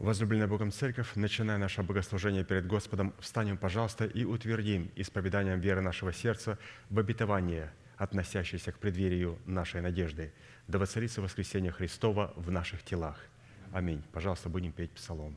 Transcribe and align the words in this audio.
Возлюбленная 0.00 0.46
Богом 0.46 0.72
Церковь, 0.72 1.14
начиная 1.14 1.58
наше 1.58 1.82
богослужение 1.82 2.42
перед 2.42 2.66
Господом, 2.66 3.12
встанем, 3.20 3.58
пожалуйста, 3.58 4.06
и 4.06 4.24
утвердим 4.24 4.90
исповеданием 4.96 5.60
веры 5.60 5.82
нашего 5.82 6.10
сердца 6.10 6.58
в 6.88 6.98
обетование, 6.98 7.70
относящееся 7.98 8.72
к 8.72 8.78
преддверию 8.78 9.38
нашей 9.44 9.82
надежды. 9.82 10.32
Да 10.68 10.78
воцарится 10.78 11.20
воскресение 11.20 11.70
Христова 11.70 12.32
в 12.34 12.50
наших 12.50 12.82
телах. 12.82 13.18
Аминь. 13.72 14.02
Пожалуйста, 14.10 14.48
будем 14.48 14.72
петь 14.72 14.90
псалом. 14.92 15.36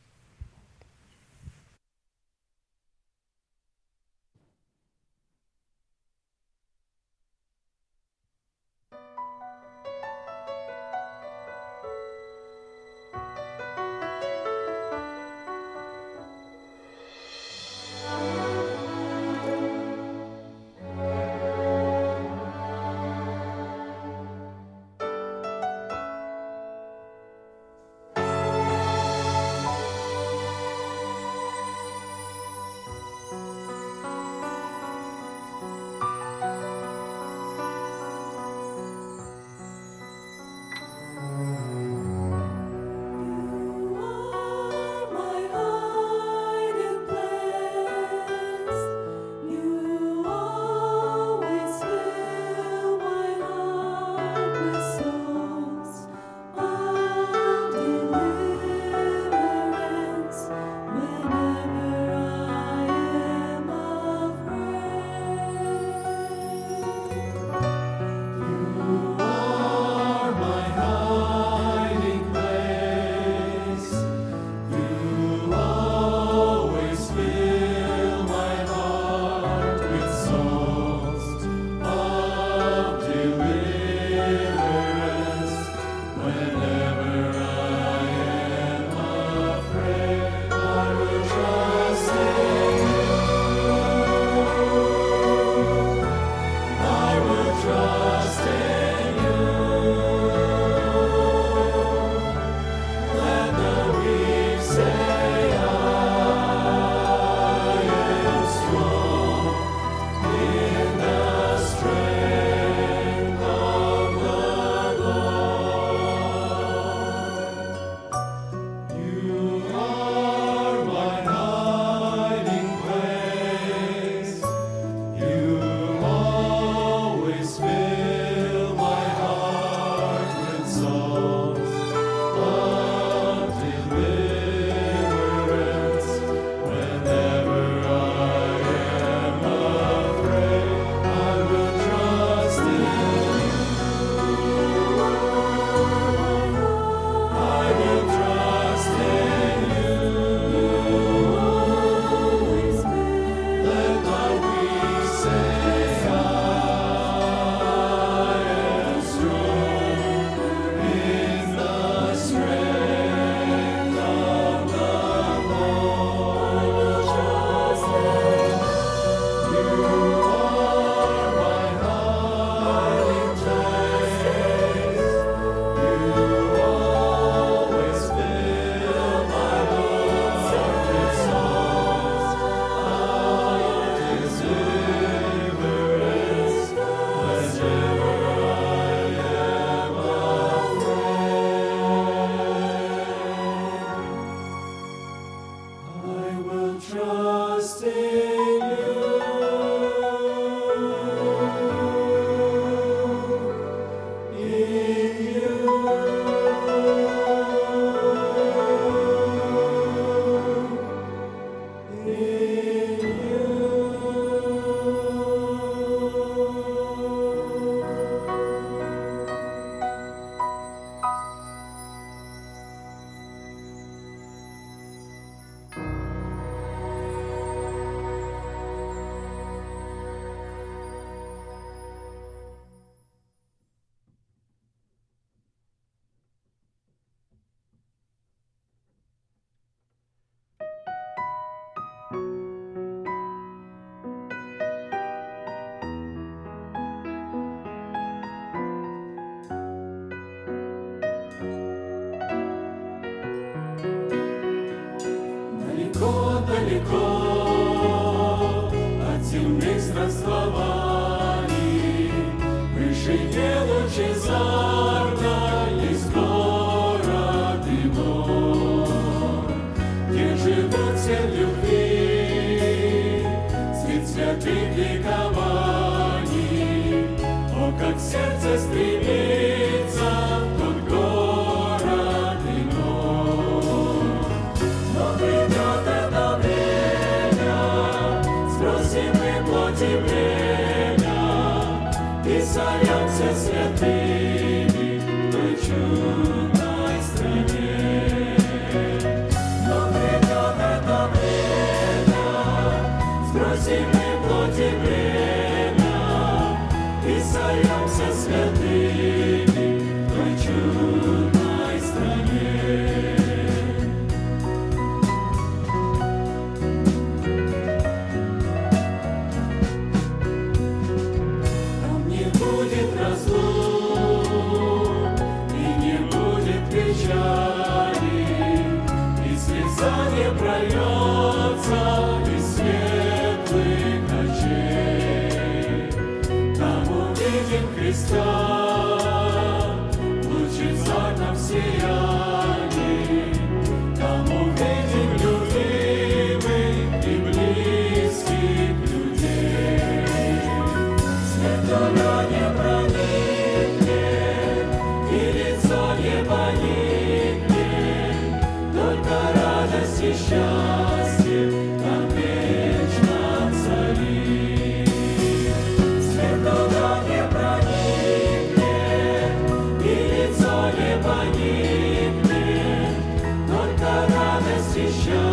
salvation. 374.91 375.30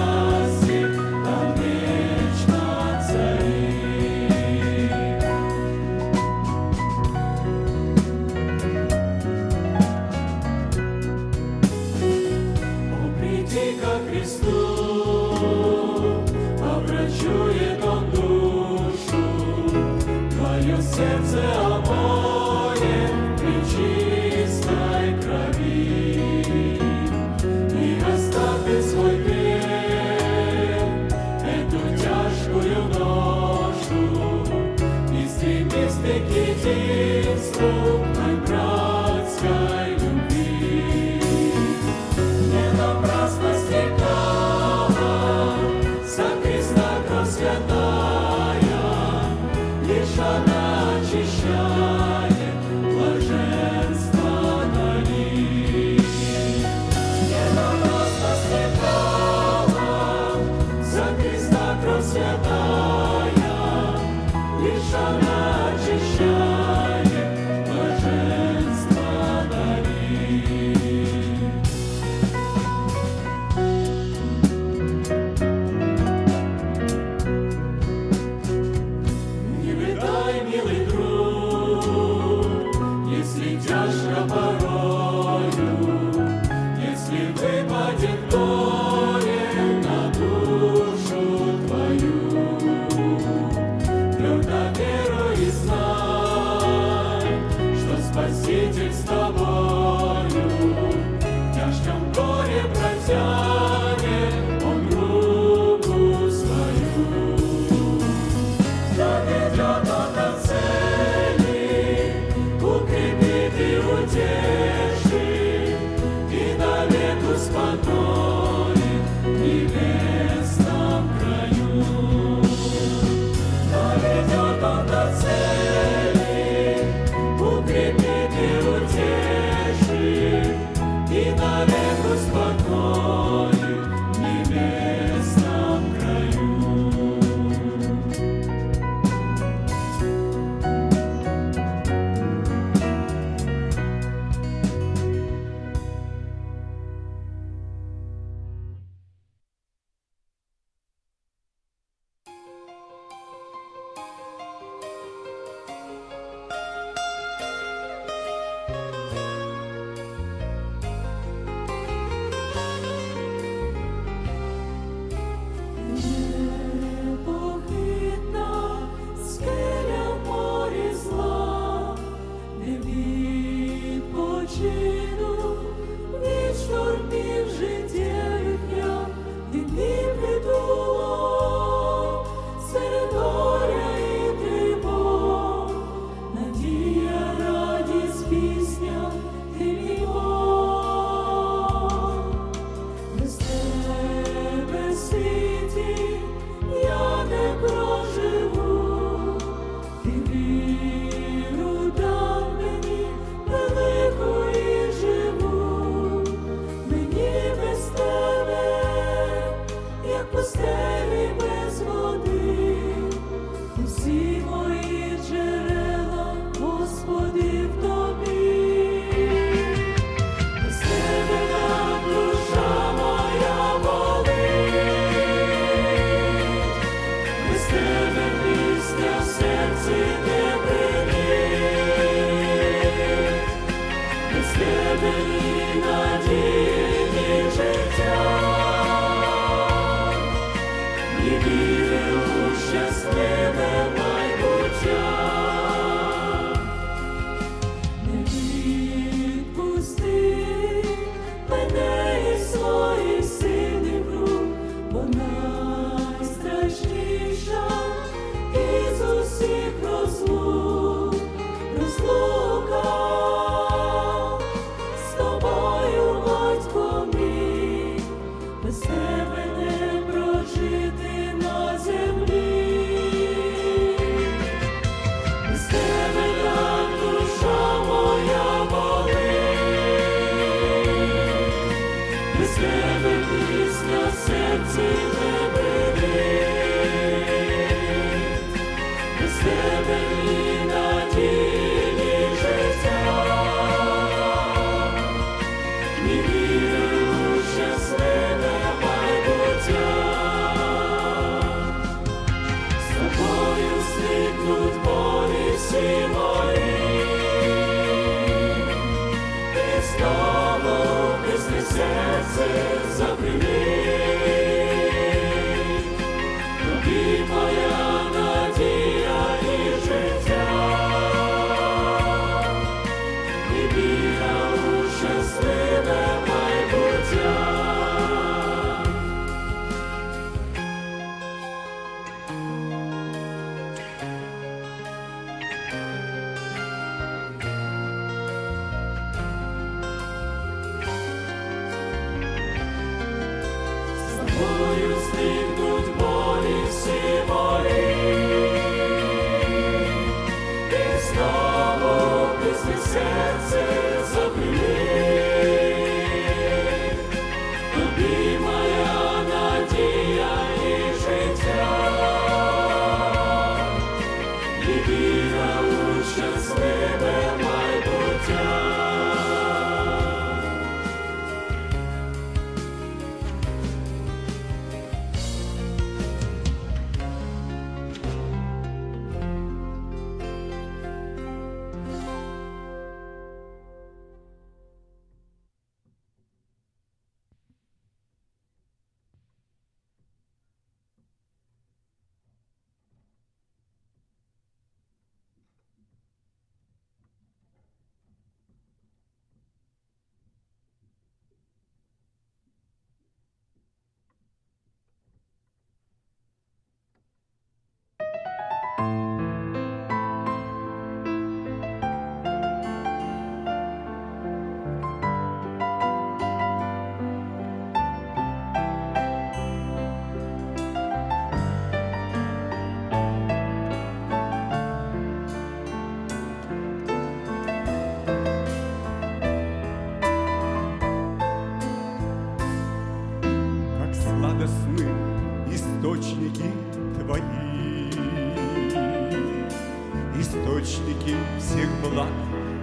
флаг 441.98 442.08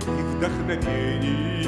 и 0.07 0.21
вдохновений. 0.21 1.64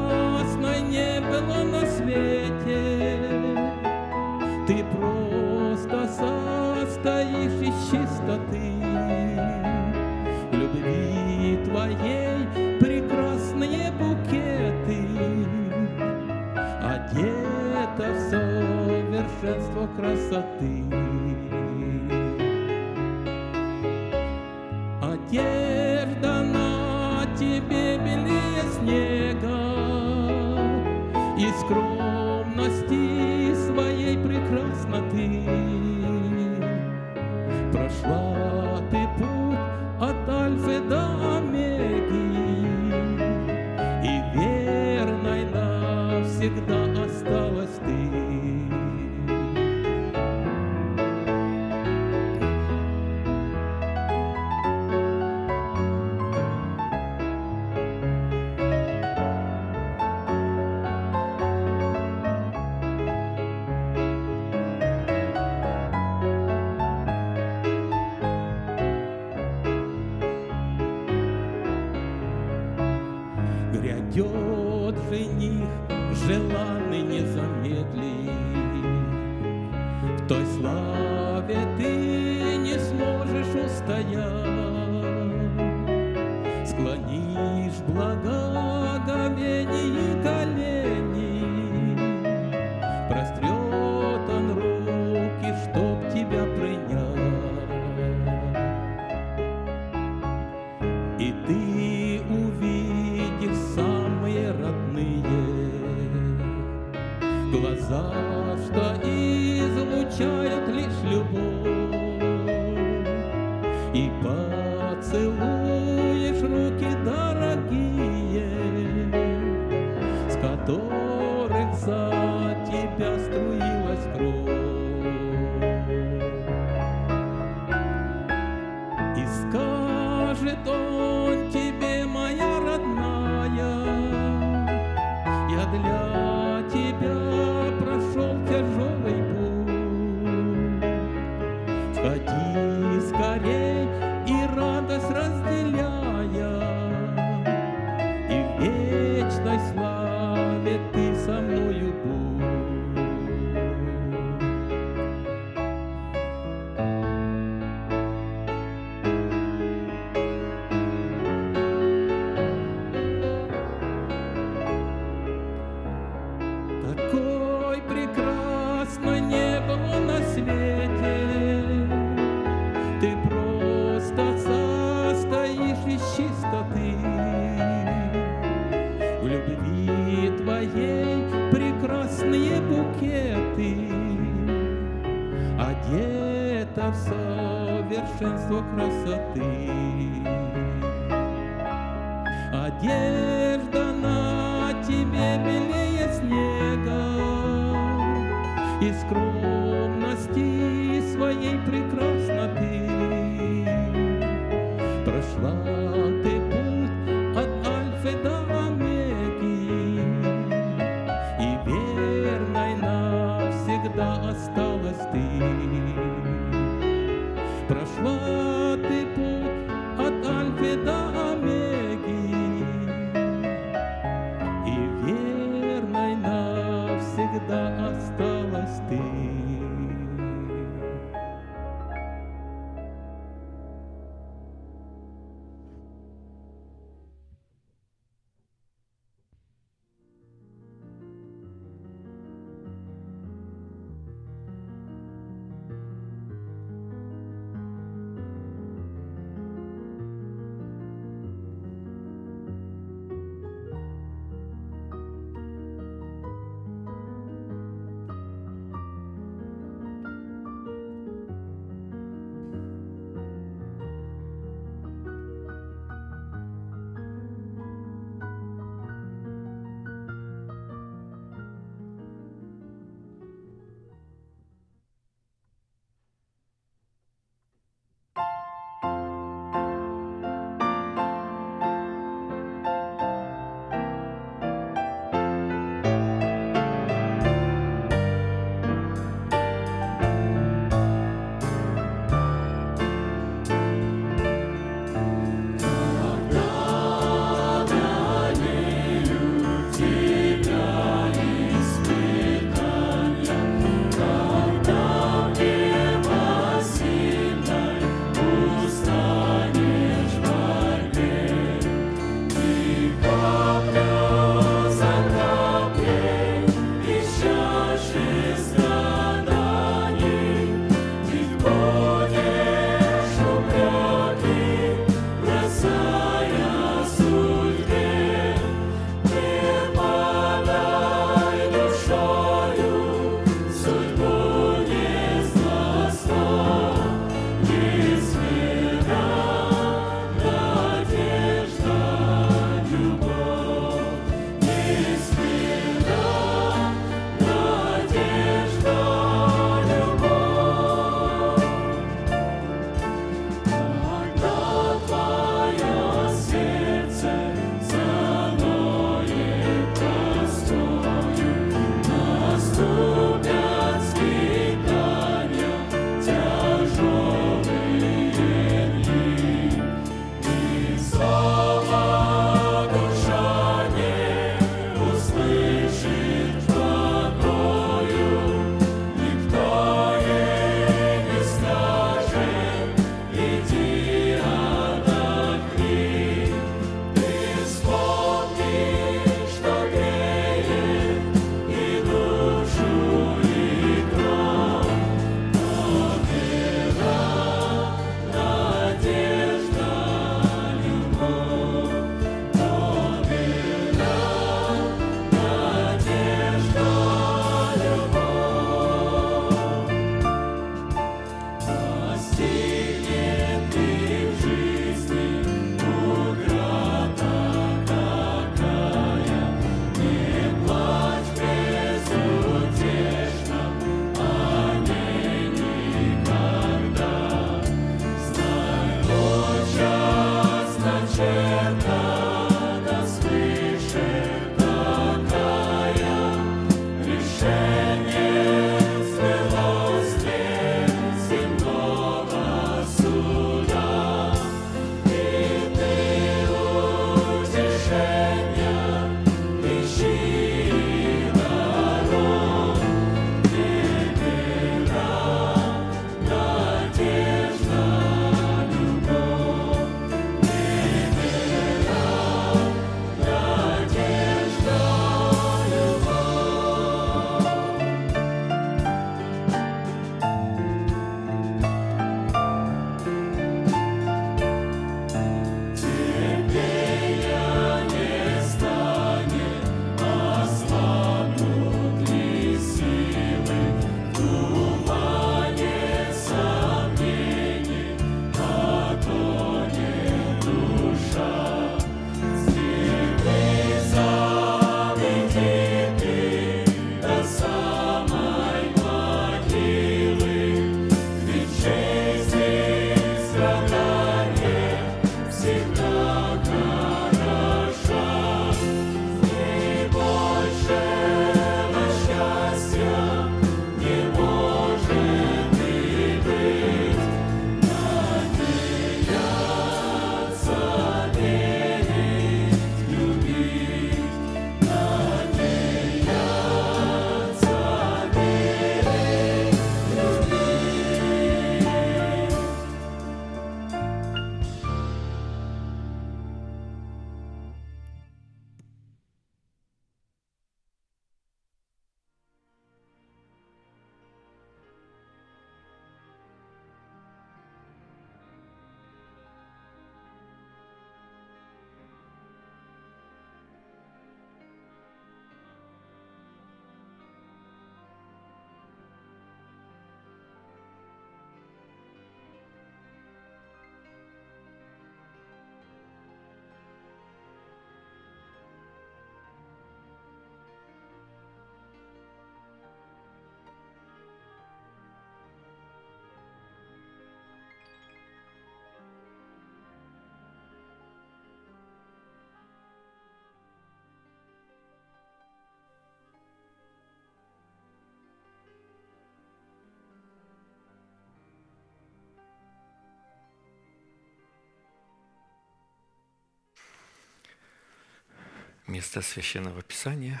Место 598.54 598.82
Священного 598.82 599.42
Писания, 599.42 600.00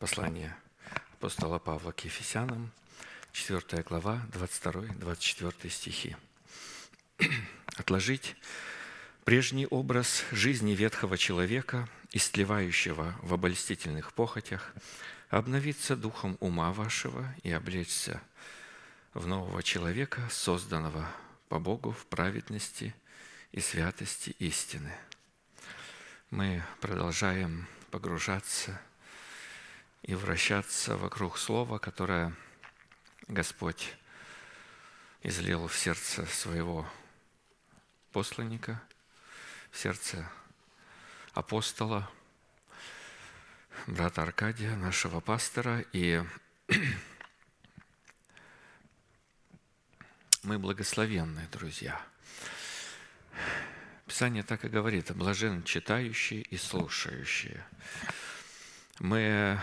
послание 0.00 0.54
апостола 1.14 1.58
Павла 1.58 1.92
к 1.92 2.04
Ефесянам, 2.04 2.70
4 3.32 3.82
глава, 3.84 4.20
22-24 4.34 5.70
стихи. 5.70 6.14
«Отложить 7.78 8.36
прежний 9.24 9.66
образ 9.66 10.26
жизни 10.30 10.72
ветхого 10.72 11.16
человека, 11.16 11.88
истлевающего 12.12 13.14
в 13.22 13.32
обольстительных 13.32 14.12
похотях, 14.12 14.74
обновиться 15.30 15.96
духом 15.96 16.36
ума 16.40 16.74
вашего 16.74 17.34
и 17.44 17.50
облечься 17.50 18.20
в 19.14 19.26
нового 19.26 19.62
человека, 19.62 20.20
созданного 20.30 21.08
по 21.48 21.58
Богу 21.58 21.92
в 21.92 22.04
праведности 22.04 22.94
и 23.52 23.60
святости 23.60 24.36
истины». 24.38 24.92
Мы 26.30 26.62
продолжаем 26.82 27.66
погружаться 27.90 28.80
и 30.02 30.14
вращаться 30.14 30.96
вокруг 30.96 31.38
слова, 31.38 31.78
которое 31.78 32.34
Господь 33.28 33.94
излил 35.22 35.66
в 35.66 35.76
сердце 35.76 36.26
своего 36.26 36.88
посланника, 38.12 38.82
в 39.70 39.78
сердце 39.78 40.30
апостола, 41.32 42.10
брата 43.86 44.22
Аркадия, 44.22 44.76
нашего 44.76 45.20
пастора. 45.20 45.84
И 45.92 46.22
мы 50.42 50.58
благословенные 50.58 51.48
друзья– 51.48 52.00
Писание 54.06 54.44
так 54.44 54.64
и 54.64 54.68
говорит, 54.68 55.10
блажен 55.16 55.64
читающие 55.64 56.42
и 56.42 56.56
слушающие. 56.56 57.66
Мы 59.00 59.60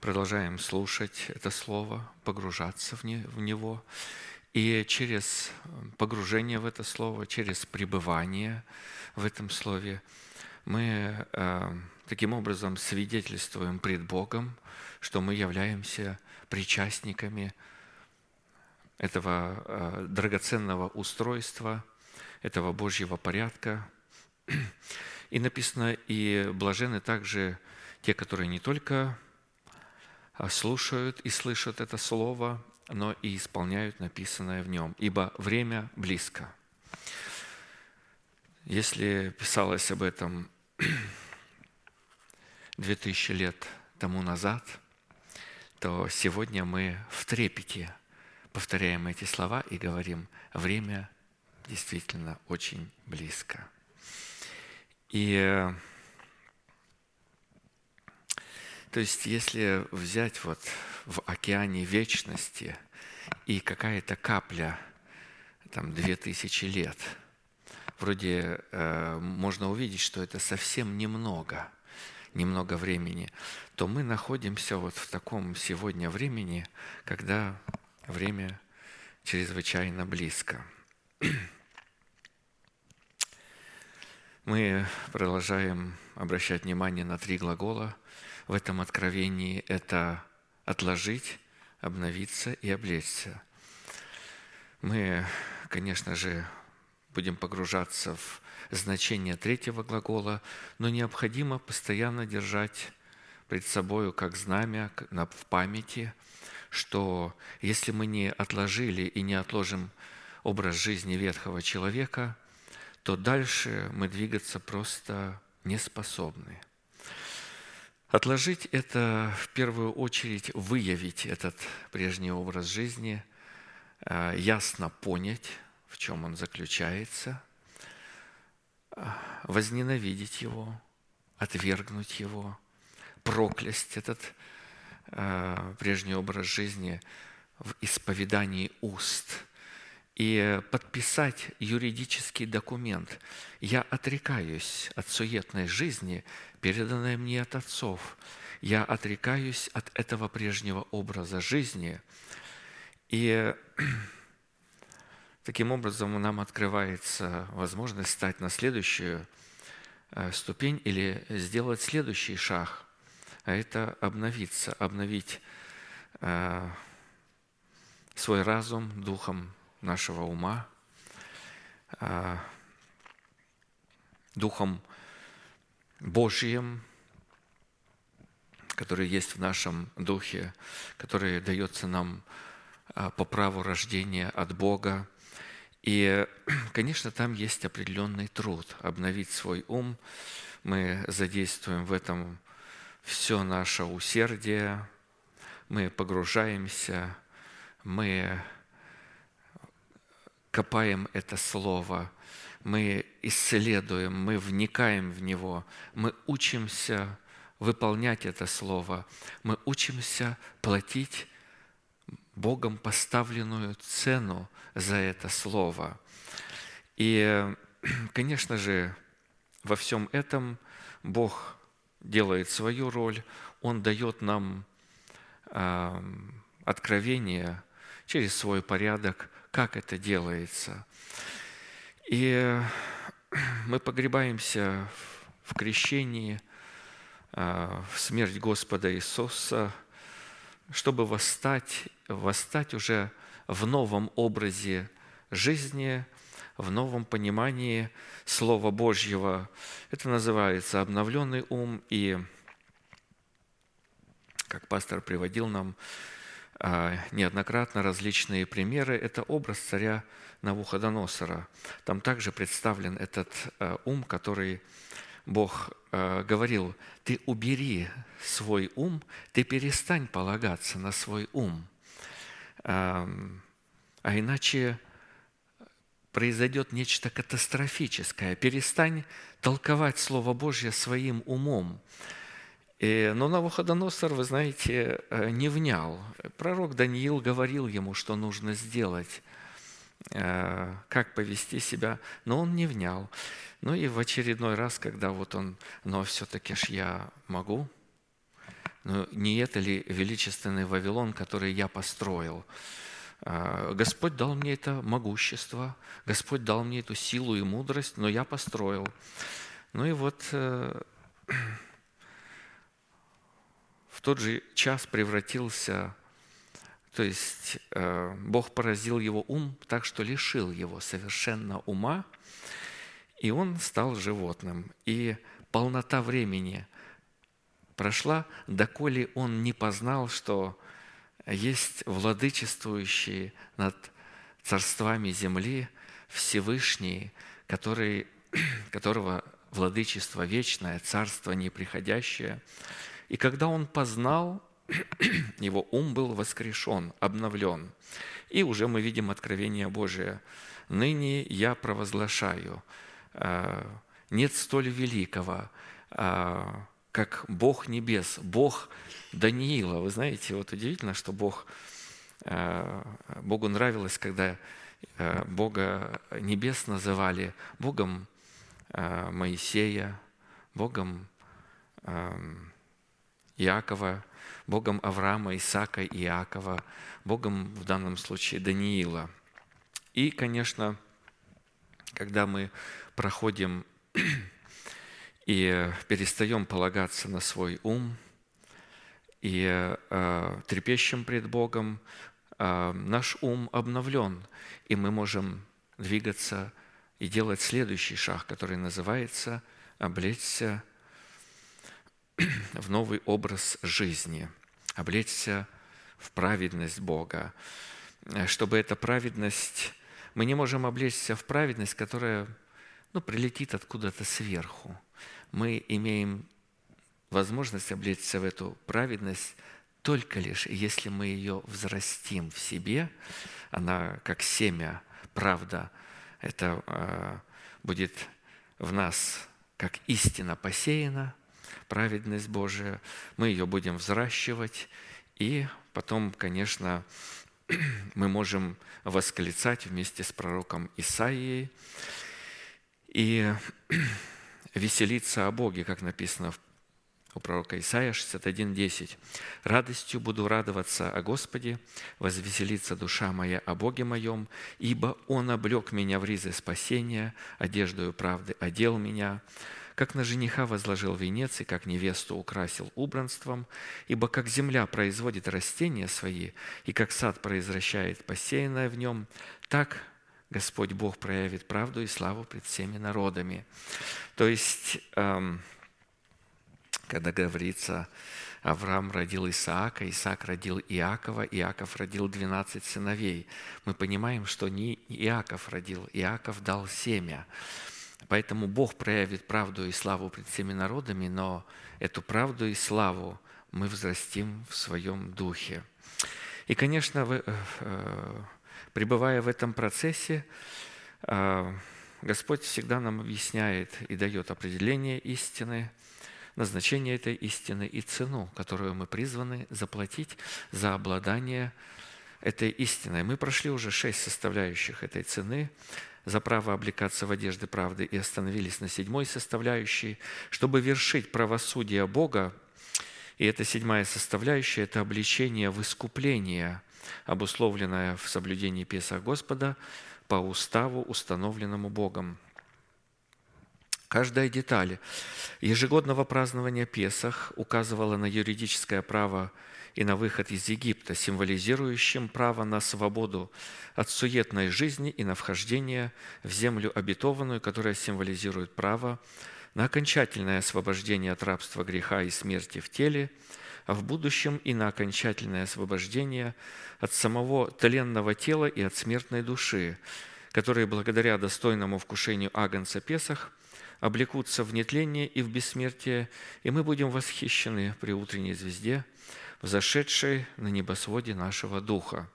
продолжаем 0.00 0.60
слушать 0.60 1.24
это 1.30 1.50
слово, 1.50 2.08
погружаться 2.22 2.94
в 2.94 3.02
него, 3.02 3.84
и 4.52 4.84
через 4.86 5.50
погружение 5.98 6.60
в 6.60 6.66
это 6.66 6.84
слово, 6.84 7.26
через 7.26 7.66
пребывание 7.66 8.62
в 9.16 9.24
этом 9.24 9.50
слове, 9.50 10.00
мы 10.66 11.26
э, 11.32 11.72
таким 12.06 12.32
образом 12.32 12.76
свидетельствуем 12.76 13.80
пред 13.80 14.06
Богом, 14.06 14.54
что 15.00 15.20
мы 15.20 15.34
являемся 15.34 16.20
причастниками 16.48 17.52
этого 18.98 19.64
э, 19.66 20.06
драгоценного 20.08 20.90
устройства– 20.90 21.84
этого 22.44 22.74
Божьего 22.74 23.16
порядка. 23.16 23.88
И 25.30 25.40
написано, 25.40 25.96
и 26.08 26.50
блажены 26.52 27.00
также 27.00 27.58
те, 28.02 28.12
которые 28.12 28.48
не 28.48 28.60
только 28.60 29.18
а, 30.34 30.50
слушают 30.50 31.20
и 31.20 31.30
слышат 31.30 31.80
это 31.80 31.96
слово, 31.96 32.62
но 32.88 33.16
и 33.22 33.34
исполняют 33.34 33.98
написанное 33.98 34.62
в 34.62 34.68
нем, 34.68 34.94
ибо 34.98 35.32
время 35.38 35.88
близко. 35.96 36.54
Если 38.66 39.34
писалось 39.38 39.90
об 39.90 40.02
этом 40.02 40.50
две 42.76 42.94
тысячи 42.94 43.32
лет 43.32 43.56
тому 43.98 44.20
назад, 44.20 44.62
то 45.80 46.10
сегодня 46.10 46.66
мы 46.66 46.98
в 47.08 47.24
трепете 47.24 47.94
повторяем 48.52 49.06
эти 49.06 49.24
слова 49.24 49.64
и 49.70 49.78
говорим, 49.78 50.28
время 50.52 51.08
действительно 51.68 52.38
очень 52.48 52.90
близко. 53.06 53.68
И 55.10 55.72
то 58.94 59.00
есть, 59.00 59.26
если 59.26 59.84
взять 59.90 60.44
вот 60.44 60.60
в 61.04 61.20
океане 61.26 61.84
вечности 61.84 62.76
и 63.44 63.58
какая-то 63.58 64.14
капля, 64.14 64.78
там, 65.72 65.92
две 65.92 66.14
тысячи 66.14 66.66
лет, 66.66 66.96
вроде 67.98 68.60
э, 68.70 69.18
можно 69.18 69.68
увидеть, 69.68 69.98
что 69.98 70.22
это 70.22 70.38
совсем 70.38 70.96
немного, 70.96 71.68
немного 72.34 72.76
времени, 72.76 73.32
то 73.74 73.88
мы 73.88 74.04
находимся 74.04 74.76
вот 74.76 74.94
в 74.94 75.10
таком 75.10 75.56
сегодня 75.56 76.08
времени, 76.08 76.64
когда 77.04 77.60
время 78.06 78.60
чрезвычайно 79.24 80.06
близко. 80.06 80.64
Мы 84.44 84.86
продолжаем 85.10 85.96
обращать 86.16 86.64
внимание 86.64 87.02
на 87.02 87.16
три 87.16 87.38
глагола 87.38 87.96
в 88.46 88.52
этом 88.52 88.82
откровении. 88.82 89.64
Это 89.68 90.22
отложить, 90.66 91.38
обновиться 91.80 92.52
и 92.52 92.70
облечься. 92.70 93.40
Мы, 94.82 95.24
конечно 95.70 96.14
же, 96.14 96.46
будем 97.14 97.36
погружаться 97.36 98.16
в 98.16 98.42
значение 98.70 99.38
третьего 99.38 99.82
глагола, 99.82 100.42
но 100.76 100.90
необходимо 100.90 101.58
постоянно 101.58 102.26
держать 102.26 102.92
пред 103.48 103.64
собою 103.64 104.12
как 104.12 104.36
знамя 104.36 104.90
в 105.10 105.46
памяти, 105.46 106.12
что 106.68 107.34
если 107.62 107.92
мы 107.92 108.04
не 108.04 108.30
отложили 108.30 109.04
и 109.04 109.22
не 109.22 109.36
отложим 109.36 109.90
образ 110.42 110.74
жизни 110.74 111.14
ветхого 111.14 111.62
человека– 111.62 112.36
то 113.04 113.16
дальше 113.16 113.90
мы 113.92 114.08
двигаться 114.08 114.58
просто 114.58 115.38
не 115.62 115.78
способны. 115.78 116.58
Отложить– 118.08 118.66
это 118.72 119.32
в 119.38 119.48
первую 119.50 119.92
очередь 119.92 120.50
выявить 120.54 121.26
этот 121.26 121.54
прежний 121.92 122.32
образ 122.32 122.64
жизни, 122.64 123.22
э, 124.06 124.34
ясно 124.38 124.88
понять, 124.88 125.50
в 125.86 125.98
чем 125.98 126.24
он 126.24 126.36
заключается, 126.36 127.42
э, 128.96 129.06
возненавидеть 129.42 130.40
его, 130.40 130.80
отвергнуть 131.36 132.20
его, 132.20 132.58
проклясть 133.22 133.98
этот 133.98 134.20
э, 135.08 135.74
прежний 135.78 136.14
образ 136.14 136.46
жизни 136.46 137.02
в 137.58 137.74
исповедании 137.82 138.72
уст– 138.80 139.44
и 140.14 140.60
подписать 140.70 141.50
юридический 141.58 142.46
документ. 142.46 143.18
Я 143.60 143.82
отрекаюсь 143.82 144.90
от 144.94 145.08
суетной 145.08 145.66
жизни, 145.66 146.24
переданной 146.60 147.16
мне 147.16 147.42
от 147.42 147.56
отцов. 147.56 148.16
Я 148.60 148.84
отрекаюсь 148.84 149.68
от 149.72 149.90
этого 149.94 150.28
прежнего 150.28 150.82
образа 150.92 151.40
жизни. 151.40 152.00
И 153.08 153.54
таким 155.44 155.72
образом 155.72 156.20
нам 156.22 156.38
открывается 156.38 157.48
возможность 157.52 158.10
стать 158.10 158.40
на 158.40 158.50
следующую 158.50 159.26
э, 160.12 160.30
ступень 160.30 160.80
или 160.84 161.26
сделать 161.28 161.82
следующий 161.82 162.36
шаг. 162.36 162.84
А 163.44 163.52
это 163.52 163.96
обновиться, 164.00 164.72
обновить 164.74 165.40
э, 166.20 166.70
свой 168.14 168.42
разум 168.42 169.02
духом 169.02 169.53
нашего 169.84 170.22
ума, 170.22 170.66
а, 172.00 172.42
Духом 174.34 174.80
Божьим, 176.00 176.82
который 178.68 179.06
есть 179.06 179.36
в 179.36 179.38
нашем 179.38 179.88
духе, 179.96 180.52
который 180.96 181.40
дается 181.40 181.86
нам 181.86 182.22
а, 182.94 183.10
по 183.10 183.24
праву 183.24 183.62
рождения 183.62 184.28
от 184.30 184.56
Бога. 184.56 185.08
И, 185.82 186.26
конечно, 186.72 187.10
там 187.12 187.34
есть 187.34 187.64
определенный 187.64 188.26
труд 188.26 188.74
обновить 188.80 189.30
свой 189.30 189.64
ум. 189.68 189.96
Мы 190.64 191.04
задействуем 191.06 191.84
в 191.84 191.92
этом 191.92 192.38
все 193.02 193.44
наше 193.44 193.84
усердие, 193.84 194.88
мы 195.68 195.90
погружаемся, 195.90 197.16
мы 197.84 198.42
копаем 200.54 201.08
это 201.12 201.36
слово, 201.36 202.12
мы 202.62 203.04
исследуем, 203.22 204.14
мы 204.14 204.38
вникаем 204.38 205.10
в 205.10 205.20
него, 205.20 205.66
мы 205.94 206.14
учимся 206.28 207.18
выполнять 207.58 208.24
это 208.24 208.46
слово, 208.46 209.04
мы 209.42 209.58
учимся 209.64 210.38
платить 210.62 211.26
Богом 212.36 212.78
поставленную 212.78 213.74
цену 213.80 214.48
за 214.76 214.94
это 214.94 215.28
слово. 215.28 215.98
И, 216.96 217.52
конечно 218.12 218.56
же, 218.56 218.94
во 219.64 219.74
всем 219.74 220.08
этом 220.12 220.56
Бог 221.02 221.56
делает 222.00 222.48
свою 222.48 222.90
роль, 222.90 223.24
Он 223.60 223.82
дает 223.82 224.22
нам 224.22 224.64
э, 225.46 226.02
откровение 226.64 227.60
через 228.06 228.36
свой 228.36 228.62
порядок, 228.62 229.28
как 229.54 229.76
это 229.76 229.96
делается. 229.98 230.84
И 232.10 232.60
мы 233.68 233.78
погребаемся 233.78 234.88
в 235.44 235.54
крещении, 235.54 236.40
в 237.30 237.94
смерть 237.96 238.36
Господа 238.38 238.92
Иисуса, 238.92 239.72
чтобы 240.72 241.06
восстать, 241.06 241.84
восстать 242.08 242.74
уже 242.74 243.12
в 243.46 243.64
новом 243.64 244.10
образе 244.16 244.90
жизни, 245.30 246.04
в 246.56 246.72
новом 246.72 247.04
понимании 247.04 247.90
Слова 248.24 248.72
Божьего. 248.72 249.48
Это 249.92 250.08
называется 250.08 250.80
обновленный 250.80 251.46
ум. 251.48 251.80
И, 251.90 252.18
как 254.48 254.66
пастор 254.66 255.00
приводил 255.00 255.46
нам 255.46 255.76
неоднократно 257.12 257.82
различные 257.82 258.46
примеры, 258.46 258.96
это 258.96 259.22
образ 259.22 259.58
царя 259.58 260.02
Навуходоносора. 260.40 261.46
Там 261.84 262.00
также 262.00 262.32
представлен 262.32 262.96
этот 262.96 263.28
а, 263.58 263.78
ум, 263.84 264.02
который 264.02 264.60
Бог 265.26 265.72
а, 265.92 266.22
говорил, 266.22 266.74
ты 267.02 267.20
убери 267.26 267.88
свой 268.22 268.70
ум, 268.76 269.02
ты 269.32 269.44
перестань 269.44 270.06
полагаться 270.06 270.78
на 270.78 270.92
свой 270.92 271.28
ум. 271.32 271.66
А 272.62 273.06
иначе 274.04 274.78
произойдет 276.12 276.72
нечто 276.72 277.10
катастрофическое. 277.10 278.36
Перестань 278.36 279.04
толковать 279.42 279.98
Слово 279.98 280.32
Божье 280.32 280.72
своим 280.72 281.22
умом. 281.26 281.80
И, 282.84 283.12
но 283.14 283.28
Навуходоносор, 283.28 284.12
вы 284.12 284.24
знаете, 284.24 285.00
э, 285.08 285.30
не 285.30 285.48
внял. 285.48 285.98
Пророк 286.36 286.74
Даниил 286.76 287.18
говорил 287.18 287.66
ему, 287.66 287.94
что 287.94 288.14
нужно 288.14 288.52
сделать, 288.52 289.22
э, 290.10 290.74
как 290.90 291.14
повести 291.14 291.60
себя, 291.60 291.98
но 292.26 292.40
он 292.40 292.54
не 292.54 292.66
внял. 292.66 293.08
Ну 293.62 293.72
и 293.72 293.88
в 293.88 293.98
очередной 293.98 294.54
раз, 294.54 294.78
когда 294.78 295.08
вот 295.12 295.34
он, 295.34 295.56
но 295.84 296.04
все-таки 296.04 296.54
ж 296.54 296.64
я 296.68 297.08
могу, 297.26 297.66
но 298.82 299.08
не 299.12 299.38
это 299.38 299.60
ли 299.60 299.82
величественный 299.88 300.66
Вавилон, 300.66 301.14
который 301.14 301.54
я 301.54 301.68
построил? 301.68 302.44
Господь 303.22 304.14
дал 304.16 304.34
мне 304.34 304.52
это 304.52 304.82
могущество, 304.82 305.74
Господь 306.04 306.44
дал 306.44 306.64
мне 306.64 306.80
эту 306.80 306.94
силу 306.94 307.34
и 307.34 307.40
мудрость, 307.40 307.96
но 307.96 308.08
я 308.08 308.24
построил. 308.24 308.86
Ну 309.72 309.86
и 309.86 309.92
вот 309.92 310.22
э, 310.32 310.82
тот 314.04 314.18
же 314.18 314.42
час 314.54 314.86
превратился, 314.86 315.96
то 316.94 317.02
есть 317.02 317.56
э, 317.70 318.14
Бог 318.20 318.52
поразил 318.52 319.00
его 319.00 319.24
ум 319.28 319.56
так, 319.66 319.86
что 319.86 320.02
лишил 320.02 320.52
его 320.52 320.78
совершенно 320.80 321.60
ума, 321.60 322.04
и 323.20 323.30
он 323.30 323.58
стал 323.58 323.94
животным. 323.94 324.70
И 324.84 325.16
полнота 325.50 326.02
времени 326.02 326.66
прошла, 327.76 328.26
доколе 328.46 329.08
он 329.14 329.42
не 329.42 329.54
познал, 329.54 330.08
что 330.08 330.60
есть 331.24 331.82
владычествующий 331.86 333.32
над 333.56 333.74
царствами 334.42 335.12
земли 335.12 335.66
Всевышний, 336.08 337.10
который, 337.46 338.06
которого 338.70 339.24
владычество 339.50 340.26
вечное, 340.26 340.78
царство 340.80 341.32
неприходящее. 341.32 342.42
И 343.14 343.16
когда 343.16 343.46
он 343.46 343.68
познал, 343.68 344.42
его 345.38 345.68
ум 345.70 345.94
был 345.94 346.14
воскрешен, 346.14 346.92
обновлен. 346.98 347.70
И 348.28 348.42
уже 348.42 348.66
мы 348.66 348.80
видим 348.80 349.08
откровение 349.08 349.68
Божие. 349.68 350.20
«Ныне 350.68 351.22
я 351.22 351.54
провозглашаю, 351.54 352.60
э, 353.12 353.64
нет 354.10 354.34
столь 354.34 354.68
великого, 354.68 355.48
э, 355.92 356.54
как 356.90 357.24
Бог 357.28 357.68
небес, 357.68 358.18
Бог 358.18 358.68
Даниила. 359.12 359.78
Вы 359.78 359.90
знаете, 359.90 360.34
вот 360.34 360.52
удивительно, 360.52 360.92
что 360.92 361.12
Бог, 361.12 361.46
э, 362.24 362.82
Богу 363.22 363.48
нравилось, 363.48 363.96
когда 363.96 364.36
Бога 365.28 366.00
небес 366.10 366.66
называли 366.66 367.32
Богом 367.60 368.08
Моисея, 368.72 370.00
Богом 370.54 371.06
Иакова, 373.36 374.04
Богом 374.46 374.80
Авраама, 374.82 375.36
Исаака 375.36 375.82
и 375.82 376.04
Иакова, 376.04 376.62
Богом 377.04 377.54
в 377.54 377.64
данном 377.64 377.96
случае 377.96 378.40
Даниила. 378.40 379.10
И, 379.92 380.10
конечно, 380.10 380.76
когда 381.94 382.26
мы 382.26 382.50
проходим 382.96 383.64
и 385.26 385.70
перестаем 385.88 386.46
полагаться 386.46 387.08
на 387.08 387.20
свой 387.20 387.60
ум 387.62 387.96
и 389.22 389.46
э, 389.48 390.40
трепещем 390.46 391.04
пред 391.04 391.28
Богом, 391.28 391.80
э, 392.38 392.72
наш 392.72 393.16
ум 393.20 393.48
обновлен, 393.52 394.26
и 394.66 394.76
мы 394.76 394.90
можем 394.90 395.44
двигаться 395.78 396.52
и 396.98 397.08
делать 397.08 397.40
следующий 397.40 397.96
шаг, 397.96 398.26
который 398.26 398.56
называется 398.56 399.42
облечься 399.78 400.62
в 402.52 402.70
новый 402.70 403.02
образ 403.04 403.58
жизни, 403.62 404.28
облечься 404.74 405.46
в 405.98 406.10
праведность 406.12 406.80
Бога. 406.80 407.32
Чтобы 408.26 408.58
эта 408.58 408.76
праведность... 408.76 409.72
Мы 410.14 410.26
не 410.26 410.34
можем 410.34 410.64
облечься 410.64 411.16
в 411.16 411.24
праведность, 411.24 411.74
которая 411.74 412.28
ну, 412.92 413.00
прилетит 413.00 413.54
откуда-то 413.54 414.04
сверху. 414.04 414.80
Мы 415.32 415.64
имеем 415.68 416.24
возможность 417.10 417.72
облечься 417.72 418.20
в 418.20 418.24
эту 418.24 418.56
праведность 418.66 419.34
только 419.82 420.20
лишь, 420.20 420.46
если 420.46 420.88
мы 420.88 421.06
ее 421.06 421.42
взрастим 421.44 422.30
в 422.30 422.38
себе, 422.38 422.88
она 423.50 423.98
как 424.02 424.22
семя, 424.22 424.82
правда, 425.12 425.70
это 426.20 426.62
э, 426.66 427.18
будет 427.62 427.92
в 428.58 428.72
нас 428.72 429.28
как 429.58 429.78
истина 429.86 430.36
посеяна, 430.36 431.14
праведность 431.74 432.28
Божия, 432.28 432.80
мы 433.16 433.30
ее 433.30 433.46
будем 433.46 433.78
взращивать, 433.78 434.68
и 435.16 435.44
потом, 435.72 436.12
конечно, 436.12 436.84
мы 437.96 438.08
можем 438.08 438.56
восклицать 438.84 439.66
вместе 439.66 440.04
с 440.04 440.12
пророком 440.12 440.70
Исаией, 440.76 441.50
и 442.86 443.34
веселиться 444.54 445.26
о 445.26 445.32
Боге, 445.32 445.64
как 445.64 445.82
написано 445.82 446.32
у 447.12 447.18
пророка 447.18 447.58
Исаия 447.58 447.90
61.10. 447.90 448.96
«Радостью 449.42 449.98
буду 449.98 450.28
радоваться 450.28 450.92
о 450.92 451.02
Господе, 451.02 451.58
возвеселится 451.98 452.76
душа 452.76 453.12
моя 453.12 453.40
о 453.46 453.56
Боге 453.56 453.82
моем, 453.82 454.28
ибо 454.60 454.96
Он 455.08 455.28
облег 455.28 455.72
меня 455.72 455.98
в 455.98 456.04
ризы 456.04 456.30
спасения, 456.30 457.14
одеждою 457.40 457.92
правды 457.92 458.36
одел 458.38 458.78
меня, 458.78 459.22
как 459.74 459.94
на 459.94 460.04
жениха 460.04 460.46
возложил 460.46 460.94
венец 460.94 461.40
и 461.40 461.44
как 461.44 461.66
невесту 461.66 462.16
украсил 462.16 462.70
убранством, 462.74 463.46
ибо 463.88 464.08
как 464.08 464.28
земля 464.28 464.66
производит 464.66 465.28
растения 465.28 465.88
свои, 465.88 466.30
и 466.64 466.72
как 466.72 466.92
сад 466.92 467.20
произвращает 467.20 468.04
посеянное 468.04 468.68
в 468.68 468.76
нем, 468.76 469.06
так 469.48 469.82
Господь 470.30 470.72
Бог 470.72 470.98
проявит 470.98 471.46
правду 471.46 471.82
и 471.82 471.86
славу 471.86 472.24
пред 472.24 472.44
всеми 472.44 472.78
народами. 472.78 473.44
То 474.16 474.26
есть, 474.26 474.78
эм, 474.96 475.40
когда 476.88 477.12
говорится, 477.12 477.88
Авраам 478.42 478.90
родил 478.90 479.28
Исаака, 479.28 479.88
Исаак 479.88 480.24
родил 480.26 480.58
Иакова, 480.68 481.22
Иаков 481.22 481.76
родил 481.76 482.08
12 482.08 482.62
сыновей. 482.62 483.26
Мы 483.64 483.74
понимаем, 483.74 484.26
что 484.26 484.48
не 484.48 484.74
Иаков 484.88 485.48
родил, 485.48 485.88
Иаков 485.92 486.42
дал 486.42 486.68
семя. 486.68 487.26
Поэтому 488.08 488.46
Бог 488.46 488.74
проявит 488.74 489.26
правду 489.26 489.66
и 489.66 489.72
славу 489.72 490.10
пред 490.10 490.26
всеми 490.28 490.52
народами, 490.52 491.08
но 491.08 491.46
эту 491.78 492.02
правду 492.02 492.46
и 492.46 492.54
славу 492.54 493.18
мы 493.52 493.66
взрастим 493.66 494.44
в 494.48 494.56
своем 494.56 495.12
духе. 495.12 495.62
И, 496.46 496.54
конечно, 496.54 497.04
вы, 497.04 497.22
э, 497.24 497.36
э, 497.60 498.22
пребывая 498.72 499.22
в 499.22 499.28
этом 499.28 499.54
процессе, 499.54 500.26
а, 501.02 501.54
Господь 502.02 502.42
всегда 502.42 502.80
нам 502.80 503.00
объясняет 503.00 503.70
и 503.88 503.96
дает 503.96 504.30
определение 504.30 504.98
истины, 504.98 505.70
назначение 506.36 506.96
этой 506.96 507.14
истины 507.14 507.66
и 507.66 507.80
цену, 507.80 508.30
которую 508.36 508.74
мы 508.74 508.86
призваны 508.86 509.46
заплатить 509.48 510.18
за 510.50 510.74
обладание 510.74 511.52
этой 512.20 512.50
истиной. 512.50 513.04
Мы 513.04 513.16
прошли 513.16 513.50
уже 513.50 513.70
шесть 513.70 514.02
составляющих 514.02 514.82
этой 514.82 515.02
цены 515.02 515.50
за 516.04 516.20
право 516.20 516.52
облекаться 516.52 517.06
в 517.06 517.10
одежды 517.10 517.46
правды 517.46 517.84
и 517.84 517.96
остановились 517.96 518.60
на 518.60 518.68
седьмой 518.68 519.06
составляющей, 519.06 519.98
чтобы 520.30 520.60
вершить 520.60 521.12
правосудие 521.12 521.86
Бога. 521.86 522.32
И 523.18 523.26
эта 523.26 523.44
седьмая 523.44 523.84
составляющая– 523.84 524.62
это 524.64 524.80
обличение 524.80 525.50
в 525.50 525.60
искупление– 525.60 526.60
обусловленная 527.06 527.96
в 527.96 528.08
соблюдении 528.08 528.64
Песа 528.64 528.98
Господа 528.98 529.56
по 530.08 530.16
уставу, 530.16 530.82
установленному 530.82 531.68
Богом. 531.68 532.18
Каждая 533.88 534.28
деталь 534.28 534.78
ежегодного 535.40 536.04
празднования 536.04 536.66
Песах 536.66 537.32
указывала 537.36 537.96
на 537.96 538.06
юридическое 538.06 538.82
право 538.82 539.30
и 539.74 539.84
на 539.84 539.96
выход 539.96 540.30
из 540.30 540.48
Египта, 540.48 540.94
символизирующим 540.94 542.08
право 542.08 542.44
на 542.44 542.60
свободу 542.60 543.30
от 543.74 543.90
суетной 543.90 544.48
жизни 544.48 544.90
и 544.90 545.04
на 545.04 545.14
вхождение 545.14 545.92
в 546.22 546.30
землю 546.30 546.70
обетованную, 546.74 547.40
которая 547.40 547.74
символизирует 547.74 548.54
право 548.54 549.00
на 549.54 549.64
окончательное 549.64 550.38
освобождение 550.38 551.12
от 551.12 551.22
рабства 551.22 551.64
греха 551.64 552.02
и 552.02 552.10
смерти 552.10 552.60
в 552.60 552.70
теле, 552.70 553.10
а 553.66 553.74
в 553.74 553.82
будущем 553.82 554.40
и 554.44 554.54
на 554.54 554.68
окончательное 554.68 555.44
освобождение 555.44 556.34
от 556.78 556.92
самого 556.92 557.50
тленного 557.50 558.14
тела 558.14 558.46
и 558.46 558.62
от 558.62 558.76
смертной 558.76 559.22
души, 559.22 559.78
которые 560.32 560.66
благодаря 560.66 561.18
достойному 561.18 561.78
вкушению 561.78 562.30
Агнца 562.32 562.80
Песах 562.80 563.32
облекутся 563.80 564.44
в 564.44 564.54
нетление 564.54 565.06
и 565.06 565.22
в 565.22 565.30
бессмертие, 565.30 566.08
и 566.42 566.50
мы 566.50 566.62
будем 566.62 566.90
восхищены 566.90 567.74
при 567.80 567.90
утренней 567.90 568.34
звезде– 568.34 568.84
взошедшей 569.44 570.26
на 570.36 570.48
небосводе 570.48 571.14
нашего 571.14 571.60
Духа. 571.60 572.08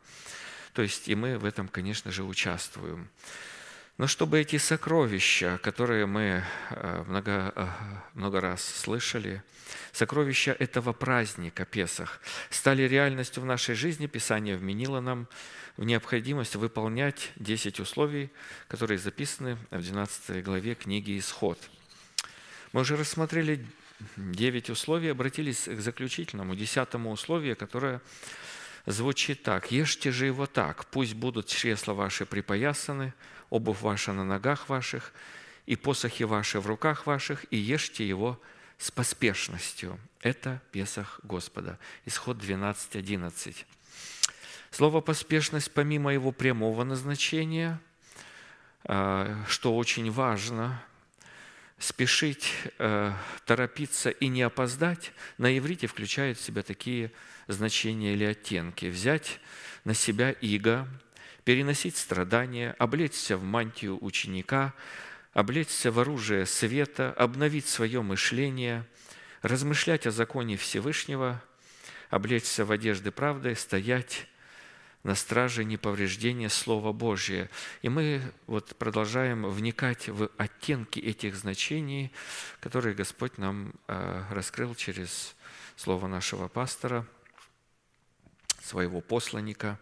То 0.74 0.82
есть 0.82 1.08
и 1.08 1.16
мы 1.16 1.38
в 1.38 1.46
этом, 1.46 1.68
конечно 1.68 2.12
же, 2.12 2.24
участвуем. 2.24 3.08
Но 3.98 4.08
чтобы 4.08 4.40
эти 4.40 4.58
сокровища, 4.58 5.60
которые 5.62 6.06
мы 6.06 6.44
э, 6.70 7.04
много, 7.08 7.54
э, 7.56 7.68
много 8.14 8.40
раз 8.42 8.64
слышали, 8.64 9.44
сокровища 9.92 10.56
этого 10.58 10.94
праздника 10.94 11.66
Песах, 11.66 12.22
стали 12.50 12.84
реальностью 12.84 13.44
в 13.44 13.46
нашей 13.46 13.76
жизни, 13.76 14.08
Писание 14.08 14.56
вменило 14.56 15.00
нам 15.02 15.28
в 15.78 15.84
необходимость 15.84 16.56
выполнять 16.56 17.32
10 17.36 17.80
условий, 17.80 18.32
которые 18.68 18.98
записаны 18.98 19.58
в 19.70 19.82
12 19.82 20.44
главе 20.44 20.76
книги 20.76 21.20
«Исход». 21.20 21.60
Мы 22.72 22.82
уже 22.82 22.96
рассмотрели 22.96 23.66
девять 24.16 24.70
условий, 24.70 25.10
обратились 25.10 25.68
к 25.68 25.80
заключительному, 25.80 26.56
десятому 26.56 27.12
условию, 27.12 27.56
которое 27.56 28.02
звучит 28.86 29.43
так. 29.43 29.72
«Ешьте 29.72 30.12
же 30.12 30.26
его 30.26 30.45
так, 30.45 30.86
пусть 30.88 31.14
будут 31.14 31.47
чресла 31.47 31.93
ваши 31.93 32.26
припоясаны, 32.26 33.14
обувь 33.50 33.82
ваша 33.82 34.14
на 34.14 34.24
ногах 34.24 34.70
ваших, 34.70 35.14
и 35.66 35.76
посохи 35.76 36.24
ваши 36.24 36.60
в 36.60 36.68
руках 36.68 37.06
ваших, 37.06 37.45
и 37.52 37.58
ешьте 37.58 38.08
его 38.08 38.39
с 38.78 38.91
поспешностью». 38.91 40.00
Это 40.22 40.62
Песах 40.72 41.20
Господа. 41.24 41.80
Исход 42.06 42.38
12, 42.38 42.95
11. 42.95 43.66
Слово 44.72 45.02
«поспешность» 45.02 45.72
помимо 45.72 46.14
его 46.14 46.32
прямого 46.32 46.84
назначения, 46.84 47.80
а, 48.84 49.43
что 49.47 49.76
очень 49.76 50.12
важно, 50.12 50.82
спешить, 51.80 52.54
э, 52.78 53.14
торопиться 53.46 54.10
и 54.10 54.28
не 54.28 54.42
опоздать, 54.42 55.12
на 55.38 55.58
иврите 55.58 55.88
включает 55.88 56.38
в 56.38 56.42
себя 56.42 56.62
такие 56.62 57.12
значения 57.48 58.14
или 58.14 58.26
оттенки. 58.26 58.86
Взять 58.86 59.40
на 59.86 59.94
себя 59.94 60.32
иго, 60.32 60.88
переносить 61.44 61.98
страдания, 61.98 62.76
облечься 62.78 63.38
в 63.38 63.44
мантию 63.44 63.98
ученика, 64.04 64.74
облечься 65.34 65.92
в 65.92 66.00
оружие 66.00 66.46
света, 66.46 67.14
обновить 67.14 67.68
свое 67.68 68.02
мышление, 68.02 68.86
размышлять 69.42 70.06
о 70.06 70.12
законе 70.12 70.58
Всевышнего, 70.58 71.42
облечься 72.10 72.66
в 72.66 72.72
одежды 72.72 73.12
правды, 73.12 73.56
стоять 73.56 74.28
на 75.10 75.16
страже 75.16 75.66
неповреждения 75.66 76.49
Слова 76.49 76.93
Божия. 76.93 77.49
И 77.82 77.89
мы 77.89 78.22
вот 78.45 78.76
продолжаем 78.76 79.49
вникать 79.49 80.07
в 80.07 80.30
оттенки 80.38 80.99
этих 80.99 81.36
значений, 81.36 82.12
которые 82.60 82.93
Господь 82.93 83.39
нам 83.39 83.74
э, 83.88 84.24
раскрыл 84.30 84.76
через 84.76 85.36
Слово 85.78 86.05
нашего 86.05 86.47
пастора, 86.47 87.07
своего 88.62 89.01
посланника. 89.01 89.80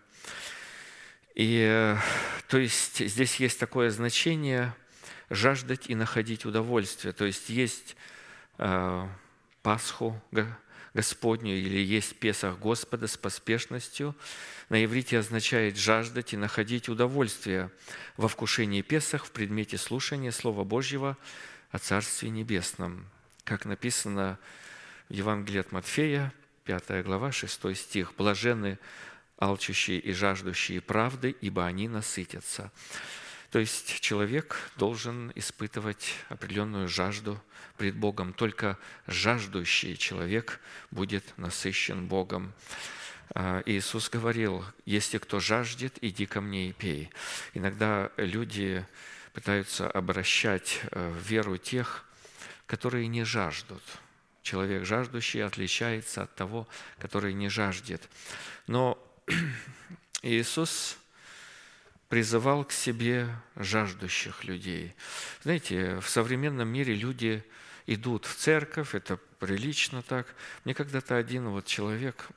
И 1.36 1.59
э, 1.61 1.97
то 2.47 2.57
есть 2.57 3.05
здесь 3.05 3.36
есть 3.36 3.59
такое 3.59 3.89
значение 3.89 4.73
жаждать 5.30 5.89
и 5.89 5.95
находить 5.95 6.45
удовольствие. 6.45 7.11
То 7.11 7.25
есть 7.25 7.49
есть 7.49 7.97
э, 8.59 9.07
Пасху, 9.61 10.21
Господню 10.94 11.56
или 11.56 11.80
есть 11.80 12.16
Песах 12.18 12.60
Господа 12.60 13.08
с 13.08 13.18
поспешностью 13.18 14.16
на 14.70 14.84
иврите 14.84 15.20
означает 15.20 15.78
жаждать 15.78 16.34
и 16.34 16.38
находить 16.38 16.90
удовольствие 16.90 17.72
во 18.18 18.28
вкушении 18.28 18.82
Песах 18.82 19.26
в 19.26 19.32
предмете 19.32 19.78
слушания 19.78 20.32
Слова 20.32 20.64
Божьего 20.64 21.18
о 21.72 21.80
Царстве 21.80 22.30
Небесном. 22.30 23.08
Как 23.44 23.66
написано 23.66 24.40
в 25.10 25.14
Евангелии 25.14 25.60
от 25.60 25.72
Матфея, 25.72 26.34
5 26.66 27.06
глава, 27.06 27.32
6 27.32 27.76
стих. 27.78 28.14
«Блаженны 28.18 28.78
алчущие 29.38 30.00
и 30.00 30.12
жаждущие 30.12 30.82
правды, 30.82 31.36
ибо 31.40 31.66
они 31.66 31.88
насытятся». 31.88 32.72
То 33.52 33.60
есть 33.60 34.02
человек 34.02 34.72
должен 34.76 35.32
испытывать 35.36 36.14
определенную 36.30 36.88
жажду 36.88 37.41
пред 37.78 37.95
Богом. 37.95 38.34
Только 38.34 38.78
жаждущий 39.08 39.95
человек 39.95 40.60
будет 40.91 41.24
насыщен 41.38 42.08
Богом. 42.08 42.54
А, 43.34 43.62
Иисус 43.66 44.10
говорил, 44.10 44.66
если 44.86 45.18
кто 45.18 45.39
жаждет, 45.39 45.98
иди 46.02 46.26
ко 46.26 46.41
мне 46.41 46.70
и 46.70 46.74
пей. 46.74 47.10
Иногда 47.54 48.12
люди 48.18 48.86
пытаются 49.34 49.89
обращать 49.89 50.82
э, 50.91 51.10
в 51.10 51.18
веру 51.18 51.58
тех, 51.58 52.06
которые 52.66 53.08
не 53.08 53.24
жаждут. 53.24 53.84
Человек 54.41 54.86
жаждущий 54.86 55.43
отличается 55.43 56.24
от 56.24 56.36
того, 56.36 56.68
который 57.00 57.34
не 57.34 57.48
жаждет. 57.48 58.10
Но 58.66 58.98
Иисус 60.22 60.98
призывал 62.10 62.64
к 62.64 62.72
себе 62.72 63.30
жаждущих 63.55 64.43
людей. 64.43 64.95
Знаете, 65.43 65.99
в 65.99 66.10
современном 66.10 66.68
мире 66.68 66.93
люди 66.95 67.43
идут 67.86 68.26
в 68.26 68.36
церковь, 68.36 68.95
это 68.95 69.18
прилично 69.39 70.01
так. 70.01 70.34
Мне 70.64 70.74
когда-то 70.74 71.18
один 71.18 71.49
вот 71.49 71.66
человек 71.66 72.28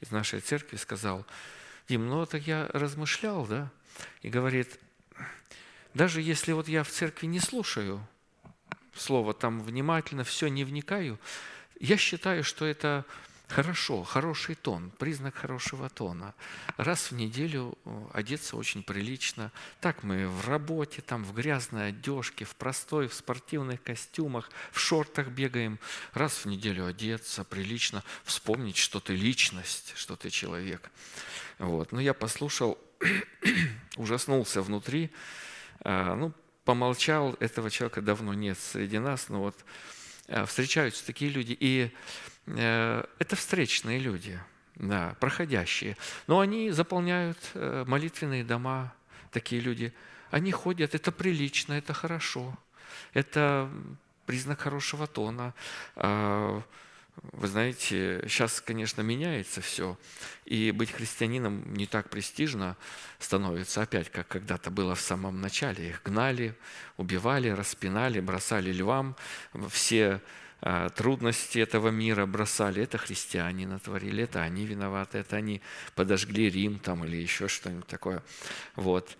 из 0.00 0.10
нашей 0.10 0.40
церкви 0.40 0.76
сказал, 0.76 1.26
Дим, 1.88 2.08
ну 2.08 2.24
так 2.26 2.46
я 2.46 2.68
размышлял, 2.72 3.46
да, 3.46 3.70
и 4.22 4.28
говорит, 4.28 4.78
даже 5.94 6.22
если 6.22 6.52
вот 6.52 6.68
я 6.68 6.84
в 6.84 6.88
церкви 6.88 7.26
не 7.26 7.40
слушаю 7.40 8.06
слово 8.94 9.34
там 9.34 9.60
внимательно, 9.60 10.24
все 10.24 10.48
не 10.48 10.64
вникаю, 10.64 11.18
я 11.80 11.96
считаю, 11.96 12.44
что 12.44 12.64
это 12.64 13.04
Хорошо, 13.48 14.02
хороший 14.02 14.54
тон, 14.54 14.90
признак 14.98 15.34
хорошего 15.34 15.90
тона. 15.90 16.34
Раз 16.78 17.10
в 17.10 17.14
неделю 17.16 17.76
э, 17.84 18.06
одеться 18.14 18.56
очень 18.56 18.82
прилично. 18.82 19.52
Так 19.80 20.02
мы 20.02 20.26
в 20.26 20.48
работе, 20.48 21.02
там 21.02 21.22
в 21.22 21.34
грязной 21.34 21.88
одежке, 21.88 22.46
в 22.46 22.56
простой, 22.56 23.08
в 23.08 23.14
спортивных 23.14 23.82
костюмах, 23.82 24.50
в 24.70 24.80
шортах 24.80 25.28
бегаем. 25.28 25.78
Раз 26.14 26.44
в 26.44 26.46
неделю 26.46 26.86
одеться 26.86 27.44
прилично, 27.44 28.02
вспомнить, 28.24 28.78
что 28.78 29.00
ты 29.00 29.14
личность, 29.14 29.92
что 29.96 30.16
ты 30.16 30.30
человек. 30.30 30.90
Вот. 31.58 31.92
Но 31.92 32.00
я 32.00 32.14
послушал, 32.14 32.78
ужаснулся 33.96 34.62
внутри. 34.62 35.10
А, 35.80 36.14
ну, 36.14 36.32
помолчал, 36.64 37.34
этого 37.40 37.70
человека 37.70 38.00
давно 38.00 38.32
нет 38.34 38.58
среди 38.58 38.98
нас, 38.98 39.28
но 39.28 39.40
вот 39.40 39.56
э, 40.28 40.46
встречаются 40.46 41.04
такие 41.04 41.30
люди. 41.30 41.56
И 41.58 41.92
это 42.46 43.36
встречные 43.36 43.98
люди, 43.98 44.40
да, 44.76 45.16
проходящие. 45.20 45.96
Но 46.26 46.40
они 46.40 46.70
заполняют 46.70 47.38
э, 47.54 47.84
молитвенные 47.86 48.44
дома, 48.44 48.92
такие 49.30 49.60
люди. 49.60 49.92
Они 50.30 50.50
ходят, 50.50 50.94
это 50.94 51.12
прилично, 51.12 51.74
это 51.74 51.92
хорошо. 51.92 52.58
Это 53.12 53.70
признак 54.26 54.60
хорошего 54.60 55.06
тона. 55.06 55.54
А, 55.96 56.62
вы 57.32 57.46
знаете, 57.46 58.22
сейчас, 58.26 58.60
конечно, 58.60 59.02
меняется 59.02 59.60
все, 59.60 59.98
и 60.46 60.70
быть 60.70 60.90
христианином 60.90 61.74
не 61.74 61.86
так 61.86 62.08
престижно 62.08 62.76
становится 63.18 63.82
опять, 63.82 64.10
как 64.10 64.28
когда-то 64.28 64.70
было 64.70 64.94
в 64.94 65.00
самом 65.00 65.40
начале. 65.40 65.90
Их 65.90 66.02
гнали, 66.02 66.54
убивали, 66.96 67.50
распинали, 67.50 68.20
бросали 68.20 68.72
львам. 68.72 69.14
Все 69.68 70.20
трудности 70.94 71.58
этого 71.58 71.88
мира 71.88 72.24
бросали, 72.26 72.82
это 72.82 72.96
христиане 72.98 73.66
натворили, 73.66 74.24
это 74.24 74.42
они 74.42 74.64
виноваты, 74.64 75.18
это 75.18 75.36
они 75.36 75.60
подожгли 75.94 76.48
Рим 76.48 76.78
там 76.78 77.04
или 77.04 77.16
еще 77.16 77.48
что-нибудь 77.48 77.86
такое. 77.86 78.22
Вот. 78.76 79.16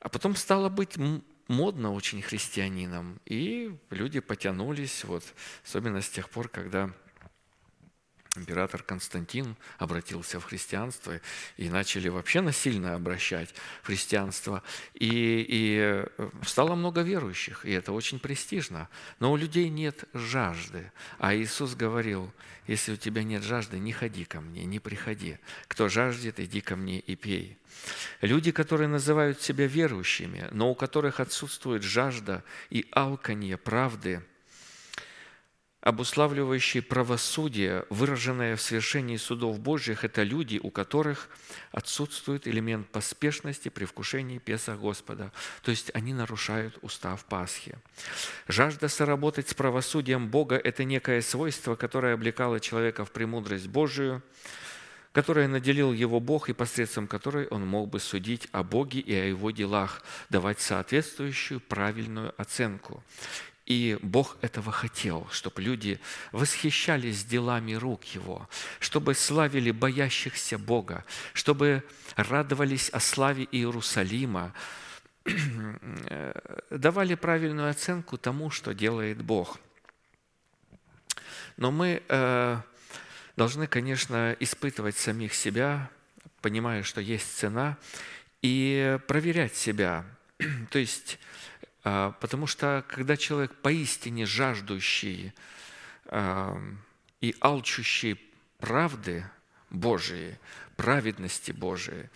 А 0.00 0.08
потом 0.08 0.36
стало 0.36 0.68
быть 0.68 0.96
модно 1.48 1.92
очень 1.92 2.22
христианинам, 2.22 3.20
и 3.24 3.74
люди 3.90 4.20
потянулись, 4.20 5.04
вот, 5.04 5.24
особенно 5.64 6.00
с 6.00 6.08
тех 6.08 6.28
пор, 6.28 6.48
когда 6.48 6.90
император 8.36 8.82
Константин 8.82 9.56
обратился 9.78 10.40
в 10.40 10.44
христианство 10.44 11.20
и 11.58 11.68
начали 11.68 12.08
вообще 12.08 12.40
насильно 12.40 12.94
обращать 12.94 13.54
в 13.82 13.86
христианство. 13.86 14.62
И, 14.94 15.44
и 15.46 15.78
э, 15.78 16.30
стало 16.46 16.74
много 16.74 17.02
верующих, 17.02 17.66
и 17.66 17.72
это 17.72 17.92
очень 17.92 18.18
престижно. 18.18 18.88
Но 19.20 19.32
у 19.32 19.36
людей 19.36 19.68
нет 19.68 20.04
жажды. 20.14 20.90
А 21.18 21.34
Иисус 21.34 21.74
говорил, 21.74 22.32
если 22.66 22.94
у 22.94 22.96
тебя 22.96 23.22
нет 23.22 23.42
жажды, 23.42 23.78
не 23.78 23.92
ходи 23.92 24.24
ко 24.24 24.40
мне, 24.40 24.64
не 24.64 24.78
приходи. 24.78 25.36
Кто 25.68 25.90
жаждет, 25.90 26.40
иди 26.40 26.62
ко 26.62 26.74
мне 26.74 27.00
и 27.00 27.16
пей. 27.16 27.58
Люди, 28.22 28.50
которые 28.50 28.88
называют 28.88 29.42
себя 29.42 29.66
верующими, 29.66 30.48
но 30.52 30.70
у 30.70 30.74
которых 30.74 31.20
отсутствует 31.20 31.82
жажда 31.82 32.44
и 32.70 32.86
алканье 32.92 33.58
правды– 33.58 34.22
обуславливающие 35.82 36.80
правосудие, 36.80 37.84
выраженное 37.90 38.56
в 38.56 38.62
совершении 38.62 39.16
судов 39.16 39.58
Божьих, 39.58 40.04
это 40.04 40.22
люди, 40.22 40.60
у 40.62 40.70
которых 40.70 41.28
отсутствует 41.72 42.46
элемент 42.46 42.86
поспешности 42.88 43.68
при 43.68 43.84
вкушении 43.84 44.38
Песа 44.38 44.76
Господа. 44.76 45.32
То 45.62 45.72
есть 45.72 45.90
они 45.92 46.14
нарушают 46.14 46.78
устав 46.82 47.24
Пасхи. 47.24 47.76
Жажда 48.46 48.88
соработать 48.88 49.48
с 49.48 49.54
правосудием 49.54 50.28
Бога– 50.28 50.56
это 50.64 50.84
некое 50.84 51.20
свойство, 51.20 51.74
которое 51.74 52.14
облекало 52.14 52.60
человека 52.60 53.04
в 53.04 53.10
премудрость 53.10 53.66
Божию, 53.66 54.22
которое 55.12 55.48
наделил 55.48 55.92
его 55.92 56.20
Бог 56.20 56.48
и 56.48 56.52
посредством 56.52 57.06
которой 57.06 57.46
он 57.48 57.66
мог 57.66 57.90
бы 57.90 57.98
судить 57.98 58.48
о 58.52 58.62
Боге 58.62 59.00
и 59.00 59.14
о 59.14 59.26
его 59.26 59.50
делах, 59.50 60.02
давать 60.30 60.60
соответствующую 60.60 61.60
правильную 61.60 62.32
оценку. 62.38 63.02
И 63.66 63.96
Бог 64.02 64.36
этого 64.40 64.72
хотел, 64.72 65.28
чтобы 65.30 65.62
люди 65.62 66.00
восхищались 66.32 67.24
делами 67.24 67.74
рук 67.74 68.04
Его, 68.04 68.48
чтобы 68.80 69.14
славили 69.14 69.70
боящихся 69.70 70.58
Бога, 70.58 71.04
чтобы 71.32 71.84
радовались 72.16 72.88
о 72.90 72.98
славе 72.98 73.46
Иерусалима, 73.52 74.52
давали 76.70 77.14
правильную 77.14 77.70
оценку 77.70 78.18
тому, 78.18 78.50
что 78.50 78.74
делает 78.74 79.22
Бог. 79.22 79.60
Но 81.56 81.70
мы 81.70 82.02
э, 82.08 82.60
должны, 83.36 83.68
конечно, 83.68 84.36
испытывать 84.40 84.96
самих 84.96 85.34
себя, 85.34 85.88
понимая, 86.40 86.82
что 86.82 87.00
есть 87.00 87.38
цена, 87.38 87.78
и 88.40 88.98
проверять 89.06 89.54
себя. 89.54 90.04
То 90.70 90.78
есть 90.80 91.20
потому 91.82 92.46
что 92.46 92.84
когда 92.88 93.16
человек 93.16 93.54
поистине 93.56 94.24
жаждущий 94.24 95.32
а, 96.06 96.56
и 97.20 97.34
алчущий 97.40 98.20
правды 98.58 99.24
Божией, 99.70 100.36
праведности 100.76 101.52
Божией, 101.52 102.08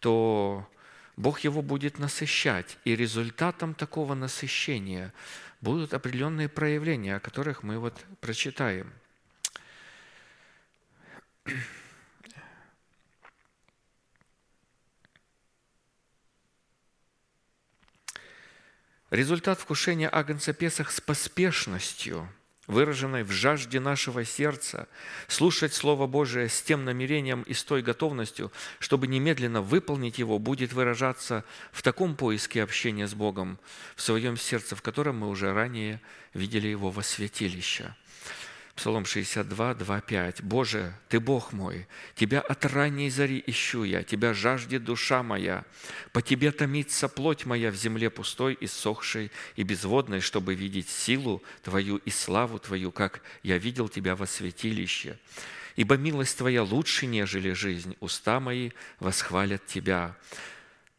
то 0.00 0.68
Бог 1.16 1.40
его 1.40 1.62
будет 1.62 1.98
насыщать. 1.98 2.78
И 2.84 2.96
результатом 2.96 3.74
такого 3.74 4.14
насыщения 4.14 5.12
будут 5.60 5.94
определенные 5.94 6.48
проявления, 6.48 7.16
о 7.16 7.20
которых 7.20 7.62
мы 7.62 7.78
вот 7.78 8.04
прочитаем. 8.20 8.92
Результат 19.10 19.58
вкушения 19.58 20.10
Агнца 20.12 20.52
Песах 20.52 20.90
с 20.90 21.00
поспешностью, 21.00 22.28
выраженной 22.66 23.22
в 23.22 23.30
жажде 23.30 23.80
нашего 23.80 24.22
сердца, 24.22 24.86
слушать 25.28 25.72
Слово 25.72 26.06
Божие 26.06 26.50
с 26.50 26.60
тем 26.60 26.84
намерением 26.84 27.40
и 27.42 27.54
с 27.54 27.64
той 27.64 27.80
готовностью, 27.80 28.52
чтобы 28.80 29.06
немедленно 29.06 29.62
выполнить 29.62 30.18
его, 30.18 30.38
будет 30.38 30.74
выражаться 30.74 31.44
в 31.72 31.80
таком 31.80 32.16
поиске 32.16 32.62
общения 32.62 33.08
с 33.08 33.14
Богом 33.14 33.58
в 33.96 34.02
своем 34.02 34.36
сердце, 34.36 34.76
в 34.76 34.82
котором 34.82 35.20
мы 35.20 35.30
уже 35.30 35.54
ранее 35.54 36.02
видели 36.34 36.68
его 36.68 36.90
во 36.90 37.02
святилище– 37.02 37.94
Псалом 38.78 39.06
62, 39.06 39.74
2, 39.74 40.00
5. 40.00 40.42
«Боже, 40.42 40.94
Ты 41.08 41.18
Бог 41.18 41.52
мой, 41.52 41.88
Тебя 42.14 42.40
от 42.40 42.64
ранней 42.64 43.10
зари 43.10 43.42
ищу 43.44 43.82
я, 43.82 44.04
Тебя 44.04 44.32
жаждет 44.32 44.84
душа 44.84 45.24
моя, 45.24 45.64
по 46.12 46.22
Тебе 46.22 46.52
томится 46.52 47.08
плоть 47.08 47.44
моя 47.44 47.72
в 47.72 47.74
земле 47.74 48.08
пустой, 48.08 48.56
иссохшей 48.60 49.32
и 49.56 49.64
безводной, 49.64 50.20
чтобы 50.20 50.54
видеть 50.54 50.88
силу 50.88 51.42
Твою 51.64 51.96
и 51.96 52.10
славу 52.10 52.60
Твою, 52.60 52.92
как 52.92 53.20
я 53.42 53.58
видел 53.58 53.88
Тебя 53.88 54.14
во 54.14 54.28
святилище. 54.28 55.18
Ибо 55.74 55.96
милость 55.96 56.38
Твоя 56.38 56.62
лучше, 56.62 57.06
нежели 57.06 57.54
жизнь, 57.54 57.96
уста 57.98 58.38
мои 58.38 58.70
восхвалят 59.00 59.66
Тебя. 59.66 60.16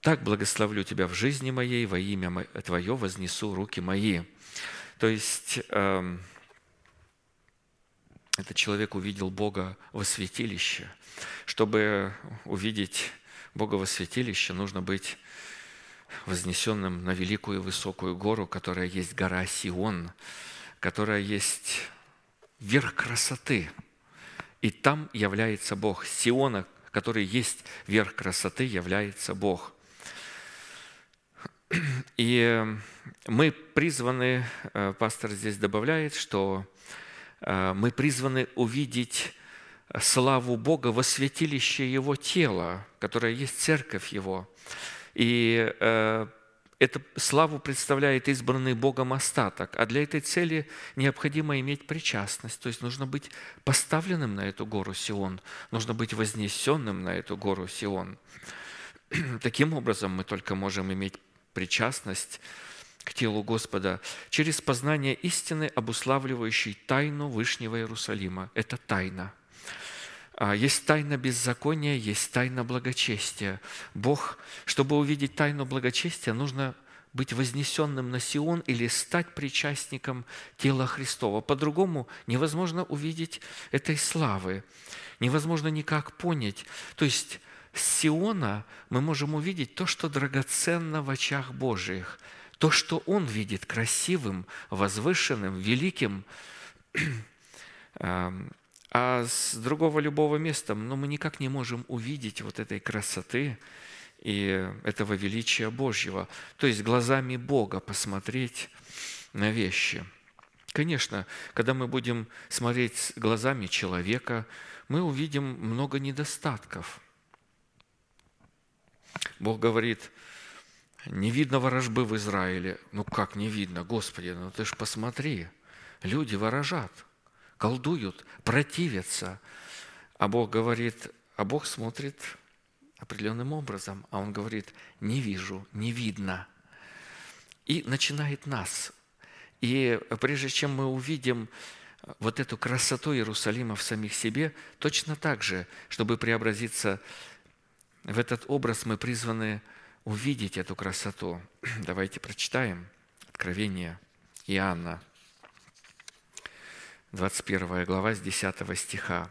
Так 0.02 0.22
благословлю 0.22 0.84
Тебя 0.84 1.08
в 1.08 1.14
жизни 1.14 1.52
моей, 1.52 1.86
во 1.86 1.98
имя 1.98 2.44
Твое 2.66 2.94
вознесу 2.98 3.56
руки 3.56 3.80
мои». 3.80 4.24
То 4.98 5.08
есть, 5.08 5.62
эм, 5.70 6.20
этот 8.40 8.56
человек 8.56 8.96
увидел 8.96 9.30
Бога 9.30 9.78
во 9.92 10.06
святилище. 10.06 10.90
Чтобы 11.46 12.14
увидеть 12.46 13.12
Бога 13.54 13.76
во 13.76 13.86
святилище, 13.86 14.54
нужно 14.54 14.82
быть 14.82 15.18
вознесенным 16.26 17.04
на 17.04 17.12
великую 17.12 17.60
и 17.60 17.62
высокую 17.62 18.16
гору, 18.16 18.48
которая 18.48 18.86
есть 18.86 19.14
гора 19.14 19.46
Сион, 19.46 20.12
которая 20.80 21.20
есть 21.20 21.82
верх 22.62 22.96
красоты. 22.96 23.70
И 24.62 24.72
там 24.72 25.10
является 25.12 25.76
Бог. 25.76 26.06
Сиона, 26.06 26.66
который 26.92 27.26
есть 27.26 27.66
верх 27.88 28.16
красоты, 28.16 28.64
является 28.64 29.36
Бог. 29.36 29.74
И 32.16 32.66
мы 33.28 33.52
призваны, 33.52 34.46
э, 34.74 34.94
пастор 34.98 35.32
здесь 35.32 35.58
добавляет, 35.58 36.16
что 36.16 36.66
мы 37.42 37.92
призваны 37.92 38.48
увидеть 38.56 39.34
славу 40.00 40.56
Бога 40.58 40.88
во 40.88 41.04
святилище 41.04 41.92
Его 41.92 42.16
тела, 42.16 42.86
которое 43.00 43.34
есть 43.34 43.60
церковь 43.60 44.10
Его. 44.10 44.48
И 45.16 45.74
э, 45.80 46.28
эту 46.80 47.02
славу 47.16 47.60
представляет 47.60 48.28
избранный 48.30 48.74
Богом 48.74 49.14
остаток. 49.14 49.76
А 49.78 49.86
для 49.86 50.04
этой 50.04 50.22
цели 50.22 50.70
необходимо 50.96 51.60
иметь 51.60 51.88
причастность. 51.88 52.60
То 52.60 52.68
есть 52.68 52.82
нужно 52.82 53.08
быть 53.08 53.32
поставленным 53.64 54.36
на 54.36 54.42
эту 54.42 54.66
гору 54.66 54.94
Сион, 54.94 55.42
нужно 55.72 55.94
быть 55.94 56.14
вознесенным 56.14 57.04
на 57.04 57.16
эту 57.16 57.36
гору 57.36 57.68
Сион. 57.68 58.18
Таким 59.42 59.74
образом 59.74 60.12
мы 60.12 60.24
только 60.24 60.56
можем 60.56 60.94
иметь 60.94 61.16
причастность 61.54 62.40
к 63.10 63.14
телу 63.16 63.42
Господа 63.42 64.00
через 64.30 64.62
познание 64.62 65.16
истины, 65.16 65.72
обуславливающей 65.76 66.78
тайну 66.86 67.28
Вышнего 67.28 67.76
Иерусалима. 67.76 68.52
Это 68.54 68.78
тайна. 68.78 69.34
А, 70.36 70.56
есть 70.56 70.86
тайна 70.86 71.18
беззакония, 71.18 71.96
есть 71.96 72.32
тайна 72.32 72.64
благочестия. 72.64 73.60
Бог, 73.96 74.38
чтобы 74.66 74.96
увидеть 74.96 75.36
тайну 75.36 75.66
благочестия, 75.66 76.36
нужно 76.36 76.76
быть 77.14 77.34
вознесенным 77.34 78.12
на 78.12 78.20
Сион 78.20 78.60
или 78.68 78.88
стать 78.88 79.34
причастником 79.34 80.24
тела 80.58 80.86
Христова. 80.86 81.42
По-другому 81.42 82.08
невозможно 82.28 82.84
увидеть 82.84 83.42
этой 83.72 83.98
славы, 83.98 84.64
невозможно 85.20 85.70
никак 85.70 86.16
понять. 86.16 86.64
То 86.96 87.06
есть 87.06 87.40
с 87.74 87.82
Сиона 87.82 88.66
мы 88.92 89.02
можем 89.02 89.34
увидеть 89.34 89.74
то, 89.74 89.88
что 89.88 90.10
драгоценно 90.10 91.02
в 91.02 91.10
очах 91.10 91.54
Божиих– 91.54 92.20
то, 92.60 92.70
что 92.72 93.02
он 93.06 93.26
видит 93.26 93.66
красивым, 93.66 94.46
возвышенным, 94.70 95.58
великим, 95.60 96.26
а 98.00 99.26
с 99.26 99.56
другого 99.56 100.00
любого 100.00 100.38
места 100.38 100.76
но 100.76 100.84
ну, 100.84 100.96
мы 100.98 101.08
никак 101.08 101.40
не 101.40 101.48
можем 101.48 101.86
увидеть 101.88 102.42
вот 102.42 102.60
этой 102.60 102.80
красоты 102.80 103.58
и 104.22 104.70
этого 104.84 105.14
величия 105.14 105.70
Божьего. 105.70 106.28
То 106.58 106.68
есть 106.68 106.84
глазами 106.84 107.38
Бога 107.38 107.80
посмотреть 107.80 108.70
на 109.32 109.52
вещи. 109.52 110.04
Конечно, 110.74 111.26
когда 111.54 111.74
мы 111.74 111.88
будем 111.88 112.28
смотреть 112.50 113.14
глазами 113.16 113.68
человека, 113.68 114.46
мы 114.90 115.02
увидим 115.02 115.44
много 115.44 116.00
недостатков. 116.00 117.00
Бог 119.40 119.60
говорит– 119.60 120.12
не 121.06 121.32
видно 121.32 121.60
ворожбы 121.60 122.06
в 122.06 122.16
Израиле. 122.16 122.80
Ну 122.92 123.04
как 123.04 123.36
не 123.36 123.48
видно, 123.48 123.84
Господи, 123.84 124.30
ну 124.30 124.52
ты 124.52 124.66
ж 124.66 124.76
посмотри. 124.76 125.48
Люди 126.04 126.36
ворожат, 126.36 126.92
колдуют, 127.58 128.26
противятся. 128.44 129.40
А 130.18 130.28
Бог 130.28 130.50
говорит, 130.50 131.10
а 131.36 131.46
Бог 131.46 131.66
смотрит 131.66 132.22
определенным 132.98 133.54
образом. 133.54 134.06
А 134.12 134.20
Он 134.20 134.34
говорит, 134.34 134.74
не 135.00 135.22
вижу, 135.22 135.66
не 135.74 135.92
видно. 135.92 136.48
И 137.66 137.84
начинает 137.84 138.46
нас. 138.46 138.92
И 139.62 140.00
прежде 140.20 140.50
чем 140.50 140.74
мы 140.74 140.86
увидим 140.86 141.50
вот 142.20 142.40
эту 142.40 142.58
красоту 142.58 143.14
Иерусалима 143.14 143.76
в 143.76 143.82
самих 143.82 144.14
себе, 144.14 144.54
точно 144.80 145.16
так 145.16 145.44
же, 145.44 145.68
чтобы 145.90 146.18
преобразиться 146.18 147.02
в 148.04 148.18
этот 148.18 148.46
образ, 148.48 148.86
мы 148.86 148.98
призваны 148.98 149.62
увидеть 150.06 150.58
эту 150.58 150.76
красоту. 150.76 151.42
Давайте 151.86 152.20
прочитаем 152.20 152.88
Откровение 153.30 154.00
Иоанна, 154.48 155.02
21 157.12 157.86
глава 157.86 158.14
с 158.14 158.20
10 158.20 158.78
стиха. 158.78 159.30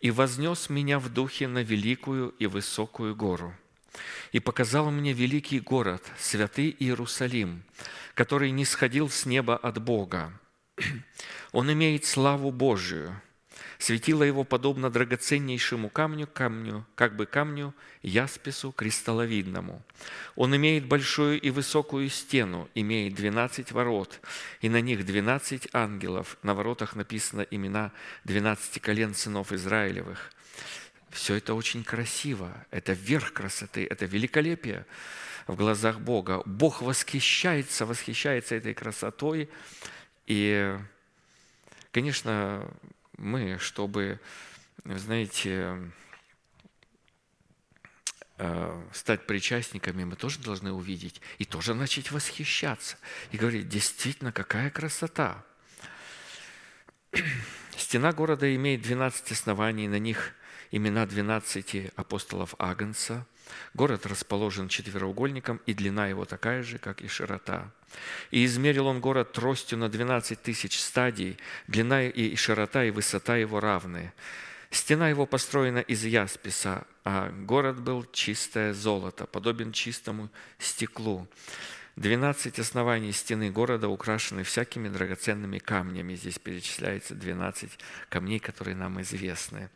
«И 0.00 0.10
вознес 0.10 0.68
меня 0.68 0.98
в 0.98 1.08
духе 1.12 1.46
на 1.46 1.62
великую 1.62 2.30
и 2.38 2.46
высокую 2.46 3.14
гору, 3.14 3.54
и 4.32 4.40
показал 4.40 4.90
мне 4.90 5.12
великий 5.12 5.60
город, 5.60 6.02
святый 6.18 6.74
Иерусалим, 6.78 7.62
который 8.14 8.50
не 8.50 8.64
сходил 8.64 9.10
с 9.10 9.26
неба 9.26 9.56
от 9.56 9.80
Бога. 9.80 10.32
Он 11.52 11.72
имеет 11.72 12.04
славу 12.04 12.50
Божию, 12.50 13.20
Светило 13.80 14.22
его 14.22 14.44
подобно 14.44 14.90
драгоценнейшему 14.90 15.88
камню, 15.88 16.26
камню, 16.26 16.86
как 16.96 17.16
бы 17.16 17.24
камню 17.24 17.74
яспису 18.02 18.72
кристалловидному. 18.72 19.82
Он 20.36 20.54
имеет 20.54 20.84
большую 20.84 21.40
и 21.40 21.48
высокую 21.48 22.10
стену, 22.10 22.68
имеет 22.74 23.14
двенадцать 23.14 23.72
ворот, 23.72 24.20
и 24.60 24.68
на 24.68 24.82
них 24.82 25.06
двенадцать 25.06 25.66
ангелов. 25.72 26.36
На 26.42 26.52
воротах 26.52 26.94
написано 26.94 27.40
имена 27.50 27.90
двенадцати 28.24 28.80
колен 28.80 29.14
сынов 29.14 29.50
Израилевых. 29.50 30.30
Все 31.08 31.36
это 31.36 31.54
очень 31.54 31.82
красиво, 31.82 32.52
это 32.70 32.92
верх 32.92 33.32
красоты, 33.32 33.86
это 33.88 34.04
великолепие 34.04 34.84
в 35.46 35.56
глазах 35.56 36.00
Бога. 36.00 36.42
Бог 36.44 36.82
восхищается, 36.82 37.86
восхищается 37.86 38.56
этой 38.56 38.74
красотой. 38.74 39.48
И, 40.26 40.76
конечно, 41.92 42.70
мы, 43.20 43.58
чтобы, 43.58 44.20
знаете, 44.84 45.92
э, 48.38 48.82
стать 48.92 49.26
причастниками, 49.26 50.04
мы 50.04 50.16
тоже 50.16 50.40
должны 50.40 50.72
увидеть 50.72 51.20
и 51.38 51.44
тоже 51.44 51.74
начать 51.74 52.10
восхищаться. 52.10 52.96
И 53.30 53.36
говорить, 53.36 53.68
действительно, 53.68 54.32
какая 54.32 54.70
красота. 54.70 55.44
Стена 57.76 58.12
города 58.12 58.52
имеет 58.54 58.82
12 58.82 59.32
оснований, 59.32 59.88
на 59.88 59.98
них 59.98 60.32
имена 60.70 61.06
12 61.06 61.92
апостолов 61.96 62.54
Агнца– 62.58 63.26
Город 63.74 64.06
расположен 64.06 64.68
четвероугольником, 64.68 65.60
и 65.66 65.74
длина 65.74 66.06
его 66.06 66.24
такая 66.24 66.62
же, 66.62 66.78
как 66.78 67.02
и 67.02 67.08
широта. 67.08 67.70
И 68.30 68.44
измерил 68.44 68.86
он 68.86 69.00
город 69.00 69.32
тростью 69.32 69.78
на 69.78 69.88
12 69.88 70.40
тысяч 70.42 70.80
стадий, 70.80 71.38
длина 71.66 72.04
и 72.04 72.36
широта 72.36 72.84
и 72.84 72.90
высота 72.90 73.36
его 73.36 73.60
равны. 73.60 74.12
Стена 74.70 75.08
его 75.08 75.26
построена 75.26 75.80
из 75.80 76.04
ясписа, 76.04 76.86
а 77.04 77.30
город 77.30 77.80
был 77.80 78.06
чистое 78.12 78.72
золото, 78.72 79.26
подобен 79.26 79.72
чистому 79.72 80.30
стеклу. 80.58 81.28
Двенадцать 81.96 82.58
оснований 82.58 83.12
стены 83.12 83.50
города 83.50 83.88
украшены 83.88 84.44
всякими 84.44 84.88
драгоценными 84.88 85.58
камнями. 85.58 86.14
Здесь 86.14 86.38
перечисляется 86.38 87.14
двенадцать 87.14 87.78
камней, 88.08 88.38
которые 88.38 88.76
нам 88.76 89.02
известны. 89.02 89.70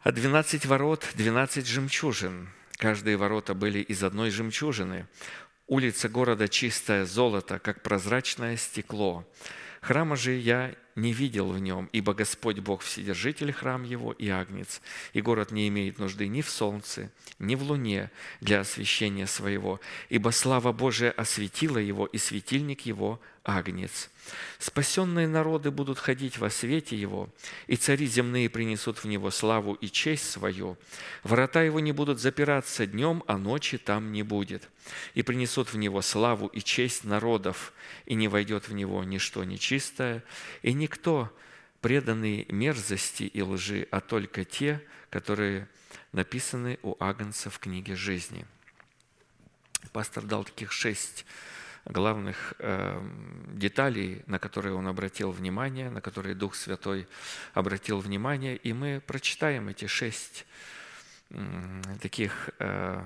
А 0.00 0.10
двенадцать 0.10 0.66
ворот, 0.66 1.08
двенадцать 1.14 1.66
жемчужин. 1.66 2.48
Каждые 2.76 3.16
ворота 3.16 3.54
были 3.54 3.78
из 3.78 4.02
одной 4.02 4.30
жемчужины. 4.30 5.06
Улица 5.72 6.10
города 6.10 6.48
чистое 6.48 7.06
золото, 7.06 7.58
как 7.58 7.82
прозрачное 7.82 8.58
стекло. 8.58 9.24
Храма 9.80 10.16
же 10.16 10.32
я 10.32 10.74
не 10.96 11.14
видел 11.14 11.50
в 11.50 11.58
нем, 11.60 11.88
ибо 11.92 12.12
Господь 12.12 12.58
Бог 12.58 12.82
Вседержитель 12.82 13.54
храм 13.54 13.82
его 13.82 14.12
и 14.12 14.28
агнец, 14.28 14.82
и 15.14 15.22
город 15.22 15.50
не 15.50 15.68
имеет 15.68 15.98
нужды 15.98 16.28
ни 16.28 16.42
в 16.42 16.50
солнце, 16.50 17.10
ни 17.38 17.54
в 17.54 17.62
луне 17.62 18.10
для 18.42 18.60
освещения 18.60 19.26
своего, 19.26 19.80
ибо 20.10 20.28
слава 20.28 20.72
Божия 20.72 21.10
осветила 21.10 21.78
его, 21.78 22.04
и 22.04 22.18
светильник 22.18 22.82
его– 22.82 23.18
агнец. 23.42 24.10
Спасенные 24.58 25.26
народы 25.26 25.70
будут 25.70 25.98
ходить 25.98 26.38
во 26.38 26.48
свете 26.48 26.96
его, 26.96 27.28
и 27.66 27.76
цари 27.76 28.06
земные 28.06 28.48
принесут 28.48 28.98
в 28.98 29.06
него 29.06 29.30
славу 29.30 29.74
и 29.74 29.88
честь 29.88 30.30
свою. 30.30 30.76
Ворота 31.22 31.60
его 31.60 31.80
не 31.80 31.92
будут 31.92 32.20
запираться 32.20 32.86
днем, 32.86 33.24
а 33.26 33.38
ночи 33.38 33.78
там 33.78 34.12
не 34.12 34.22
будет. 34.22 34.68
И 35.14 35.22
принесут 35.22 35.72
в 35.72 35.76
него 35.76 36.00
славу 36.02 36.46
и 36.46 36.60
честь 36.60 37.04
народов, 37.04 37.72
и 38.06 38.14
не 38.14 38.28
войдет 38.28 38.68
в 38.68 38.74
него 38.74 39.02
ничто 39.04 39.42
нечистое, 39.44 40.22
и 40.62 40.72
никто, 40.72 41.32
преданный 41.80 42.46
мерзости 42.48 43.24
и 43.24 43.42
лжи, 43.42 43.88
а 43.90 44.00
только 44.00 44.44
те, 44.44 44.80
которые 45.10 45.68
написаны 46.12 46.78
у 46.82 46.96
Агнца 47.00 47.50
в 47.50 47.58
книге 47.58 47.96
жизни. 47.96 48.46
Пастор 49.92 50.24
дал 50.24 50.44
таких 50.44 50.70
шесть 50.70 51.26
главных 51.84 52.54
э, 52.58 53.00
деталей, 53.54 54.22
на 54.26 54.38
которые 54.38 54.74
он 54.74 54.86
обратил 54.86 55.30
внимание, 55.30 55.90
на 55.90 56.00
которые 56.00 56.34
Дух 56.34 56.54
Святой 56.54 57.06
обратил 57.54 57.98
внимание, 57.98 58.56
и 58.56 58.72
мы 58.72 59.02
прочитаем 59.06 59.68
эти 59.68 59.86
шесть 59.86 60.46
таких 62.00 62.50
э, 62.58 63.02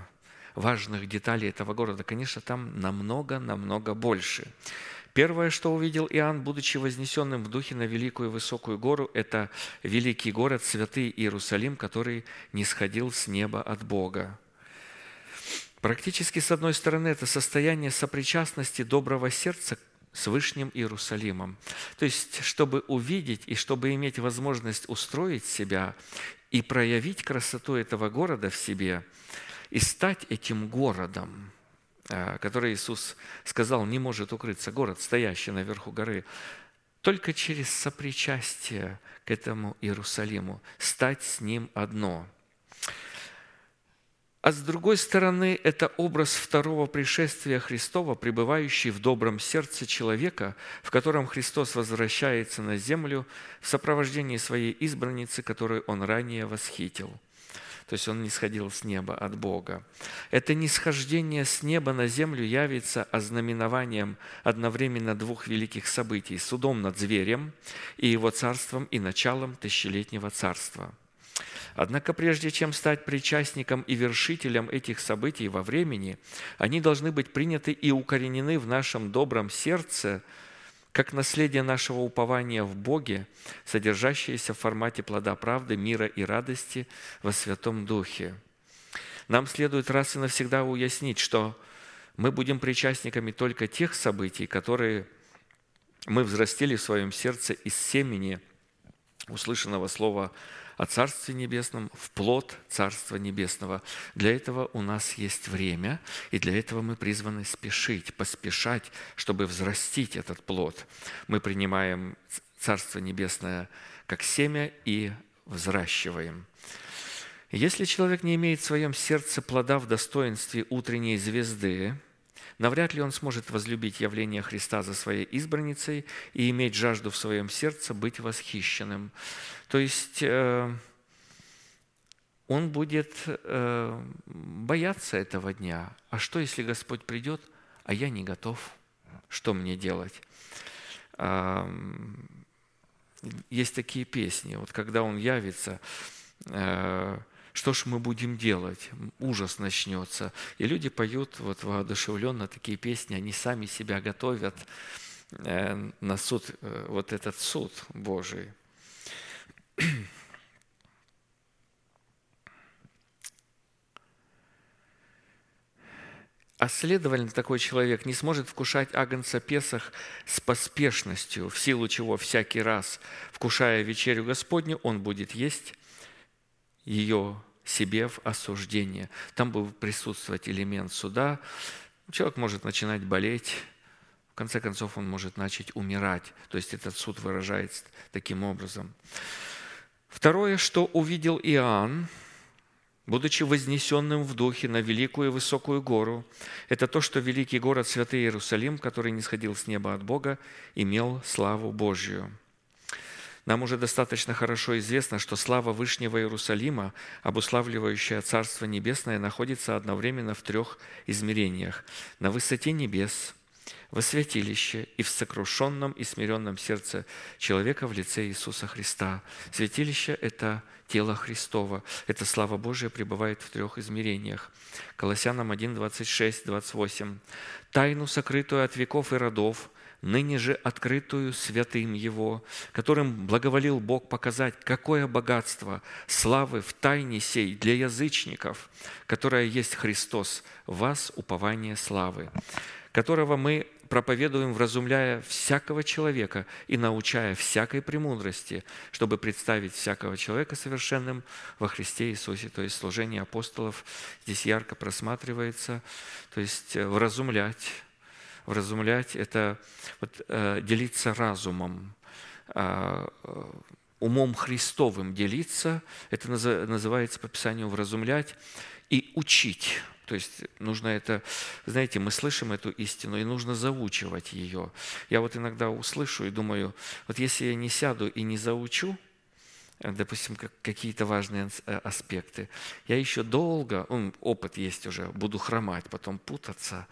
важных 0.54 1.08
деталей 1.08 1.48
этого 1.48 1.74
города. 1.74 2.02
Конечно, 2.02 2.40
там 2.42 2.80
намного-намного 2.80 3.94
больше. 3.94 4.48
Первое, 5.12 5.48
что 5.48 5.74
увидел 5.74 6.06
Иоанн, 6.10 6.42
будучи 6.42 6.76
вознесенным 6.76 7.42
в 7.42 7.48
духе 7.48 7.74
на 7.74 7.84
великую 7.84 8.30
высокую 8.30 8.78
гору, 8.78 9.10
это 9.14 9.48
великий 9.82 10.30
город, 10.30 10.62
святый 10.62 11.10
Иерусалим, 11.16 11.76
который 11.76 12.24
не 12.52 12.64
сходил 12.64 13.10
с 13.10 13.26
неба 13.26 13.62
от 13.62 13.82
Бога. 13.82 14.38
Практически, 15.86 16.38
с 16.38 16.50
одной 16.50 16.74
стороны, 16.74 17.08
это 17.08 17.26
состояние 17.26 17.90
сопричастности 17.90 18.82
доброго 18.82 19.30
сердца 19.30 19.78
с 20.12 20.26
Вышним 20.26 20.70
Иерусалимом. 20.74 21.56
То 21.98 22.04
есть, 22.04 22.42
чтобы 22.42 22.80
увидеть 22.88 23.42
и 23.46 23.54
чтобы 23.54 23.94
иметь 23.94 24.18
возможность 24.18 24.88
устроить 24.88 25.44
себя 25.44 25.94
и 26.50 26.62
проявить 26.62 27.22
красоту 27.22 27.74
этого 27.74 28.08
города 28.08 28.50
в 28.50 28.56
себе, 28.56 29.04
и 29.70 29.78
стать 29.78 30.26
этим 30.28 30.68
городом– 30.68 31.50
Э, 32.08 32.38
который 32.38 32.72
Иисус 32.72 33.16
сказал, 33.44 33.84
не 33.84 33.98
может 33.98 34.32
укрыться 34.32 34.70
город, 34.70 35.00
стоящий 35.00 35.50
наверху 35.50 35.90
горы, 35.90 36.24
только 37.00 37.32
через 37.32 37.68
сопричастие 37.68 39.00
к 39.24 39.30
этому 39.32 39.76
Иерусалиму, 39.80 40.60
стать 40.78 41.22
с 41.24 41.40
ним 41.40 41.68
одно. 41.74 42.26
А 44.46 44.52
с 44.52 44.58
другой 44.58 44.96
стороны, 44.96 45.58
это 45.64 45.88
образ 45.96 46.36
второго 46.36 46.86
пришествия 46.86 47.58
Христова, 47.58 48.14
пребывающий 48.14 48.90
в 48.90 49.00
добром 49.00 49.40
сердце 49.40 49.86
человека, 49.86 50.54
в 50.84 50.92
котором 50.92 51.26
Христос 51.26 51.74
возвращается 51.74 52.62
на 52.62 52.76
землю 52.76 53.26
в 53.60 53.66
сопровождении 53.66 54.36
своей 54.36 54.76
избранницы, 54.78 55.42
которую 55.42 55.82
Он 55.88 56.04
ранее 56.04 56.46
восхитил– 56.46 57.10
то 57.88 57.92
есть 57.92 58.08
он 58.08 58.24
не 58.24 58.30
сходил 58.30 58.68
с 58.68 58.82
неба 58.82 59.14
от 59.14 59.36
Бога. 59.36 59.84
Это 60.32 60.54
нисхождение 60.54 61.44
с 61.44 61.62
неба 61.62 61.92
на 61.92 62.08
землю 62.08 62.42
явится 62.44 63.04
ознаменованием 63.04 64.16
одновременно 64.42 65.14
двух 65.14 65.46
великих 65.46 65.86
событий– 65.86 66.36
судом 66.38 66.82
над 66.82 66.98
зверем 66.98 67.52
и 67.96 68.08
его 68.08 68.30
царством 68.30 68.88
и 68.90 68.98
началом 68.98 69.54
тысячелетнего 69.54 70.30
царства. 70.30 70.92
Однако 71.76 72.12
прежде 72.12 72.50
чем 72.50 72.72
стать 72.72 73.04
причастником 73.04 73.82
и 73.82 73.94
вершителем 73.94 74.68
этих 74.68 74.98
событий 74.98 75.48
во 75.48 75.62
времени, 75.62 76.18
они 76.58 76.80
должны 76.80 77.12
быть 77.12 77.32
приняты 77.32 77.70
и 77.70 77.90
укоренены 77.92 78.58
в 78.58 78.66
нашем 78.66 79.12
добром 79.12 79.50
сердце– 79.50 80.22
как 80.96 81.12
наследие 81.12 81.62
нашего 81.62 81.98
упования 81.98 82.64
в 82.64 82.74
Боге, 82.74 83.26
содержащееся 83.66 84.54
в 84.54 84.58
формате 84.58 85.02
плода 85.02 85.34
правды, 85.34 85.76
мира 85.76 86.06
и 86.06 86.22
радости 86.22 86.88
во 87.22 87.32
Святом 87.32 87.84
Духе. 87.84 88.34
Нам 89.28 89.46
следует 89.46 89.90
раз 89.90 90.16
и 90.16 90.18
навсегда 90.18 90.64
уяснить, 90.64 91.18
что 91.18 91.54
мы 92.16 92.32
будем 92.32 92.58
причастниками 92.58 93.30
только 93.30 93.66
тех 93.66 93.94
событий, 93.94 94.46
которые 94.46 95.06
мы 96.06 96.24
взрастили 96.24 96.76
в 96.76 96.80
своем 96.80 97.12
сердце 97.12 97.52
из 97.52 97.76
семени 97.76 98.40
услышанного 99.28 99.88
слова 99.88 100.32
о 100.76 100.86
Царстве 100.86 101.34
Небесном 101.34 101.90
в 101.94 102.10
плод 102.10 102.56
Царства 102.68 103.16
Небесного. 103.16 103.82
Для 104.14 104.34
этого 104.34 104.70
у 104.72 104.82
нас 104.82 105.14
есть 105.14 105.48
время, 105.48 106.00
и 106.30 106.38
для 106.38 106.58
этого 106.58 106.82
мы 106.82 106.96
призваны 106.96 107.44
спешить, 107.44 108.14
поспешать, 108.14 108.92
чтобы 109.14 109.46
взрастить 109.46 110.16
этот 110.16 110.42
плод. 110.42 110.86
Мы 111.28 111.40
принимаем 111.40 112.16
Царство 112.58 112.98
Небесное 112.98 113.68
как 114.06 114.22
семя 114.22 114.72
и 114.84 115.12
взращиваем. 115.46 116.46
Если 117.50 117.84
человек 117.84 118.22
не 118.22 118.34
имеет 118.34 118.60
в 118.60 118.64
своем 118.64 118.92
сердце 118.92 119.40
плода 119.40 119.78
в 119.78 119.86
достоинстве 119.86 120.66
утренней 120.68 121.16
звезды, 121.16 121.94
навряд 122.58 122.94
ли 122.94 123.02
он 123.02 123.12
сможет 123.12 123.50
возлюбить 123.50 124.00
явление 124.00 124.42
Христа 124.42 124.82
за 124.82 124.94
своей 124.94 125.28
избранницей 125.30 126.06
и 126.32 126.50
иметь 126.50 126.74
жажду 126.74 127.10
в 127.10 127.16
своем 127.16 127.48
сердце 127.48 127.94
быть 127.94 128.20
восхищенным. 128.20 129.10
То 129.68 129.78
есть 129.78 130.22
э, 130.22 130.74
он 132.48 132.68
будет 132.70 133.14
э, 133.26 134.02
бояться 134.26 135.16
этого 135.16 135.52
дня. 135.52 135.94
А 136.10 136.18
что, 136.18 136.38
если 136.38 136.62
Господь 136.62 137.04
придет, 137.04 137.40
а 137.84 137.92
я 137.92 138.08
не 138.08 138.24
готов? 138.24 138.72
Что 139.28 139.54
мне 139.54 139.76
делать? 139.76 140.20
Есть 143.50 143.74
такие 143.74 144.04
песни. 144.04 144.56
Вот 144.56 144.72
когда 144.72 145.02
Он 145.02 145.16
явится, 145.16 145.80
э, 146.46 147.18
что 147.56 147.72
ж 147.72 147.86
мы 147.86 147.98
будем 147.98 148.36
делать? 148.36 148.90
Ужас 149.18 149.58
начнется. 149.58 150.30
И 150.58 150.66
люди 150.66 150.90
поют 150.90 151.40
вот 151.40 151.64
воодушевленно 151.64 152.48
такие 152.48 152.76
песни, 152.76 153.14
они 153.14 153.32
сами 153.32 153.64
себя 153.64 153.98
готовят 154.02 154.54
э, 155.30 155.90
на 156.02 156.16
суд, 156.18 156.50
э, 156.60 156.86
вот 156.88 157.14
этот 157.14 157.38
суд 157.38 157.72
Божий. 157.94 158.52
А 166.58 166.68
следовательно, 166.68 167.30
такой 167.30 167.58
человек 167.58 168.06
не 168.06 168.14
сможет 168.14 168.48
вкушать 168.48 168.94
агнца 168.94 169.40
Песах 169.40 169.92
с 170.24 170.40
поспешностью, 170.40 171.50
в 171.50 171.58
силу 171.58 171.86
чего 171.86 172.16
всякий 172.16 172.62
раз, 172.62 172.98
вкушая 173.30 173.82
вечерю 173.82 174.24
Господню, 174.24 174.80
он 174.82 175.02
будет 175.02 175.32
есть 175.32 175.74
ее 176.86 177.36
себе 177.66 178.08
в 178.08 178.20
осуждение. 178.24 179.10
Там 179.34 179.50
будет 179.50 179.76
присутствовать 179.76 180.48
элемент 180.48 180.92
суда. 180.92 181.38
Человек 182.10 182.36
может 182.36 182.64
начинать 182.64 183.02
болеть, 183.02 183.56
в 184.30 184.34
конце 184.36 184.60
концов 184.60 184.98
он 184.98 185.08
может 185.08 185.36
начать 185.36 185.74
умирать. 185.74 186.34
То 186.50 186.56
есть 186.56 186.74
этот 186.74 186.96
суд 186.96 187.20
выражается 187.20 187.84
таким 188.12 188.44
образом. 188.44 188.92
Второе, 190.08 190.56
что 190.58 190.84
увидел 190.92 191.40
Иоанн, 191.42 192.06
будучи 193.06 193.44
вознесенным 193.44 194.24
в 194.24 194.34
духе 194.34 194.68
на 194.68 194.80
великую 194.82 195.28
и 195.28 195.32
высокую 195.32 195.80
гору. 195.80 196.24
Это 196.68 196.86
то, 196.86 197.00
что 197.00 197.18
великий 197.18 197.58
город 197.58 197.88
Святый 197.88 198.20
Иерусалим, 198.20 198.78
который 198.78 199.10
не 199.10 199.22
сходил 199.22 199.56
с 199.56 199.66
неба 199.66 199.94
от 199.94 200.02
Бога, 200.02 200.38
имел 200.74 201.22
славу 201.24 201.72
Божью. 201.72 202.30
Нам 203.46 203.62
уже 203.62 203.78
достаточно 203.78 204.34
хорошо 204.34 204.78
известно, 204.78 205.18
что 205.18 205.36
слава 205.36 205.72
Вышнего 205.72 206.18
Иерусалима, 206.18 206.92
обуславливающая 207.22 208.20
Царство 208.20 208.64
Небесное, 208.66 209.18
находится 209.18 209.76
одновременно 209.76 210.34
в 210.34 210.42
трех 210.42 210.78
измерениях. 211.06 211.84
На 212.18 212.30
высоте 212.30 212.72
небес– 212.72 213.34
во 213.90 214.02
святилище 214.02 214.88
и 214.96 215.02
в 215.02 215.08
сокрушенном 215.08 215.92
и 215.92 216.04
смиренном 216.04 216.58
сердце 216.58 217.04
человека 217.38 217.86
в 217.86 217.92
лице 217.92 218.26
Иисуса 218.26 218.66
Христа. 218.66 219.22
Святилище– 219.52 220.12
это 220.20 220.62
тело 220.88 221.14
Христова. 221.14 221.82
Это 222.06 222.24
слава 222.24 222.56
Божия 222.56 222.90
пребывает 222.90 223.42
в 223.42 223.50
трех 223.50 223.78
измерениях. 223.78 224.52
Колоссянам 224.96 225.50
1, 225.50 225.74
26, 225.74 226.46
28. 226.46 227.18
«Тайну, 227.72 228.06
сокрытую 228.06 228.64
от 228.64 228.76
веков 228.76 229.12
и 229.12 229.16
родов, 229.16 229.70
ныне 230.06 230.38
же 230.38 230.54
открытую 230.54 231.32
святым 231.32 231.92
Его, 231.92 232.42
которым 232.72 233.26
благоволил 233.26 233.80
Бог 233.80 234.08
показать, 234.08 234.54
какое 234.62 235.06
богатство 235.06 235.82
славы 236.06 236.60
в 236.62 236.72
тайне 236.72 237.20
сей 237.20 237.54
для 237.54 237.74
язычников, 237.74 238.70
которая 239.06 239.44
есть 239.44 239.74
Христос, 239.74 240.44
вас 240.66 241.12
упование 241.16 241.76
славы, 241.76 242.30
которого 242.92 243.36
мы 243.36 243.66
проповедуем, 243.88 244.52
вразумляя 244.52 245.20
всякого 245.22 245.82
человека 245.82 246.46
и 246.66 246.76
научая 246.76 247.34
всякой 247.34 247.82
премудрости, 247.82 248.64
чтобы 248.90 249.18
представить 249.18 249.74
всякого 249.74 250.16
человека 250.16 250.56
совершенным 250.56 251.22
во 251.58 251.68
Христе 251.68 252.10
Иисусе. 252.10 252.48
То 252.48 252.62
есть 252.62 252.76
служение 252.76 253.22
апостолов 253.22 253.84
здесь 254.24 254.46
ярко 254.46 254.74
просматривается, 254.74 255.82
то 256.34 256.40
есть 256.40 256.76
э, 256.76 256.86
вразумлять. 256.86 257.84
Вразумлять– 258.46 259.16
это 259.16 259.58
вот, 260.00 260.20
э, 260.28 260.60
делиться 260.62 261.12
разумом, 261.14 261.94
а, 262.48 263.08
э, 263.24 263.42
умом 264.00 264.34
Христовым 264.34 265.14
делиться, 265.14 265.82
это 266.10 266.30
называется 266.30 267.18
по 267.18 267.28
Писанию 267.28 267.68
вразумлять 267.68 268.34
и 268.90 269.12
учить– 269.14 269.80
то 270.06 270.14
есть 270.14 270.44
нужно 270.60 270.86
это, 270.86 271.20
знаете, 271.66 271.98
мы 271.98 272.12
слышим 272.12 272.52
эту 272.52 272.70
истину, 272.70 273.16
и 273.16 273.24
нужно 273.24 273.56
заучивать 273.56 274.32
ее. 274.32 274.70
Я 275.10 275.20
вот 275.20 275.36
иногда 275.36 275.68
услышу 275.68 276.24
и 276.24 276.30
думаю, 276.30 276.76
вот 277.08 277.18
если 277.18 277.46
я 277.46 277.56
не 277.56 277.68
сяду 277.68 278.06
и 278.06 278.22
не 278.22 278.36
заучу, 278.38 278.96
Э, 278.96 279.05
допустим, 279.80 280.36
как 280.36 280.52
какие-то 280.62 281.04
важные 281.04 281.50
э, 281.66 281.78
аспекты. 281.84 282.48
Я 282.86 282.98
еще 282.98 283.22
долго, 283.22 283.86
ну, 283.88 284.12
опыт 284.20 284.56
есть 284.56 284.86
уже, 284.86 285.06
буду 285.08 285.38
хромать, 285.38 285.84
потом 285.90 286.18
путаться. 286.18 286.86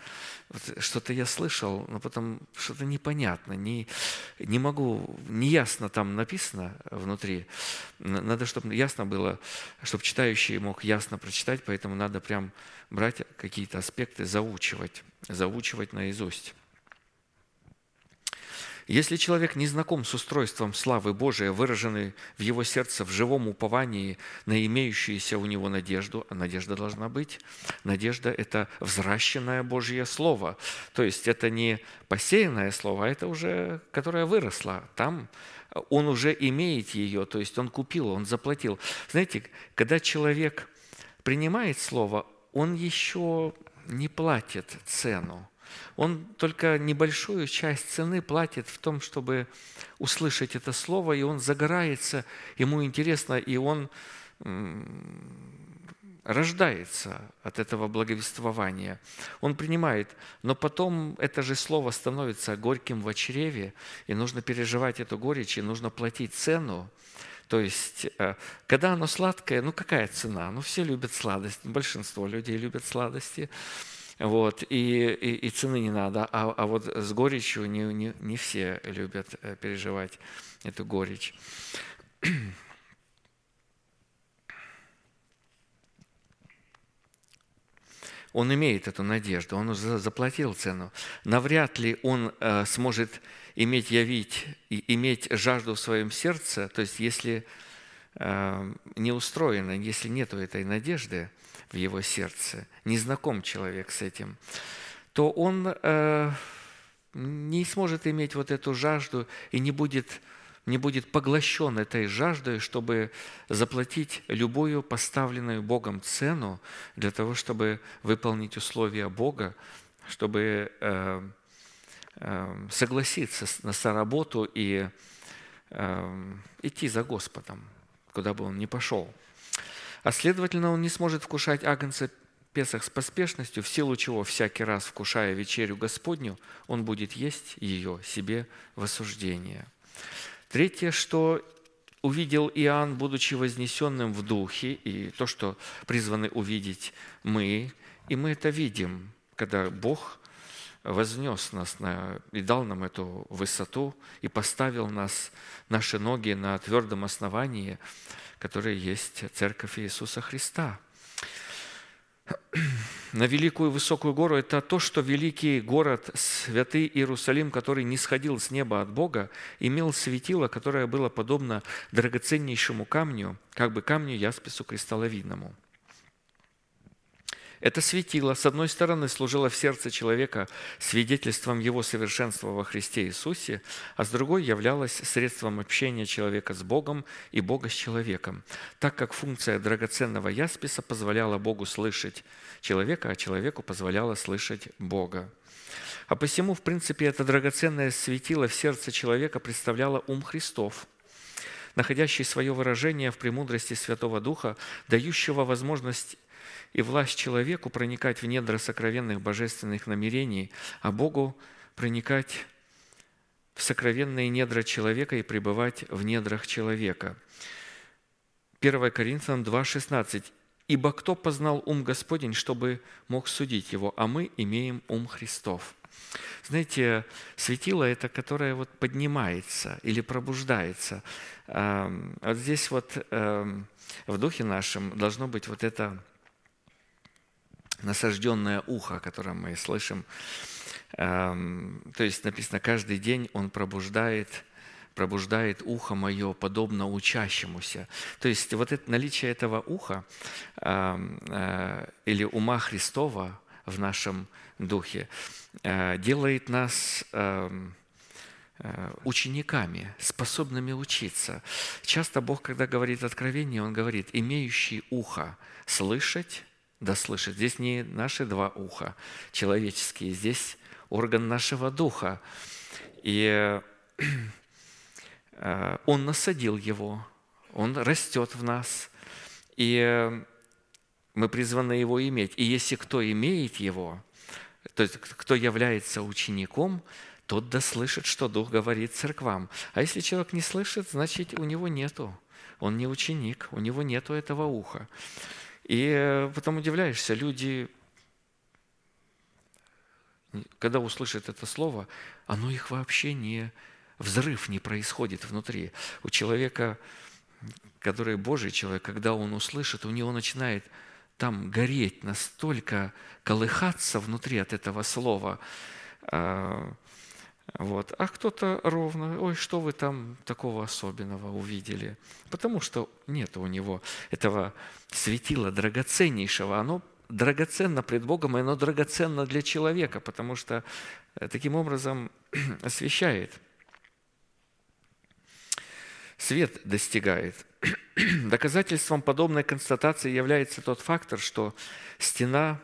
Вот 0.51 0.83
что-то 0.83 1.13
я 1.13 1.25
слышал, 1.25 1.87
но 1.89 1.99
потом 1.99 2.41
что-то 2.57 2.85
непонятно, 2.85 3.55
не, 3.55 3.89
не 4.39 4.59
могу, 4.59 5.19
неясно 5.29 5.89
там 5.89 6.15
написано 6.15 6.77
внутри. 6.91 7.47
Надо, 7.99 8.45
чтобы 8.45 8.75
ясно 8.75 9.07
было, 9.07 9.39
чтобы 9.83 10.05
читающий 10.05 10.59
мог 10.59 10.85
ясно 10.85 11.17
прочитать, 11.17 11.65
поэтому 11.65 11.95
надо 11.95 12.21
прям 12.21 12.53
брать 12.91 13.23
какие-то 13.37 13.79
аспекты, 13.79 14.27
заучивать, 14.27 15.03
заучивать 15.29 15.93
наизусть. 15.93 16.55
Если 18.87 19.17
человек 19.17 19.57
не 19.57 19.67
знаком 19.67 20.05
с 20.05 20.13
устройством 20.13 20.75
славы 20.75 21.15
Божией, 21.15 21.49
выраженной 21.49 22.13
в 22.37 22.43
его 22.43 22.65
сердце 22.65 23.05
в 23.05 23.11
живом 23.11 23.49
уповании 23.49 24.19
на 24.45 24.65
имеющуюся 24.67 25.39
у 25.39 25.47
него 25.47 25.71
надежду, 25.71 26.27
а 26.29 26.35
надежда 26.35 26.77
должна 26.77 27.09
быть, 27.09 27.41
надежда– 27.85 28.31
это 28.37 28.69
взращенное 28.81 29.63
Божье 29.63 30.05
Слово. 30.05 30.59
То 30.93 31.03
есть 31.03 31.29
это 31.29 31.49
не 31.49 31.81
посеянное 32.09 32.71
Слово, 32.73 33.07
а 33.07 33.09
это 33.09 33.27
уже, 33.27 33.81
которое 33.91 34.27
выросло. 34.27 34.85
Там 34.97 35.29
он 35.89 36.07
уже 36.07 36.37
имеет 36.39 36.91
ее, 36.91 37.25
то 37.25 37.39
есть 37.39 37.59
он 37.59 37.71
купил, 37.71 38.09
он 38.09 38.27
заплатил. 38.27 38.79
Знаете, 39.11 39.45
когда 39.75 39.99
человек 39.99 40.69
принимает 41.23 41.79
Слово, 41.79 42.27
он 42.53 42.75
еще 42.75 43.55
не 43.87 44.09
платит 44.09 44.77
цену 44.85 45.49
он 45.97 46.25
только 46.37 46.79
небольшую 46.79 47.47
часть 47.47 47.91
цены 47.91 48.23
платит 48.23 48.69
в 48.69 48.79
том, 48.79 49.01
чтобы 49.01 49.47
услышать 49.99 50.57
это 50.57 50.73
слово, 50.73 51.13
и 51.13 51.23
он 51.23 51.41
загорается, 51.41 52.25
ему 52.57 52.85
интересно, 52.85 53.35
и 53.35 53.57
он 53.57 53.91
рождается 56.25 57.21
от 57.43 57.59
этого 57.59 57.87
благовествования. 57.87 58.99
Он 59.41 59.55
принимает, 59.55 60.09
но 60.43 60.55
потом 60.55 61.17
это 61.19 61.43
же 61.43 61.55
слово 61.55 61.91
становится 61.91 62.57
горьким 62.57 63.03
в 63.03 63.13
чреве, 63.15 63.75
и 64.07 64.15
нужно 64.15 64.41
переживать 64.41 65.01
эту 65.01 65.19
горечь, 65.19 65.59
и 65.59 65.63
нужно 65.63 65.91
платить 65.91 66.35
цену. 66.35 66.89
То 67.49 67.61
есть, 67.61 68.07
э, 68.19 68.35
когда 68.67 68.95
оно 68.95 69.07
сладкое, 69.07 69.61
ну 69.61 69.73
какая 69.73 70.09
цена? 70.09 70.51
Ну 70.51 70.63
все 70.63 70.83
любят 70.83 71.13
сладость, 71.13 71.61
большинство 71.63 72.27
людей 72.27 72.57
любят 72.57 72.85
сладости. 72.87 73.51
Вот, 74.19 74.63
и, 74.69 75.07
и, 75.09 75.35
и 75.47 75.51
цены 75.51 75.81
не 75.81 75.91
надо. 75.91 76.29
А, 76.31 76.55
а 76.57 76.67
вот 76.67 76.87
с 76.87 77.13
горечью 77.13 77.69
не, 77.69 77.83
не, 77.93 78.15
не 78.21 78.37
все 78.37 78.81
любят 78.85 79.35
э, 79.43 79.57
переживать 79.61 80.19
эту 80.63 80.85
горечь. 80.85 81.35
Он 88.33 88.53
имеет 88.53 88.89
эту 88.89 89.05
надежду, 89.05 89.57
он 89.57 89.69
уже 89.69 89.97
заплатил 89.99 90.55
цену. 90.55 90.91
Навряд 91.25 91.79
ли 91.79 91.99
он 92.03 92.35
э, 92.41 92.65
сможет 92.67 93.21
иметь 93.55 93.93
явить 93.93 94.47
и 94.71 94.85
иметь 94.93 95.29
жажду 95.31 95.77
в 95.77 95.81
своем 95.81 96.11
сердце, 96.11 96.69
то 96.69 96.81
есть 96.81 96.99
если 96.99 97.47
э, 98.17 98.75
не 98.97 99.13
устроено, 99.13 99.71
если 99.71 100.09
нет 100.09 100.35
этой 100.35 100.65
надежды, 100.65 101.31
в 101.75 101.77
его 101.77 102.01
сердце, 102.03 102.67
не 102.85 102.97
знаком 102.97 103.43
человек 103.43 103.91
с 103.91 104.01
этим, 104.01 104.37
то 105.13 105.31
он 105.31 105.75
э, 105.83 106.31
не 107.15 107.65
сможет 107.65 108.07
иметь 108.07 108.37
вот 108.37 108.53
эту 108.53 108.75
жажду 108.75 109.27
и 109.51 109.59
не 109.59 109.73
будет, 109.73 110.21
не 110.67 110.79
будет 110.79 111.11
поглощен 111.11 111.79
этой 111.79 112.07
жаждой, 112.07 112.61
чтобы 112.61 113.11
заплатить 113.49 114.23
любую 114.29 114.85
поставленную 114.85 115.63
Богом 115.63 116.01
цену 116.01 116.61
для 116.95 117.11
того, 117.11 117.35
чтобы 117.35 117.81
выполнить 118.05 118.57
условия 118.57 119.09
Бога, 119.09 119.55
чтобы 120.09 120.71
э, 120.81 121.29
э, 122.17 122.67
согласиться 122.71 123.47
на 123.65 123.73
соработу 123.73 124.49
и 124.55 124.89
э, 125.71 126.33
идти 126.63 126.87
за 126.87 127.03
Господом, 127.03 127.65
куда 128.13 128.33
бы 128.33 128.45
он 128.45 128.59
ни 128.59 128.67
пошел– 128.67 129.13
а 130.05 130.13
следовательно, 130.13 130.71
он 130.71 130.83
не 130.83 130.89
сможет 130.89 131.25
вкушать 131.25 131.65
агнца 131.65 132.11
Песах 132.53 132.85
с 132.85 132.91
поспешностью, 132.91 133.65
в 133.65 133.69
силу 133.69 133.97
чего 133.97 134.23
всякий 134.23 134.63
раз, 134.63 134.85
вкушая 134.85 135.33
вечерю 135.33 135.77
Господню, 135.77 136.39
он 136.69 136.85
будет 136.85 137.15
есть 137.15 137.57
ее 137.57 137.99
себе 138.05 138.47
в 138.77 138.85
осуждение. 138.85 139.67
Третье, 140.51 140.93
что 140.93 141.45
увидел 142.01 142.49
Иоанн, 142.55 142.95
будучи 142.95 143.35
вознесенным 143.35 144.13
в 144.13 144.23
духе, 144.23 144.75
и 144.75 145.11
то, 145.11 145.27
что 145.27 145.57
призваны 145.87 146.29
увидеть 146.29 146.93
мы, 147.25 147.73
и 148.09 148.15
мы 148.15 148.31
это 148.31 148.51
видим, 148.51 149.11
когда 149.35 149.69
Бог 149.69 150.21
вознес 150.85 151.53
нас 151.53 151.81
на, 151.81 152.21
и 152.31 152.41
дал 152.41 152.65
нам 152.65 152.85
эту 152.85 153.27
высоту, 153.31 153.95
и 154.21 154.29
поставил 154.29 154.89
нас, 154.89 155.33
наши 155.69 155.99
ноги 155.99 156.33
на 156.35 156.59
твердом 156.59 157.05
основании, 157.05 157.79
которое 158.39 158.75
есть 158.75 159.25
Церковь 159.35 159.79
Иисуса 159.79 160.21
Христа– 160.21 160.79
на 163.15 163.25
великую 163.25 163.71
высокую 163.71 164.13
гору, 164.13 164.35
это 164.35 164.61
то, 164.61 164.81
что 164.81 165.01
великий 165.01 165.61
город, 165.61 166.11
святый 166.15 166.91
Иерусалим, 166.93 167.53
который 167.53 167.85
не 167.85 167.97
сходил 167.97 168.41
с 168.41 168.51
неба 168.51 168.81
от 168.81 168.91
Бога, 168.91 169.31
имел 169.61 169.93
светило, 169.93 170.49
которое 170.49 170.89
было 170.89 171.09
подобно 171.09 171.63
драгоценнейшему 171.93 172.85
камню, 172.85 173.37
как 173.53 173.73
бы 173.73 173.83
камню 173.83 174.17
яспису 174.17 174.65
кристалловидному– 174.65 175.55
это 177.65 177.81
светило, 177.81 178.35
с 178.35 178.45
одной 178.45 178.69
стороны, 178.69 179.09
служило 179.09 179.49
в 179.49 179.57
сердце 179.57 179.91
человека 179.91 180.49
свидетельством 180.79 181.61
его 181.61 181.83
совершенства 181.83 182.49
во 182.49 182.63
Христе 182.63 183.07
Иисусе, 183.07 183.63
а 183.97 184.05
с 184.05 184.11
другой 184.11 184.45
являлось 184.45 184.93
средством 184.93 185.59
общения 185.61 186.05
человека 186.05 186.53
с 186.53 186.63
Богом 186.63 187.07
и 187.33 187.41
Бога 187.41 187.71
с 187.71 187.73
человеком, 187.73 188.43
так 188.81 188.97
как 188.97 189.15
функция 189.15 189.59
драгоценного 189.59 190.29
ясписа 190.29 190.83
позволяла 190.83 191.39
Богу 191.39 191.65
слышать 191.65 192.23
человека, 192.61 193.09
а 193.09 193.17
человеку 193.17 193.63
позволяла 193.63 194.15
слышать 194.15 194.69
Бога. 194.79 195.33
А 196.07 196.17
посему, 196.17 196.53
в 196.53 196.61
принципе, 196.61 197.07
это 197.07 197.25
драгоценное 197.25 197.91
светило 197.93 198.47
в 198.47 198.53
сердце 198.53 198.93
человека 198.93 199.41
представляло 199.41 200.05
ум 200.07 200.21
Христов– 200.21 200.87
находящий 201.77 202.25
свое 202.25 202.53
выражение 202.53 203.11
в 203.11 203.19
премудрости 203.19 203.75
Святого 203.75 204.21
Духа, 204.21 204.57
дающего 204.89 205.45
возможность 205.45 206.17
и 206.73 206.83
власть 206.83 207.17
человеку 207.17 207.71
проникать 207.71 208.23
в 208.23 208.27
недра 208.27 208.59
сокровенных 208.59 209.21
божественных 209.21 209.87
намерений, 209.87 210.51
а 210.81 210.93
Богу 210.93 211.37
проникать 211.77 212.47
в 213.55 213.63
сокровенные 213.63 214.29
недра 214.29 214.63
человека 214.63 215.17
и 215.17 215.23
пребывать 215.23 215.85
в 215.89 216.05
недрах 216.05 216.47
человека. 216.47 217.17
1 218.61 218.91
Коринфянам 218.91 219.43
2,16. 219.43 220.25
«Ибо 220.67 220.93
кто 220.93 221.15
познал 221.15 221.63
ум 221.67 221.85
Господень, 221.85 222.33
чтобы 222.33 222.81
мог 223.09 223.29
судить 223.29 223.73
его, 223.73 223.93
а 223.97 224.07
мы 224.07 224.31
имеем 224.39 224.83
ум 224.89 225.07
Христов». 225.07 225.75
Знаете, 226.49 227.05
светило– 227.37 227.85
это 227.85 228.09
которое 228.09 228.55
вот 228.55 228.69
поднимается 228.69 229.79
или 229.83 230.01
пробуждается. 230.01 231.03
Вот 231.47 232.37
здесь 232.37 232.71
вот 232.71 233.07
эм, 233.11 233.67
в 234.07 234.19
духе 234.19 234.45
нашем 234.45 234.97
должно 234.99 235.29
быть 235.29 235.49
вот 235.49 235.65
это 235.65 236.03
насажденное 237.85 238.63
ухо, 238.67 239.01
которое 239.01 239.35
мы 239.35 239.57
слышим. 239.57 240.05
Эм, 240.97 241.83
то 241.97 242.05
есть 242.05 242.25
написано, 242.25 242.61
каждый 242.61 242.99
день 242.99 243.29
он 243.33 243.51
пробуждает 243.51 244.45
пробуждает 244.95 245.61
ухо 245.65 245.95
мое, 245.95 246.33
подобно 246.35 246.89
учащемуся. 246.89 247.89
То 248.21 248.29
есть 248.29 248.53
вот 248.55 248.73
это 248.73 248.89
наличие 248.91 249.33
этого 249.33 249.61
уха 249.61 250.05
эм, 250.61 251.21
э, 251.29 251.87
или 252.07 252.25
ума 252.25 252.59
Христова 252.59 253.41
в 253.67 253.79
нашем 253.79 254.29
духе 254.59 255.09
э, 255.63 255.99
делает 255.99 256.49
нас 256.49 257.05
эм, 257.13 257.75
э, 258.59 258.95
учениками, 259.05 259.93
способными 259.99 260.73
учиться. 260.73 261.43
Часто 261.83 262.21
Бог, 262.21 262.43
когда 262.43 262.67
говорит 262.67 263.03
откровение, 263.03 263.63
Он 263.63 263.73
говорит, 263.73 264.09
имеющий 264.13 264.85
ухо 264.91 265.37
слышать 265.67 266.45
да. 266.81 267.33
Здесь 267.33 267.59
не 267.59 267.83
наши 267.83 268.25
два 268.25 268.49
уха 268.49 268.95
человеческие, 269.33 270.13
здесь 270.13 270.59
орган 270.89 271.29
нашего 271.29 271.71
духа. 271.71 272.21
И 273.03 273.61
э, 275.37 275.77
Он 275.87 276.05
насадил 276.05 276.57
его, 276.57 277.07
Он 277.53 277.77
растет 277.77 278.35
в 278.35 278.43
нас, 278.43 278.91
и 279.57 280.11
мы 281.15 281.29
призваны 281.29 281.73
его 281.73 282.07
иметь. 282.09 282.33
И 282.37 282.45
если 282.45 282.77
кто 282.77 283.05
имеет 283.05 283.57
его, 283.57 284.03
то 284.75 284.83
есть 284.83 284.99
кто 284.99 285.35
является 285.35 286.03
учеником, 286.03 286.83
тот 287.27 287.49
да 287.49 287.61
слышит, 287.61 288.05
что 288.05 288.29
Дух 288.29 288.51
говорит 288.51 288.95
церквам. 288.95 289.49
А 289.73 289.81
если 289.81 290.01
человек 290.01 290.33
не 290.33 290.41
слышит, 290.41 290.91
значит, 290.91 291.39
у 291.39 291.45
него 291.45 291.69
нету. 291.69 292.17
Он 292.61 292.77
не 292.77 292.87
ученик, 292.87 293.49
у 293.51 293.61
него 293.61 293.83
нету 293.83 294.13
этого 294.13 294.45
уха. 294.45 294.89
И 295.65 295.89
э, 295.97 296.31
потом 296.35 296.59
удивляешься, 296.59 297.15
люди, 297.15 297.69
когда 300.59 300.79
услышат 300.79 301.29
это 301.29 301.47
слово, 301.47 301.89
оно 302.27 302.51
их 302.51 302.71
вообще 302.71 303.15
не, 303.15 303.51
взрыв 303.99 304.49
не 304.49 304.59
происходит 304.59 305.25
внутри. 305.25 305.73
У 306.03 306.11
человека, 306.11 306.79
который 307.79 308.17
Божий 308.17 308.51
человек, 308.51 308.83
когда 308.83 309.15
он 309.15 309.33
услышит, 309.33 309.85
у 309.87 309.91
него 309.91 310.13
начинает 310.13 310.65
там 311.17 311.51
гореть, 311.51 312.05
настолько 312.05 312.93
колыхаться 313.23 314.01
внутри 314.01 314.39
от 314.39 314.53
этого 314.53 314.83
слова. 314.83 315.39
Вот. 317.53 317.93
А 317.99 318.09
кто-то 318.09 318.61
ровно, 318.65 319.21
ой, 319.21 319.35
что 319.35 319.61
вы 319.61 319.73
там 319.73 320.17
такого 320.25 320.65
особенного 320.65 321.31
увидели? 321.31 321.97
Потому 322.31 322.61
что 322.61 322.91
нет 323.07 323.37
у 323.37 323.47
него 323.47 323.83
этого 324.11 324.55
светила 324.91 325.53
драгоценнейшего. 325.53 326.59
Оно 326.59 326.83
драгоценно 327.09 327.83
пред 327.83 328.05
Богом, 328.05 328.37
и 328.37 328.41
оно 328.41 328.57
драгоценно 328.57 329.27
для 329.27 329.43
человека, 329.43 330.01
потому 330.01 330.37
что 330.37 330.65
э, 331.17 331.29
таким 331.29 331.55
образом 331.55 332.11
освещает. 332.63 333.39
Свет 336.17 336.61
достигает. 336.65 337.47
Доказательством 338.25 339.03
подобной 339.03 339.43
констатации 339.43 340.11
является 340.11 340.63
тот 340.63 340.81
фактор, 340.81 341.21
что 341.21 341.55
стена 341.99 342.59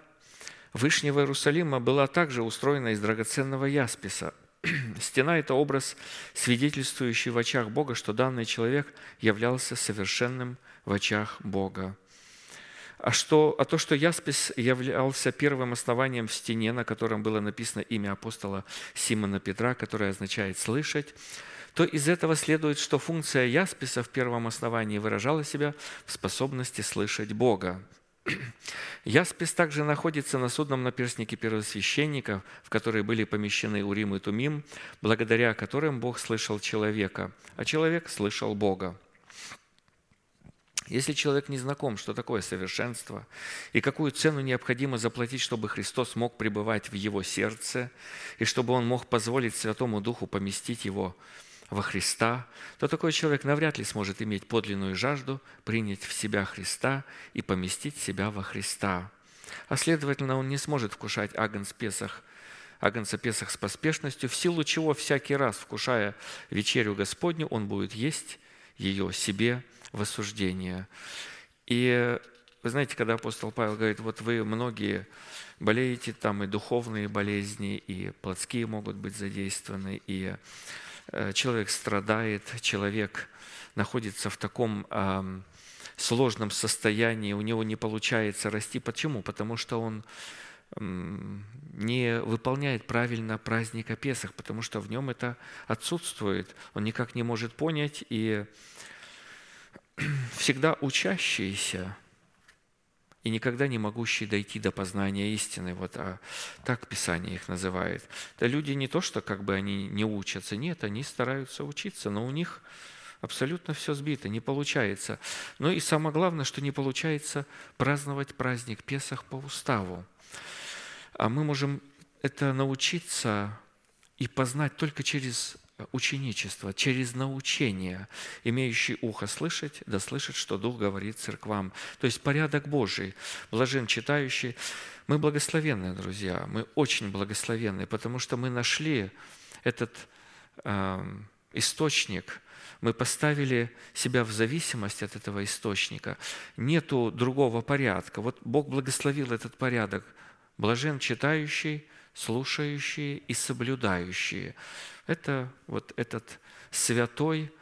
Вышнего 0.72 1.20
Иерусалима 1.20 1.80
была 1.80 2.06
также 2.06 2.42
устроена 2.42 2.88
из 2.88 3.00
драгоценного 3.00 3.66
ясписа– 3.66 4.32
Стена– 5.00 5.38
это 5.40 5.54
образ, 5.54 5.96
свидетельствующий 6.34 7.30
в 7.30 7.38
очах 7.38 7.70
Бога, 7.70 7.94
что 7.94 8.12
данный 8.12 8.44
человек 8.44 8.92
являлся 9.20 9.76
совершенным 9.76 10.58
в 10.84 10.92
очах 10.92 11.36
Бога. 11.40 11.96
А, 12.98 13.12
что, 13.12 13.54
а 13.58 13.64
то, 13.64 13.78
что 13.78 13.94
Яспис 13.94 14.52
являлся 14.56 15.32
первым 15.32 15.72
основанием 15.72 16.28
в 16.28 16.32
стене, 16.32 16.72
на 16.72 16.84
котором 16.84 17.22
было 17.22 17.40
написано 17.40 17.80
имя 17.82 18.12
апостола 18.12 18.64
Симона 18.94 19.40
Петра, 19.40 19.74
которое 19.74 20.10
означает 20.10 20.58
«слышать», 20.58 21.14
то 21.74 21.84
из 21.84 22.08
этого 22.08 22.36
следует, 22.36 22.78
что 22.78 22.98
функция 22.98 23.46
Ясписа 23.46 24.02
в 24.02 24.08
первом 24.08 24.46
основании 24.48 24.98
выражала 24.98 25.44
себя 25.44 25.74
в 26.04 26.12
способности 26.12 26.80
слышать 26.82 27.32
Бога. 27.32 27.80
Яспис 29.04 29.54
также 29.54 29.82
находится 29.82 30.38
на 30.38 30.48
судном 30.48 30.82
наперстнике 30.82 31.36
первосвященников, 31.36 32.42
в 32.62 32.68
которые 32.68 33.02
были 33.02 33.24
помещены 33.24 33.84
Урим 33.84 34.14
и 34.14 34.18
Тумим, 34.18 34.62
благодаря 35.00 35.54
которым 35.54 36.00
Бог 36.00 36.18
слышал 36.18 36.60
человека, 36.60 37.32
а 37.56 37.64
человек 37.64 38.08
слышал 38.08 38.54
Бога. 38.54 38.98
Если 40.86 41.12
человек 41.12 41.48
не 41.48 41.56
знаком, 41.56 41.96
что 41.96 42.14
такое 42.14 42.42
совершенство 42.42 43.24
и 43.72 43.80
какую 43.80 44.10
цену 44.10 44.40
необходимо 44.40 44.98
заплатить, 44.98 45.40
чтобы 45.40 45.68
Христос 45.68 46.16
мог 46.16 46.36
пребывать 46.36 46.90
в 46.90 46.94
его 46.94 47.22
сердце 47.22 47.92
и 48.40 48.44
чтобы 48.44 48.74
он 48.74 48.86
мог 48.86 49.06
позволить 49.06 49.54
Святому 49.54 50.00
Духу 50.00 50.26
поместить 50.26 50.84
его 50.84 51.16
во 51.70 51.82
Христа, 51.82 52.46
то 52.78 52.88
такой 52.88 53.12
человек 53.12 53.44
навряд 53.44 53.78
ли 53.78 53.84
сможет 53.84 54.20
иметь 54.22 54.46
подлинную 54.46 54.96
жажду 54.96 55.40
принять 55.64 56.02
в 56.02 56.12
себя 56.12 56.44
Христа 56.44 57.04
и 57.32 57.42
поместить 57.42 57.96
себя 57.96 58.30
во 58.30 58.42
Христа. 58.42 59.10
А 59.68 59.76
следовательно, 59.76 60.36
он 60.36 60.48
не 60.48 60.58
сможет 60.58 60.92
вкушать 60.92 61.30
агнц 61.36 61.72
Песах, 61.72 62.22
агнца 62.80 63.18
Песах 63.18 63.50
с 63.50 63.56
поспешностью, 63.56 64.28
в 64.28 64.34
силу 64.34 64.64
чего 64.64 64.94
всякий 64.94 65.36
раз, 65.36 65.56
вкушая 65.56 66.14
вечерю 66.50 66.94
Господню, 66.94 67.46
он 67.46 67.68
будет 67.68 67.92
есть 67.94 68.38
ее 68.76 69.12
себе 69.12 69.62
в 69.92 70.02
осуждение. 70.02 70.88
И 71.66 72.18
вы 72.62 72.70
знаете, 72.70 72.96
когда 72.96 73.14
апостол 73.14 73.52
Павел 73.52 73.76
говорит, 73.76 74.00
вот 74.00 74.20
вы 74.20 74.44
многие 74.44 75.06
болеете, 75.60 76.12
там 76.12 76.42
и 76.42 76.46
духовные 76.46 77.08
болезни, 77.08 77.76
и 77.76 78.10
плотские 78.22 78.66
могут 78.66 78.96
быть 78.96 79.16
задействованы, 79.16 80.00
и 80.06 80.34
человек 81.34 81.70
страдает, 81.70 82.42
человек 82.60 83.28
находится 83.74 84.30
в 84.30 84.36
таком 84.36 84.86
сложном 85.96 86.50
состоянии, 86.50 87.32
у 87.32 87.40
него 87.40 87.62
не 87.62 87.76
получается 87.76 88.50
расти. 88.50 88.78
Почему? 88.78 89.22
Потому 89.22 89.56
что 89.56 89.80
он 89.80 90.04
не 90.76 92.20
выполняет 92.20 92.86
правильно 92.86 93.38
праздника 93.38 93.96
Песах, 93.96 94.34
потому 94.34 94.62
что 94.62 94.80
в 94.80 94.88
нем 94.88 95.10
это 95.10 95.36
отсутствует. 95.66 96.54
Он 96.74 96.84
никак 96.84 97.14
не 97.14 97.22
может 97.22 97.54
понять, 97.54 98.04
и 98.08 98.44
всегда 100.36 100.76
учащийся 100.80 101.96
и 103.22 103.30
никогда 103.30 103.68
не 103.68 103.78
могущий 103.78 104.26
дойти 104.26 104.58
до 104.58 104.70
познания 104.70 105.32
истины. 105.34 105.74
Вот 105.74 105.96
а 105.96 106.18
так 106.64 106.86
Писание 106.88 107.34
их 107.34 107.48
называет. 107.48 108.02
Это 108.36 108.46
люди 108.46 108.72
не 108.72 108.88
то, 108.88 109.00
что 109.00 109.20
как 109.20 109.44
бы 109.44 109.54
они 109.54 109.88
не 109.88 110.04
учатся, 110.04 110.56
нет, 110.56 110.84
они 110.84 111.02
стараются 111.02 111.64
учиться, 111.64 112.10
но 112.10 112.26
у 112.26 112.30
них 112.30 112.62
абсолютно 113.20 113.74
все 113.74 113.94
сбито, 113.94 114.28
не 114.28 114.40
получается. 114.40 115.18
Ну 115.58 115.70
и 115.70 115.80
самое 115.80 116.12
главное, 116.12 116.44
что 116.44 116.62
не 116.62 116.72
получается 116.72 117.46
праздновать 117.76 118.34
праздник 118.34 118.82
Песах 118.82 119.24
по 119.24 119.36
уставу. 119.36 120.04
А 121.14 121.28
мы 121.28 121.44
можем 121.44 121.82
это 122.22 122.52
научиться 122.52 123.58
и 124.16 124.28
познать 124.28 124.76
только 124.76 125.02
через 125.02 125.56
ученичество, 125.92 126.72
через 126.72 127.14
научение, 127.14 128.08
имеющий 128.44 128.98
ухо 129.00 129.26
слышать, 129.26 129.82
да 129.86 129.98
слышать, 129.98 130.36
что 130.36 130.58
Дух 130.58 130.78
говорит 130.78 131.18
церквам. 131.18 131.72
То 132.00 132.06
есть 132.06 132.20
порядок 132.20 132.68
Божий, 132.68 133.14
блажен 133.50 133.86
читающий. 133.86 134.56
Мы 135.06 135.18
благословенные, 135.18 135.92
друзья, 135.92 136.46
мы 136.48 136.66
очень 136.74 137.10
благословенные, 137.10 137.86
потому 137.86 138.18
что 138.18 138.36
мы 138.36 138.50
нашли 138.50 139.10
этот 139.64 139.94
э, 140.64 141.04
источник, 141.52 142.40
мы 142.80 142.94
поставили 142.94 143.70
себя 143.92 144.24
в 144.24 144.32
зависимость 144.32 145.02
от 145.02 145.14
этого 145.14 145.44
источника. 145.44 146.16
Нету 146.56 147.10
другого 147.10 147.60
порядка. 147.60 148.22
Вот 148.22 148.38
Бог 148.42 148.68
благословил 148.68 149.32
этот 149.32 149.56
порядок. 149.56 150.04
Блажен 150.56 150.98
читающий, 150.98 151.86
слушающие 152.14 153.18
и 153.18 153.34
соблюдающие. 153.34 154.54
Это 155.10 155.48
вот 155.66 155.92
этот 155.96 156.38
святой 156.70 157.52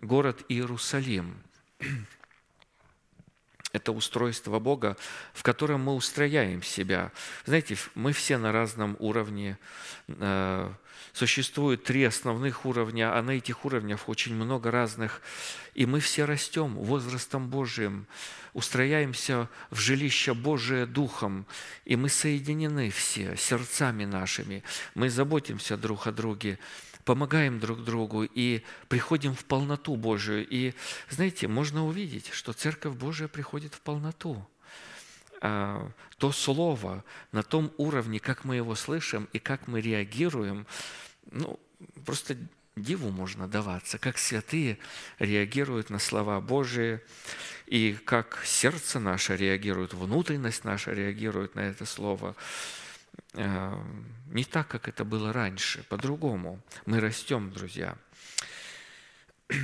город 0.00 0.42
Иерусалим. 0.48 1.36
Это 3.72 3.92
устройство 3.92 4.58
Бога, 4.60 4.96
в 5.34 5.42
котором 5.42 5.82
мы 5.82 5.94
устрояем 5.94 6.62
себя. 6.62 7.12
Знаете, 7.44 7.76
мы 7.94 8.14
все 8.14 8.38
на 8.38 8.50
разном 8.50 8.96
уровне. 8.98 9.58
Существует 11.20 11.84
три 11.84 12.04
основных 12.04 12.64
уровня, 12.64 13.14
а 13.14 13.20
на 13.20 13.32
этих 13.32 13.66
уровнях 13.66 14.08
очень 14.08 14.34
много 14.34 14.70
разных. 14.70 15.20
И 15.74 15.84
мы 15.84 16.00
все 16.00 16.24
растем 16.24 16.74
возрастом 16.76 17.50
Божиим 17.50 18.06
устрояемся 18.54 19.50
в 19.68 19.78
жилище 19.78 20.32
Божие 20.32 20.86
Духом, 20.86 21.44
и 21.84 21.94
мы 21.94 22.08
соединены 22.08 22.88
все 22.88 23.36
сердцами 23.36 24.06
нашими, 24.06 24.62
мы 24.94 25.10
заботимся 25.10 25.76
друг 25.76 26.06
о 26.06 26.12
друге, 26.12 26.58
помогаем 27.04 27.60
друг 27.60 27.84
другу 27.84 28.24
и 28.24 28.62
приходим 28.88 29.34
в 29.34 29.44
полноту 29.44 29.96
Божию. 29.96 30.46
И, 30.48 30.72
знаете, 31.10 31.48
можно 31.48 31.84
увидеть, 31.84 32.30
что 32.32 32.54
Церковь 32.54 32.94
Божия 32.94 33.28
приходит 33.28 33.74
в 33.74 33.82
полноту. 33.82 34.42
А, 35.42 35.90
то 36.16 36.32
слово 36.32 37.04
на 37.32 37.42
том 37.42 37.72
уровне, 37.76 38.20
как 38.20 38.44
мы 38.44 38.56
его 38.56 38.74
слышим 38.74 39.28
и 39.34 39.38
как 39.38 39.68
мы 39.68 39.82
реагируем, 39.82 40.66
ну, 41.30 41.58
просто 42.04 42.36
диву 42.76 43.10
можно 43.10 43.48
даваться, 43.48 43.98
как 43.98 44.18
святые 44.18 44.78
реагируют 45.18 45.90
на 45.90 45.98
слова 45.98 46.40
Божии, 46.40 47.00
и 47.66 47.96
как 48.04 48.42
сердце 48.44 48.98
наше 48.98 49.36
реагирует, 49.36 49.94
внутренность 49.94 50.64
наша 50.64 50.92
реагирует 50.92 51.54
на 51.54 51.60
это 51.60 51.84
слово. 51.84 52.34
Э, 53.34 53.80
не 54.26 54.44
так, 54.44 54.68
как 54.68 54.88
это 54.88 55.04
было 55.04 55.32
раньше, 55.32 55.84
по-другому. 55.88 56.60
Мы 56.86 57.00
растем, 57.00 57.52
друзья. 57.52 57.96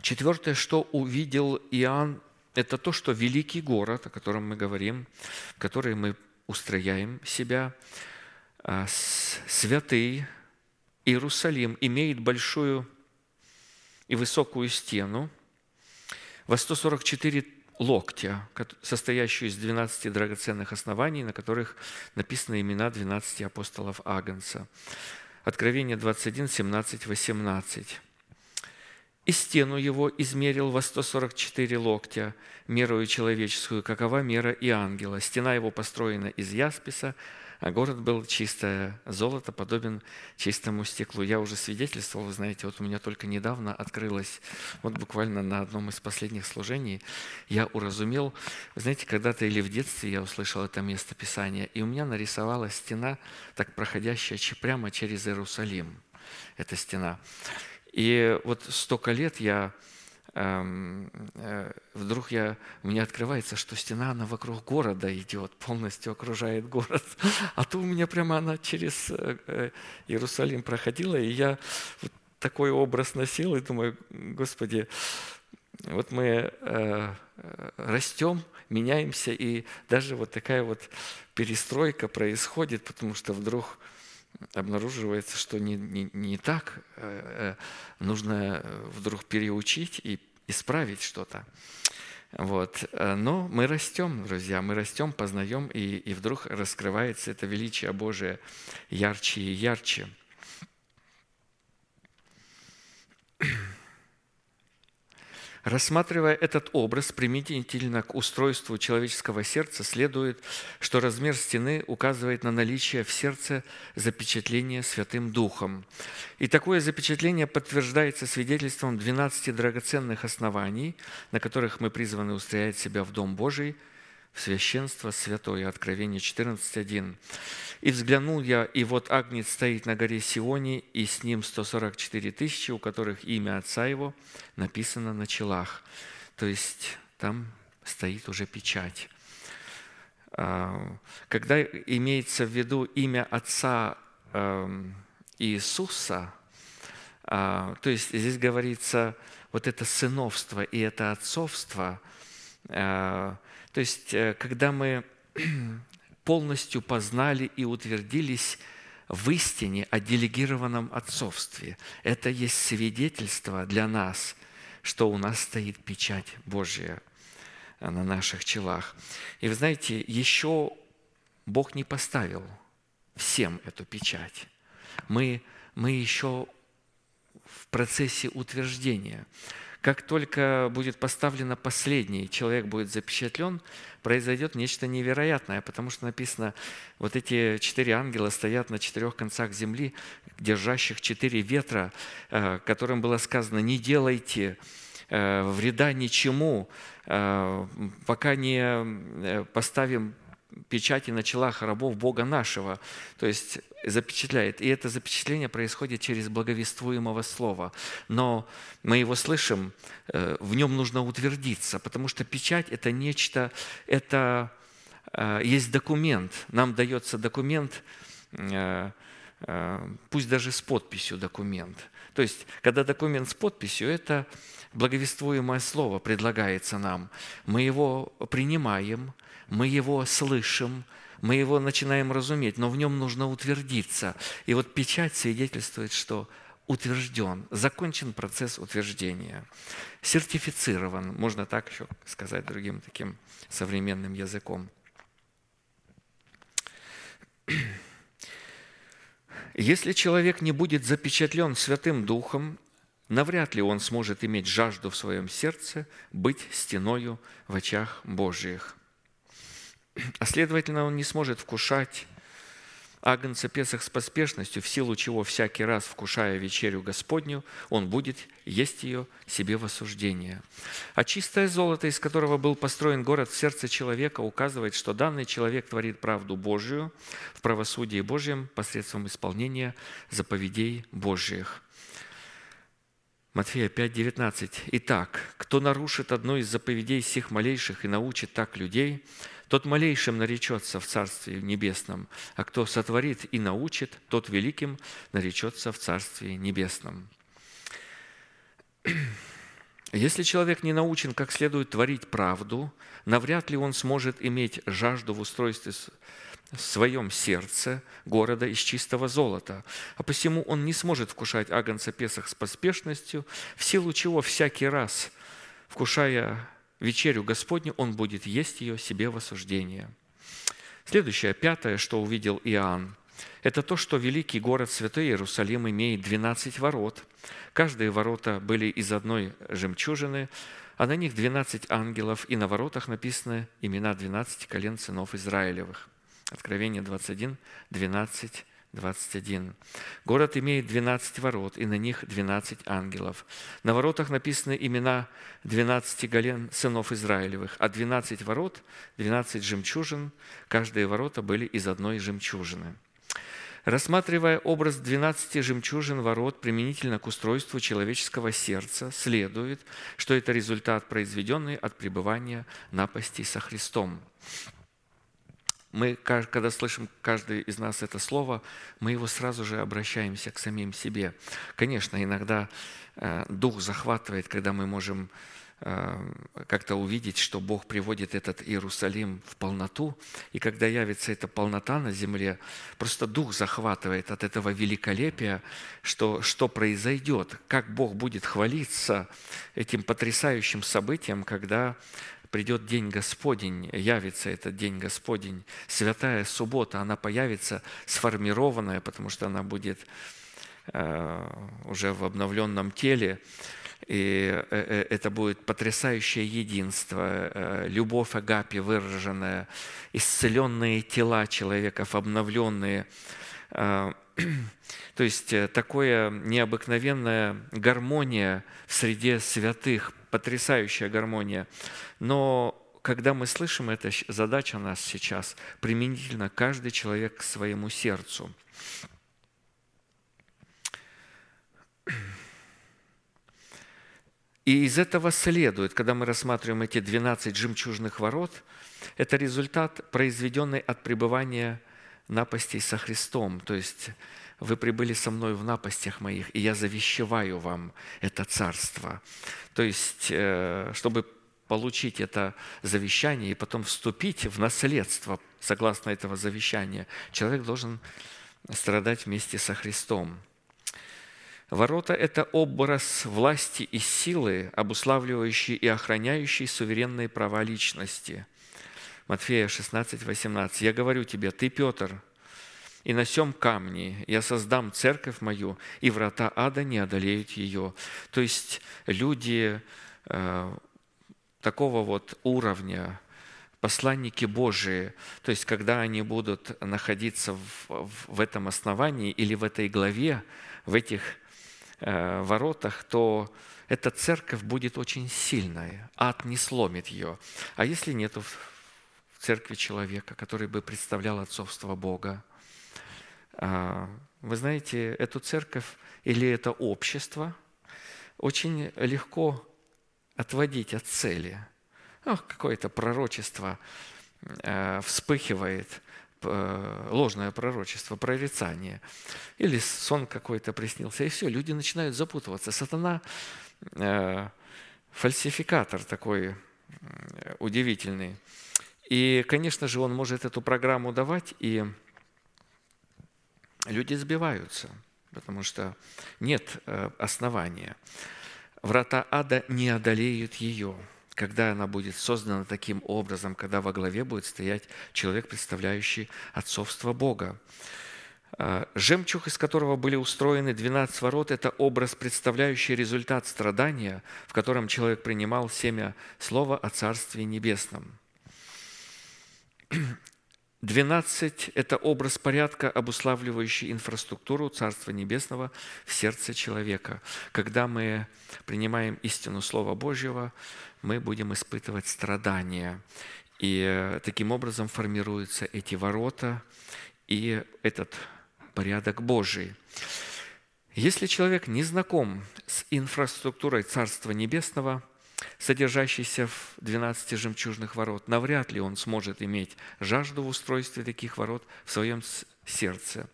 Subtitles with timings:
[0.00, 2.22] Четвертое, что увидел Иоанн,
[2.54, 5.06] это то, что великий город, о котором мы говорим,
[5.54, 6.16] в который мы
[6.46, 7.74] устрояем себя,
[9.46, 10.26] святый,
[11.04, 12.88] Иерусалим имеет большую
[14.08, 15.30] и высокую стену
[16.46, 17.44] во 144
[17.78, 18.48] локтя,
[18.82, 21.76] состоящую из 12 драгоценных оснований, на которых
[22.14, 24.66] написаны имена 12 апостолов Агнца.
[25.44, 28.00] Откровение 21, 17, 18.
[29.24, 32.34] «И стену его измерил во 144 локтя,
[32.66, 35.20] мерою человеческую, какова мера и ангела.
[35.20, 37.14] Стена его построена из ясписа,
[37.60, 40.02] а город был чистое золото, подобен
[40.36, 41.22] чистому стеклу.
[41.22, 44.40] Я уже свидетельствовал, вы знаете, вот у меня только недавно открылось,
[44.82, 47.02] вот буквально на одном из последних служений,
[47.48, 48.32] я уразумел,
[48.74, 52.74] вы знаете, когда-то или в детстве я услышал это место Писания, и у меня нарисовалась
[52.74, 53.18] стена,
[53.54, 56.00] так проходящая прямо через Иерусалим,
[56.56, 57.20] эта стена.
[57.92, 59.72] И вот столько лет я
[61.94, 67.04] вдруг я, мне открывается, что стена, она вокруг города идет, полностью окружает город.
[67.56, 69.70] А то у меня прямо она через э, э,
[70.08, 71.58] Иерусалим проходила, и я
[72.02, 74.88] вот такой образ носил, и думаю, Господи,
[75.84, 76.52] вот мы
[77.76, 80.88] растем, меняемся, и даже вот такая вот
[81.34, 83.78] перестройка происходит, потому что вдруг
[84.54, 87.56] обнаруживается, что не, не, не так, э,
[88.00, 88.64] э, нужно
[88.94, 90.18] вдруг переучить и
[90.50, 91.46] исправить что-то.
[92.32, 92.84] Вот.
[92.92, 98.38] Но мы растем, друзья, мы растем, познаем, и, и вдруг раскрывается это величие Божие
[98.88, 100.08] ярче и ярче.
[105.64, 110.38] Рассматривая этот образ применительно к устройству человеческого сердца, следует,
[110.78, 113.62] что размер стены указывает на наличие в сердце
[113.94, 115.84] запечатления Святым Духом.
[116.38, 120.96] И такое запечатление подтверждается свидетельством 12 драгоценных оснований,
[121.30, 123.76] на которых мы призваны устроять себя в Дом Божий–
[124.34, 125.68] священство святое.
[125.68, 127.16] Откровение 14.1.
[127.80, 132.70] «И взглянул я, и вот Агнец стоит на горе Сионе, и с ним 144 тысячи,
[132.70, 134.14] у которых имя Отца Его
[134.56, 135.82] написано на челах».
[136.36, 137.46] То есть там
[137.84, 139.08] стоит уже печать.
[140.32, 140.96] А,
[141.28, 143.98] когда имеется в виду имя Отца
[144.32, 144.94] эм,
[145.38, 146.32] Иисуса,
[147.24, 149.16] а, то есть здесь говорится
[149.52, 152.00] вот это сыновство и это отцовство
[152.68, 153.36] а,–
[153.72, 155.04] то есть, э, когда мы
[156.24, 158.58] полностью познали и утвердились
[159.08, 164.36] в истине о делегированном отцовстве, это есть свидетельство для нас,
[164.82, 167.02] что у нас стоит печать Божья
[167.80, 168.94] на наших челах.
[169.40, 170.70] И вы знаете, еще
[171.46, 172.44] Бог не поставил
[173.16, 174.46] всем эту печать.
[175.08, 175.42] Мы,
[175.74, 176.46] мы еще
[177.44, 179.26] в процессе утверждения.
[179.80, 183.62] Как только будет поставлено последний, человек будет запечатлен,
[184.02, 186.52] произойдет нечто невероятное, потому что написано,
[186.98, 189.94] вот эти четыре ангела стоят на четырех концах земли,
[190.38, 191.92] держащих четыре ветра,
[192.30, 194.58] э, которым было сказано, не делайте
[195.08, 196.68] э, вреда ничему,
[197.06, 197.66] э,
[198.06, 200.14] пока не поставим
[200.68, 202.78] печати на челах рабов Бога нашего.
[203.18, 204.60] То есть запечатляет.
[204.60, 207.72] И это запечатление происходит через благовествуемого слова.
[208.08, 208.46] Но
[208.82, 209.72] мы его слышим,
[210.08, 213.50] э, в нем нужно утвердиться, потому что печать– это нечто,
[213.86, 214.52] это
[215.12, 216.32] э, есть документ.
[216.48, 217.82] Нам дается документ,
[218.32, 218.90] э,
[220.10, 221.88] пусть даже с подписью документ.
[222.12, 224.26] То есть, когда документ с подписью, это
[224.74, 227.08] благовествуемое слово предлагается нам.
[227.46, 229.14] Мы его принимаем–
[229.50, 230.84] мы его слышим,
[231.20, 234.16] мы его начинаем разуметь, но в нем нужно утвердиться.
[234.46, 236.28] И вот печать свидетельствует, что
[236.66, 239.44] утвержден, закончен процесс утверждения,
[240.02, 243.18] сертифицирован, можно так еще сказать другим таким
[243.48, 244.70] современным языком.
[249.54, 252.56] Если человек не будет запечатлен Святым Духом,
[253.08, 257.18] навряд ли он сможет иметь жажду в своем сердце быть стеною
[257.48, 258.76] в очах Божьих.
[260.18, 262.06] А следовательно, он не сможет вкушать
[263.02, 268.82] Агнца Песах с поспешностью, в силу чего всякий раз, вкушая вечерю Господню, он будет есть
[268.82, 270.42] ее себе в осуждение.
[270.94, 275.68] А чистое золото, из которого был построен город в сердце человека, указывает, что данный человек
[275.68, 276.92] творит правду Божию
[277.32, 279.74] в правосудии Божьем посредством исполнения
[280.10, 281.62] заповедей Божьих.
[283.32, 284.62] Матфея 5, 19.
[284.72, 289.04] «Итак, кто нарушит одну из заповедей сих малейших и научит так людей,
[289.46, 294.80] тот малейшим наречется в Царстве Небесном, а кто сотворит и научит, тот великим
[295.12, 297.08] наречется в Царстве Небесном.
[299.92, 302.72] Если человек не научен как следует творить правду,
[303.04, 305.72] навряд ли он сможет иметь жажду в устройстве
[306.52, 309.64] в своем сердце города из чистого золота,
[309.96, 313.24] а посему он не сможет вкушать агнца Песах с поспешностью,
[313.56, 315.12] в силу чего всякий раз,
[315.68, 316.48] вкушая
[316.80, 319.88] вечерю Господню, он будет есть ее себе в осуждение.
[320.84, 322.96] Следующее, пятое, что увидел Иоанн,
[323.42, 327.04] это то, что великий город Святой Иерусалим имеет 12 ворот.
[327.52, 330.28] Каждые ворота были из одной жемчужины,
[330.76, 335.89] а на них 12 ангелов, и на воротах написаны имена 12 колен сынов Израилевых.
[336.30, 337.36] Откровение 21,
[337.70, 339.54] 12, 21.
[340.04, 343.26] Город имеет 12 ворот, и на них 12 ангелов.
[343.64, 345.08] На воротах написаны имена
[345.42, 348.62] 12 голен сынов Израилевых, а 12 ворот,
[348.96, 350.12] 12 жемчужин,
[350.46, 352.76] каждые ворота были из одной жемчужины.
[353.64, 359.60] Рассматривая образ 12 жемчужин ворот применительно к устройству человеческого сердца, следует,
[359.96, 364.00] что это результат, произведенный от пребывания напасти со Христом
[365.72, 368.42] мы, когда слышим каждый из нас это слово,
[368.80, 371.14] мы его сразу же обращаемся к самим себе.
[371.56, 372.48] Конечно, иногда
[372.96, 375.08] э, дух захватывает, когда мы можем
[375.60, 376.12] э,
[376.48, 379.96] как-то увидеть, что Бог приводит этот Иерусалим в полноту,
[380.32, 382.40] и когда явится эта полнота на земле,
[382.76, 385.40] просто дух захватывает от этого великолепия,
[385.82, 389.08] что, что произойдет, как Бог будет хвалиться
[389.54, 391.76] этим потрясающим событием, когда
[392.30, 399.42] придет день Господень, явится этот день Господень, святая суббота, она появится сформированная, потому что она
[399.42, 399.78] будет
[400.72, 401.26] э,
[401.64, 403.18] уже в обновленном теле,
[403.86, 409.48] и э, э, это будет потрясающее единство, любовь Агапи выраженная,
[409.92, 412.86] исцеленные тела человеков, обновленные.
[414.94, 421.46] То есть такое необыкновенная гармония в среде святых, потрясающая гармония.
[421.98, 428.32] Но когда мы слышим, это задача нас сейчас, применительно каждый человек к своему сердцу.
[434.46, 438.42] И из этого следует, когда мы рассматриваем эти 12 жемчужных ворот,
[438.96, 441.60] это результат, произведенный от пребывания
[442.10, 443.40] напастей со Христом.
[443.40, 443.90] То есть
[444.38, 449.00] вы прибыли со мной в напастях моих, и я завещеваю вам это царство.
[449.54, 451.06] То есть, э, чтобы
[451.46, 457.80] получить это завещание и потом вступить в наследство согласно этого завещания, человек должен
[458.50, 460.18] страдать вместе со Христом.
[461.50, 468.24] Ворота– это образ власти и силы, обуславливающий и охраняющий суверенные права личности.
[469.10, 470.62] Матфея 16, 18.
[470.62, 472.00] «Я говорю тебе, ты, Петр,
[472.84, 477.74] и на сем камне я создам церковь мою, и врата ада не одолеют ее».
[478.12, 479.60] То есть люди
[480.06, 480.56] э,
[481.40, 483.00] такого вот уровня,
[483.60, 484.92] посланники Божии,
[485.22, 490.22] то есть когда они будут находиться в, в этом основании или в этой главе,
[490.66, 491.02] в этих
[491.80, 493.28] э, воротах, то
[493.66, 497.18] эта церковь будет очень сильная, ад не сломит ее.
[497.56, 498.16] А если нет
[499.20, 502.24] церкви человека, который бы представлял отцовство Бога,
[503.34, 503.86] э,
[504.22, 507.36] вы знаете, эту церковь или это общество
[508.16, 509.46] очень легко
[510.16, 511.38] отводить от цели–
[512.04, 513.58] ну, какое-то пророчество
[514.42, 515.82] э, вспыхивает,
[516.22, 518.80] э, ложное пророчество, прорицание,
[519.38, 522.52] или сон какой-то приснился, и все, люди начинают запутываться.
[522.52, 523.02] Сатана
[523.72, 524.28] э,
[524.90, 526.34] фальсификатор такой
[527.38, 528.16] удивительный.
[528.90, 531.64] И, конечно же, он может эту программу давать, и
[533.66, 534.68] люди сбиваются,
[535.14, 535.74] потому что
[536.18, 536.62] нет
[536.98, 537.76] основания.
[538.62, 540.76] Врата ада не одолеют ее
[541.20, 544.62] когда она будет создана таким образом, когда во главе будет стоять
[544.94, 547.38] человек, представляющий отцовство Бога.
[548.38, 554.66] А, жемчуг, из которого были устроены 12 ворот, это образ, представляющий результат страдания, в котором
[554.66, 557.99] человек принимал семя слова о Царстве Небесном.
[560.62, 565.50] 12– это образ порядка, обуславливающий инфраструктуру Царства Небесного
[565.86, 567.00] в сердце человека.
[567.32, 568.06] Когда мы
[568.44, 570.32] принимаем истину Слова Божьего,
[570.82, 572.80] мы будем испытывать страдания.
[573.38, 576.42] И э, таким образом формируются эти ворота
[577.06, 577.94] и этот
[578.54, 579.54] порядок Божий.
[580.74, 584.82] Если человек не знаком с инфраструктурой Царства Небесного,
[585.38, 591.46] содержащейся в 12 жемчужных ворот, навряд ли он сможет иметь жажду в устройстве таких ворот
[591.64, 592.02] в своем
[592.44, 593.08] сердце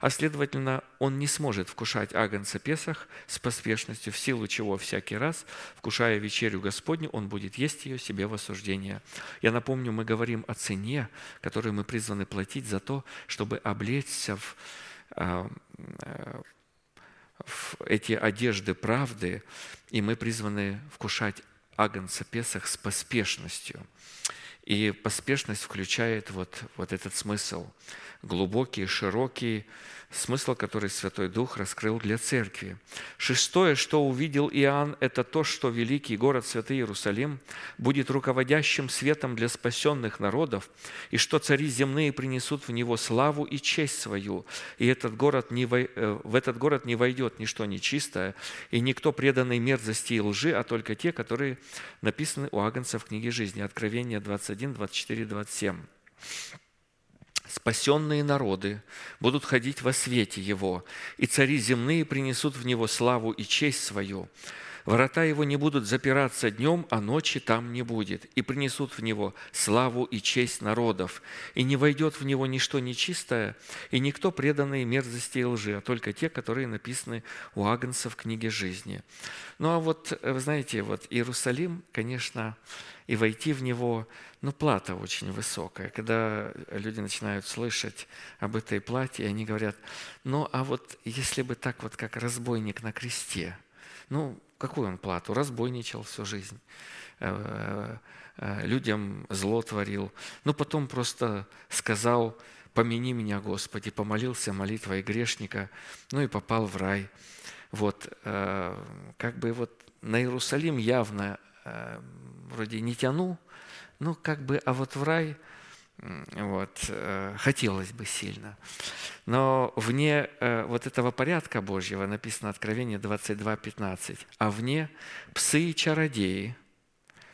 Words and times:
а 0.00 0.10
следовательно, 0.10 0.84
он 0.98 1.18
не 1.18 1.26
сможет 1.26 1.68
вкушать 1.68 2.14
агнца 2.14 2.58
Песах 2.58 3.08
с 3.26 3.38
поспешностью, 3.38 4.12
в 4.12 4.18
силу 4.18 4.46
чего 4.46 4.76
всякий 4.76 5.16
раз, 5.16 5.44
вкушая 5.76 6.18
вечерю 6.18 6.60
Господню, 6.60 7.08
он 7.10 7.28
будет 7.28 7.56
есть 7.56 7.86
ее 7.86 7.98
себе 7.98 8.26
в 8.26 8.34
осуждение. 8.34 9.02
Я 9.42 9.52
напомню, 9.52 9.92
мы 9.92 10.04
говорим 10.04 10.44
о 10.46 10.54
цене, 10.54 11.08
которую 11.40 11.72
мы 11.72 11.84
призваны 11.84 12.26
платить 12.26 12.66
за 12.66 12.80
то, 12.80 13.04
чтобы 13.26 13.58
облечься 13.58 14.36
в, 14.36 14.56
а, 15.10 15.50
в 17.46 17.76
эти 17.86 18.12
одежды 18.12 18.74
правды, 18.74 19.42
и 19.90 20.00
мы 20.00 20.16
призваны 20.16 20.80
вкушать 20.92 21.42
агнца 21.76 22.24
Песах 22.24 22.66
с 22.66 22.76
поспешностью. 22.76 23.86
И 24.64 24.90
поспешность 24.90 25.62
включает 25.62 26.30
вот, 26.30 26.62
вот 26.76 26.92
этот 26.92 27.14
смысл– 27.14 27.70
глубокий, 28.22 28.86
широкий 28.86 29.66
смысл, 30.10 30.54
который 30.54 30.88
Святой 30.88 31.28
Дух 31.28 31.58
раскрыл 31.58 31.98
для 31.98 32.16
церкви. 32.16 32.76
Шестое, 33.18 33.74
что 33.74 34.02
увидел 34.06 34.48
Иоанн, 34.48 34.96
это 35.00 35.22
то, 35.22 35.44
что 35.44 35.68
великий 35.68 36.16
город 36.16 36.46
Святый 36.46 36.78
Иерусалим 36.78 37.40
будет 37.76 38.10
руководящим 38.10 38.88
светом 38.88 39.36
для 39.36 39.48
спасенных 39.48 40.18
народов, 40.18 40.70
и 41.10 41.18
что 41.18 41.38
цари 41.38 41.66
земные 41.66 42.12
принесут 42.12 42.66
в 42.66 42.72
него 42.72 42.96
славу 42.96 43.44
и 43.44 43.58
честь 43.58 44.00
свою, 44.00 44.46
и 44.78 44.86
этот 44.86 45.16
город 45.16 45.50
не, 45.50 45.64
э, 45.64 46.18
в 46.24 46.34
этот 46.34 46.56
город 46.56 46.86
не 46.86 46.96
войдет 46.96 47.38
ничто 47.38 47.66
нечистое, 47.66 48.34
и 48.70 48.80
никто 48.80 49.12
преданный 49.12 49.58
мерзости 49.58 50.14
и 50.14 50.20
лжи, 50.20 50.52
а 50.52 50.62
только 50.64 50.94
те, 50.94 51.12
которые 51.12 51.58
написаны 52.00 52.48
у 52.52 52.60
Агнца 52.60 52.98
в 52.98 53.04
книге 53.04 53.30
жизни. 53.30 53.60
Откровение 53.60 54.20
21, 54.20 54.74
24, 54.74 55.24
27 55.26 55.82
спасенные 57.58 58.22
народы 58.22 58.80
будут 59.18 59.44
ходить 59.44 59.82
во 59.82 59.92
свете 59.92 60.40
Его, 60.40 60.84
и 61.16 61.26
цари 61.26 61.58
земные 61.58 62.04
принесут 62.04 62.56
в 62.56 62.64
Него 62.64 62.86
славу 62.86 63.32
и 63.32 63.42
честь 63.42 63.84
свою. 63.84 64.28
Врата 64.88 65.22
его 65.22 65.44
не 65.44 65.56
будут 65.56 65.84
запираться 65.84 66.50
днем, 66.50 66.86
а 66.88 67.02
ночи 67.02 67.40
там 67.40 67.74
не 67.74 67.82
будет, 67.82 68.24
и 68.36 68.40
принесут 68.40 68.96
в 68.96 69.02
него 69.02 69.34
славу 69.52 70.04
и 70.04 70.18
честь 70.18 70.62
народов, 70.62 71.20
и 71.54 71.62
не 71.62 71.76
войдет 71.76 72.18
в 72.18 72.24
него 72.24 72.46
ничто 72.46 72.78
нечистое, 72.78 73.54
и 73.90 73.98
никто 73.98 74.30
преданный 74.30 74.86
мерзости 74.86 75.40
и 75.40 75.44
лжи, 75.44 75.76
а 75.76 75.82
только 75.82 76.14
те, 76.14 76.30
которые 76.30 76.66
написаны 76.66 77.22
у 77.54 77.66
Агнца 77.66 78.08
в 78.08 78.16
книге 78.16 78.48
жизни. 78.48 79.02
Ну 79.58 79.68
а 79.68 79.78
вот, 79.78 80.18
вы 80.22 80.40
знаете, 80.40 80.80
вот 80.80 81.06
Иерусалим, 81.10 81.82
конечно, 81.92 82.56
и 83.06 83.14
войти 83.14 83.52
в 83.52 83.62
него, 83.62 84.08
ну, 84.40 84.52
плата 84.52 84.94
очень 84.94 85.30
высокая. 85.32 85.90
Когда 85.90 86.54
люди 86.70 87.00
начинают 87.00 87.46
слышать 87.46 88.08
об 88.38 88.56
этой 88.56 88.80
плате, 88.80 89.26
они 89.26 89.44
говорят, 89.44 89.76
ну, 90.24 90.48
а 90.50 90.64
вот 90.64 90.98
если 91.04 91.42
бы 91.42 91.56
так 91.56 91.82
вот, 91.82 91.94
как 91.94 92.16
разбойник 92.16 92.82
на 92.82 92.92
кресте, 92.92 93.58
ну, 94.08 94.40
Какую 94.58 94.88
он 94.88 94.98
плату? 94.98 95.34
Разбойничал 95.34 96.02
всю 96.02 96.24
жизнь, 96.24 96.58
э, 97.20 97.96
э, 98.38 98.66
людям 98.66 99.26
зло 99.30 99.62
творил. 99.62 100.12
Но 100.44 100.52
потом 100.52 100.88
просто 100.88 101.46
сказал, 101.68 102.36
помяни 102.74 103.12
меня, 103.12 103.40
Господи, 103.40 103.90
помолился 103.90 104.52
молитвой 104.52 105.02
грешника, 105.02 105.70
ну 106.10 106.20
и 106.20 106.26
попал 106.26 106.66
в 106.66 106.76
рай. 106.76 107.08
Вот, 107.70 108.12
э, 108.24 108.84
как 109.16 109.38
бы 109.38 109.52
вот 109.52 109.70
на 110.02 110.20
Иерусалим 110.20 110.76
явно 110.76 111.38
вроде 112.50 112.80
не 112.80 112.94
тяну, 112.94 113.36
ну 113.98 114.14
как 114.14 114.40
бы, 114.40 114.56
а 114.64 114.72
вот 114.72 114.96
в 114.96 115.02
рай– 115.02 115.36
вот, 115.98 116.84
э, 116.88 117.34
хотелось 117.38 117.92
бы 117.92 118.06
сильно. 118.06 118.56
Но 119.26 119.72
вне 119.76 120.30
э, 120.40 120.64
вот 120.64 120.86
этого 120.86 121.10
порядка 121.10 121.60
Божьего 121.60 122.06
написано 122.06 122.50
Откровение 122.50 122.98
22, 122.98 123.56
15. 123.56 124.26
А 124.38 124.50
вне 124.50 124.88
псы 125.34 125.70
и 125.70 125.74
чародеи, 125.74 126.56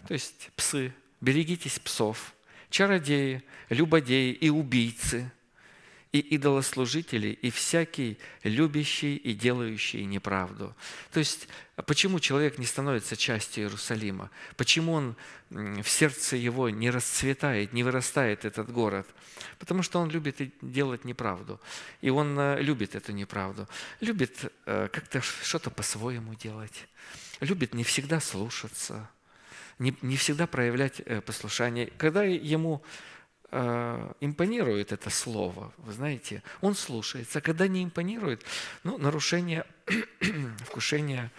то 0.09 0.15
есть 0.15 0.51
псы, 0.57 0.95
берегитесь 1.21 1.79
псов, 1.79 2.35
чародеи, 2.71 3.43
любодеи 3.69 4.33
и 4.33 4.49
убийцы– 4.49 5.31
и 6.15 6.21
идолослужители, 6.37 7.37
и 7.43 7.51
всякий 7.51 8.19
любящий 8.45 9.17
и 9.17 9.35
делающий 9.35 10.05
неправду. 10.05 10.77
То 11.11 11.19
есть, 11.19 11.49
почему 11.87 12.21
человек 12.21 12.57
не 12.57 12.67
становится 12.67 13.17
частью 13.17 13.65
Иерусалима? 13.65 14.31
Почему 14.57 14.93
он 14.93 15.17
в 15.51 15.89
сердце 15.89 16.37
его 16.37 16.71
не 16.71 16.91
расцветает, 16.91 17.73
не 17.73 17.83
вырастает 17.83 18.45
этот 18.45 18.71
город? 18.71 19.09
Потому 19.59 19.83
что 19.83 19.99
он 19.99 20.09
любит 20.09 20.37
делать 20.63 21.05
неправду. 21.05 21.61
И 22.01 22.11
он 22.11 22.39
э, 22.39 22.63
любит 22.63 22.95
эту 22.95 23.11
неправду. 23.11 23.69
Любит 24.01 24.53
э, 24.67 24.89
как-то 24.93 25.21
что-то 25.21 25.71
по-своему 25.71 26.37
делать. 26.37 26.87
Любит 27.41 27.75
не 27.75 27.83
всегда 27.83 28.21
слушаться, 28.21 29.11
не, 29.81 29.97
не 30.01 30.17
всегда 30.17 30.47
проявлять 30.47 31.01
э, 31.01 31.21
послушание. 31.21 31.91
Когда 31.99 32.23
ему 32.23 32.85
э, 33.55 34.13
импонирует 34.21 34.91
это 34.93 35.11
слово, 35.11 35.73
вы 35.79 35.93
знаете, 35.93 36.43
он 36.61 36.75
слушается. 36.75 37.41
Когда 37.41 37.69
не 37.69 37.85
импонирует, 37.85 38.45
ну, 38.83 38.99
нарушение 38.99 39.65
вкушения 40.67 41.31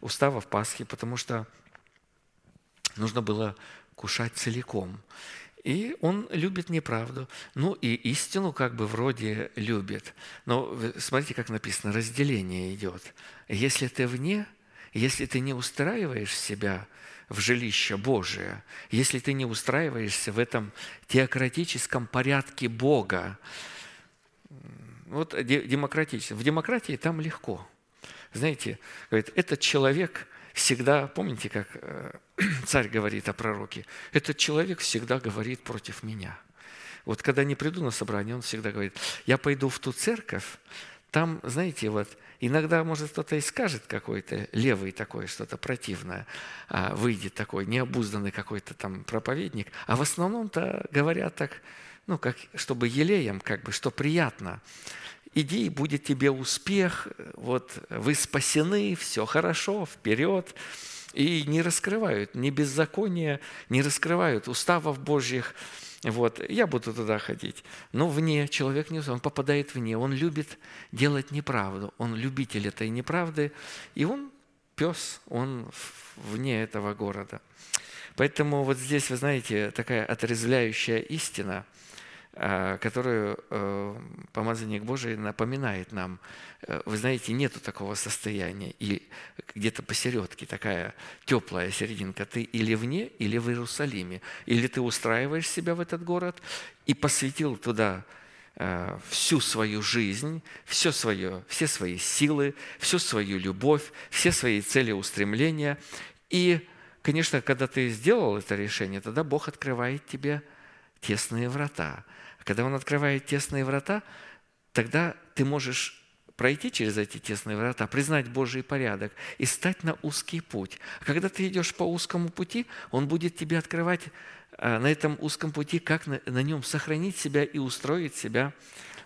уставов 0.00 0.46
Пасхи, 0.46 0.84
потому 0.84 1.16
что 1.16 1.46
нужно 2.96 3.22
было 3.22 3.56
кушать 3.96 4.34
целиком. 4.34 5.00
И 5.64 5.96
он 6.00 6.28
любит 6.30 6.68
неправду. 6.68 7.28
Ну 7.54 7.72
и 7.72 7.94
истину 7.94 8.52
как 8.52 8.76
бы 8.76 8.86
вроде 8.86 9.50
любит. 9.56 10.14
Но 10.44 10.78
смотрите, 10.98 11.34
как 11.34 11.48
написано, 11.48 11.92
разделение 11.92 12.74
идет. 12.74 13.14
Если 13.48 13.88
ты 13.88 14.06
вне, 14.06 14.46
если 14.92 15.26
ты 15.26 15.40
не 15.40 15.54
устраиваешь 15.54 16.36
себя 16.36 16.86
в 17.28 17.40
жилище 17.40 17.96
Божие, 17.96 18.62
если 18.90 19.18
ты 19.18 19.32
не 19.32 19.46
устраиваешься 19.46 20.32
в 20.32 20.38
этом 20.38 20.72
теократическом 21.06 22.06
порядке 22.06 22.68
Бога, 22.68 23.38
вот 25.06 25.34
демократически, 25.44 26.32
в 26.32 26.42
демократии 26.42 26.96
там 26.96 27.20
легко. 27.20 27.66
Знаете, 28.32 28.78
говорит, 29.10 29.30
этот 29.36 29.60
человек 29.60 30.26
всегда, 30.52 31.06
помните, 31.06 31.48
как 31.48 31.68
э, 31.74 32.12
царь 32.66 32.88
говорит 32.88 33.28
о 33.28 33.32
пророке, 33.32 33.86
этот 34.12 34.36
человек 34.36 34.80
всегда 34.80 35.20
говорит 35.20 35.62
против 35.62 36.02
меня. 36.02 36.38
Вот 37.04 37.22
когда 37.22 37.44
не 37.44 37.54
приду 37.54 37.82
на 37.82 37.90
собрание, 37.90 38.34
он 38.34 38.42
всегда 38.42 38.72
говорит, 38.72 38.96
я 39.26 39.36
пойду 39.36 39.68
в 39.68 39.78
ту 39.78 39.92
церковь, 39.92 40.58
там, 41.14 41.38
знаете, 41.44 41.90
вот 41.90 42.08
иногда, 42.40 42.82
может, 42.82 43.12
кто-то 43.12 43.36
и 43.36 43.40
скажет 43.40 43.84
какой-то 43.86 44.48
левый 44.50 44.90
такой, 44.90 45.28
что-то 45.28 45.56
противное, 45.56 46.26
а 46.68 46.92
выйдет 46.96 47.34
такой 47.34 47.66
необузданный 47.66 48.32
какой-то 48.32 48.74
там 48.74 49.04
проповедник, 49.04 49.68
а 49.86 49.94
в 49.94 50.02
основном-то 50.02 50.84
говорят 50.90 51.36
так, 51.36 51.62
ну, 52.08 52.18
как, 52.18 52.36
чтобы 52.56 52.88
елеем, 52.88 53.38
как 53.38 53.62
бы, 53.62 53.70
что 53.70 53.92
приятно 53.92 54.60
иди, 55.36 55.68
будет 55.68 56.02
тебе 56.02 56.32
успех, 56.32 57.06
вот 57.34 57.70
вы 57.90 58.16
спасены, 58.16 58.96
все 58.96 59.24
хорошо, 59.24 59.86
вперед. 59.86 60.52
И 61.12 61.44
не 61.46 61.62
раскрывают 61.62 62.34
ни 62.34 62.50
беззакония, 62.50 63.38
не 63.68 63.82
раскрывают 63.82 64.48
уставов 64.48 64.98
Божьих. 64.98 65.54
Вот, 66.04 66.40
я 66.50 66.66
буду 66.66 66.92
туда 66.92 67.18
ходить. 67.18 67.64
Но 67.92 68.08
вне, 68.08 68.46
человек 68.48 68.90
не 68.90 69.00
он 69.00 69.20
попадает 69.20 69.74
вне, 69.74 69.96
он 69.96 70.12
любит 70.12 70.58
делать 70.92 71.30
неправду, 71.30 71.94
он 71.98 72.14
любитель 72.14 72.68
этой 72.68 72.90
неправды, 72.90 73.52
и 73.94 74.04
он 74.04 74.30
пес, 74.76 75.20
он 75.28 75.70
вне 76.16 76.62
этого 76.62 76.94
города. 76.94 77.40
Поэтому 78.16 78.64
вот 78.64 78.76
здесь, 78.76 79.10
вы 79.10 79.16
знаете, 79.16 79.70
такая 79.70 80.04
отрезвляющая 80.04 80.98
истина– 80.98 81.64
которую 82.34 83.38
э, 83.50 83.96
помазанник 84.32 84.82
Божий 84.82 85.16
напоминает 85.16 85.92
нам. 85.92 86.18
Э, 86.62 86.80
вы 86.84 86.96
знаете, 86.96 87.32
нету 87.32 87.60
такого 87.60 87.94
состояния. 87.94 88.74
И 88.80 89.08
где-то 89.54 89.84
посередке 89.84 90.44
такая 90.44 90.94
теплая 91.26 91.70
серединка. 91.70 92.24
Ты 92.24 92.42
или 92.42 92.74
вне, 92.74 93.06
или 93.06 93.38
в 93.38 93.48
Иерусалиме. 93.48 94.20
Или 94.46 94.66
ты 94.66 94.80
устраиваешь 94.80 95.48
себя 95.48 95.76
в 95.76 95.80
этот 95.80 96.02
город 96.02 96.42
и 96.86 96.94
посвятил 96.94 97.56
туда 97.56 98.04
всю 99.10 99.40
свою 99.40 99.82
жизнь, 99.82 100.40
все, 100.64 100.92
свое, 100.92 101.42
все 101.48 101.66
свои 101.66 101.98
силы, 101.98 102.54
всю 102.78 103.00
свою 103.00 103.36
любовь, 103.36 103.90
все 104.10 104.30
свои 104.30 104.60
цели 104.60 104.92
устремления. 104.92 105.76
И, 106.30 106.64
конечно, 107.02 107.40
когда 107.40 107.66
ты 107.66 107.88
сделал 107.88 108.36
это 108.38 108.54
решение, 108.54 109.00
тогда 109.00 109.24
Бог 109.24 109.48
открывает 109.48 110.06
тебе 110.06 110.40
тесные 111.00 111.48
врата. 111.48 112.04
Когда 112.44 112.64
Он 112.64 112.74
открывает 112.74 113.26
тесные 113.26 113.64
врата, 113.64 114.02
тогда 114.72 115.16
ты 115.34 115.44
можешь 115.44 116.00
пройти 116.36 116.70
через 116.70 116.98
эти 116.98 117.18
тесные 117.18 117.56
врата, 117.56 117.86
признать 117.86 118.28
Божий 118.28 118.62
порядок 118.62 119.12
и 119.38 119.46
стать 119.46 119.84
на 119.84 119.96
узкий 120.02 120.40
путь. 120.40 120.78
А 121.00 121.04
когда 121.04 121.28
ты 121.28 121.46
идешь 121.46 121.74
по 121.74 121.84
узкому 121.84 122.28
пути, 122.28 122.66
Он 122.90 123.08
будет 123.08 123.36
тебе 123.36 123.58
открывать 123.58 124.02
а, 124.58 124.78
на 124.78 124.88
этом 124.88 125.16
узком 125.20 125.52
пути, 125.52 125.78
как 125.78 126.06
на, 126.06 126.20
на 126.26 126.42
нем 126.42 126.62
сохранить 126.62 127.16
себя 127.16 127.44
и 127.44 127.58
устроить 127.58 128.16
себя 128.16 128.52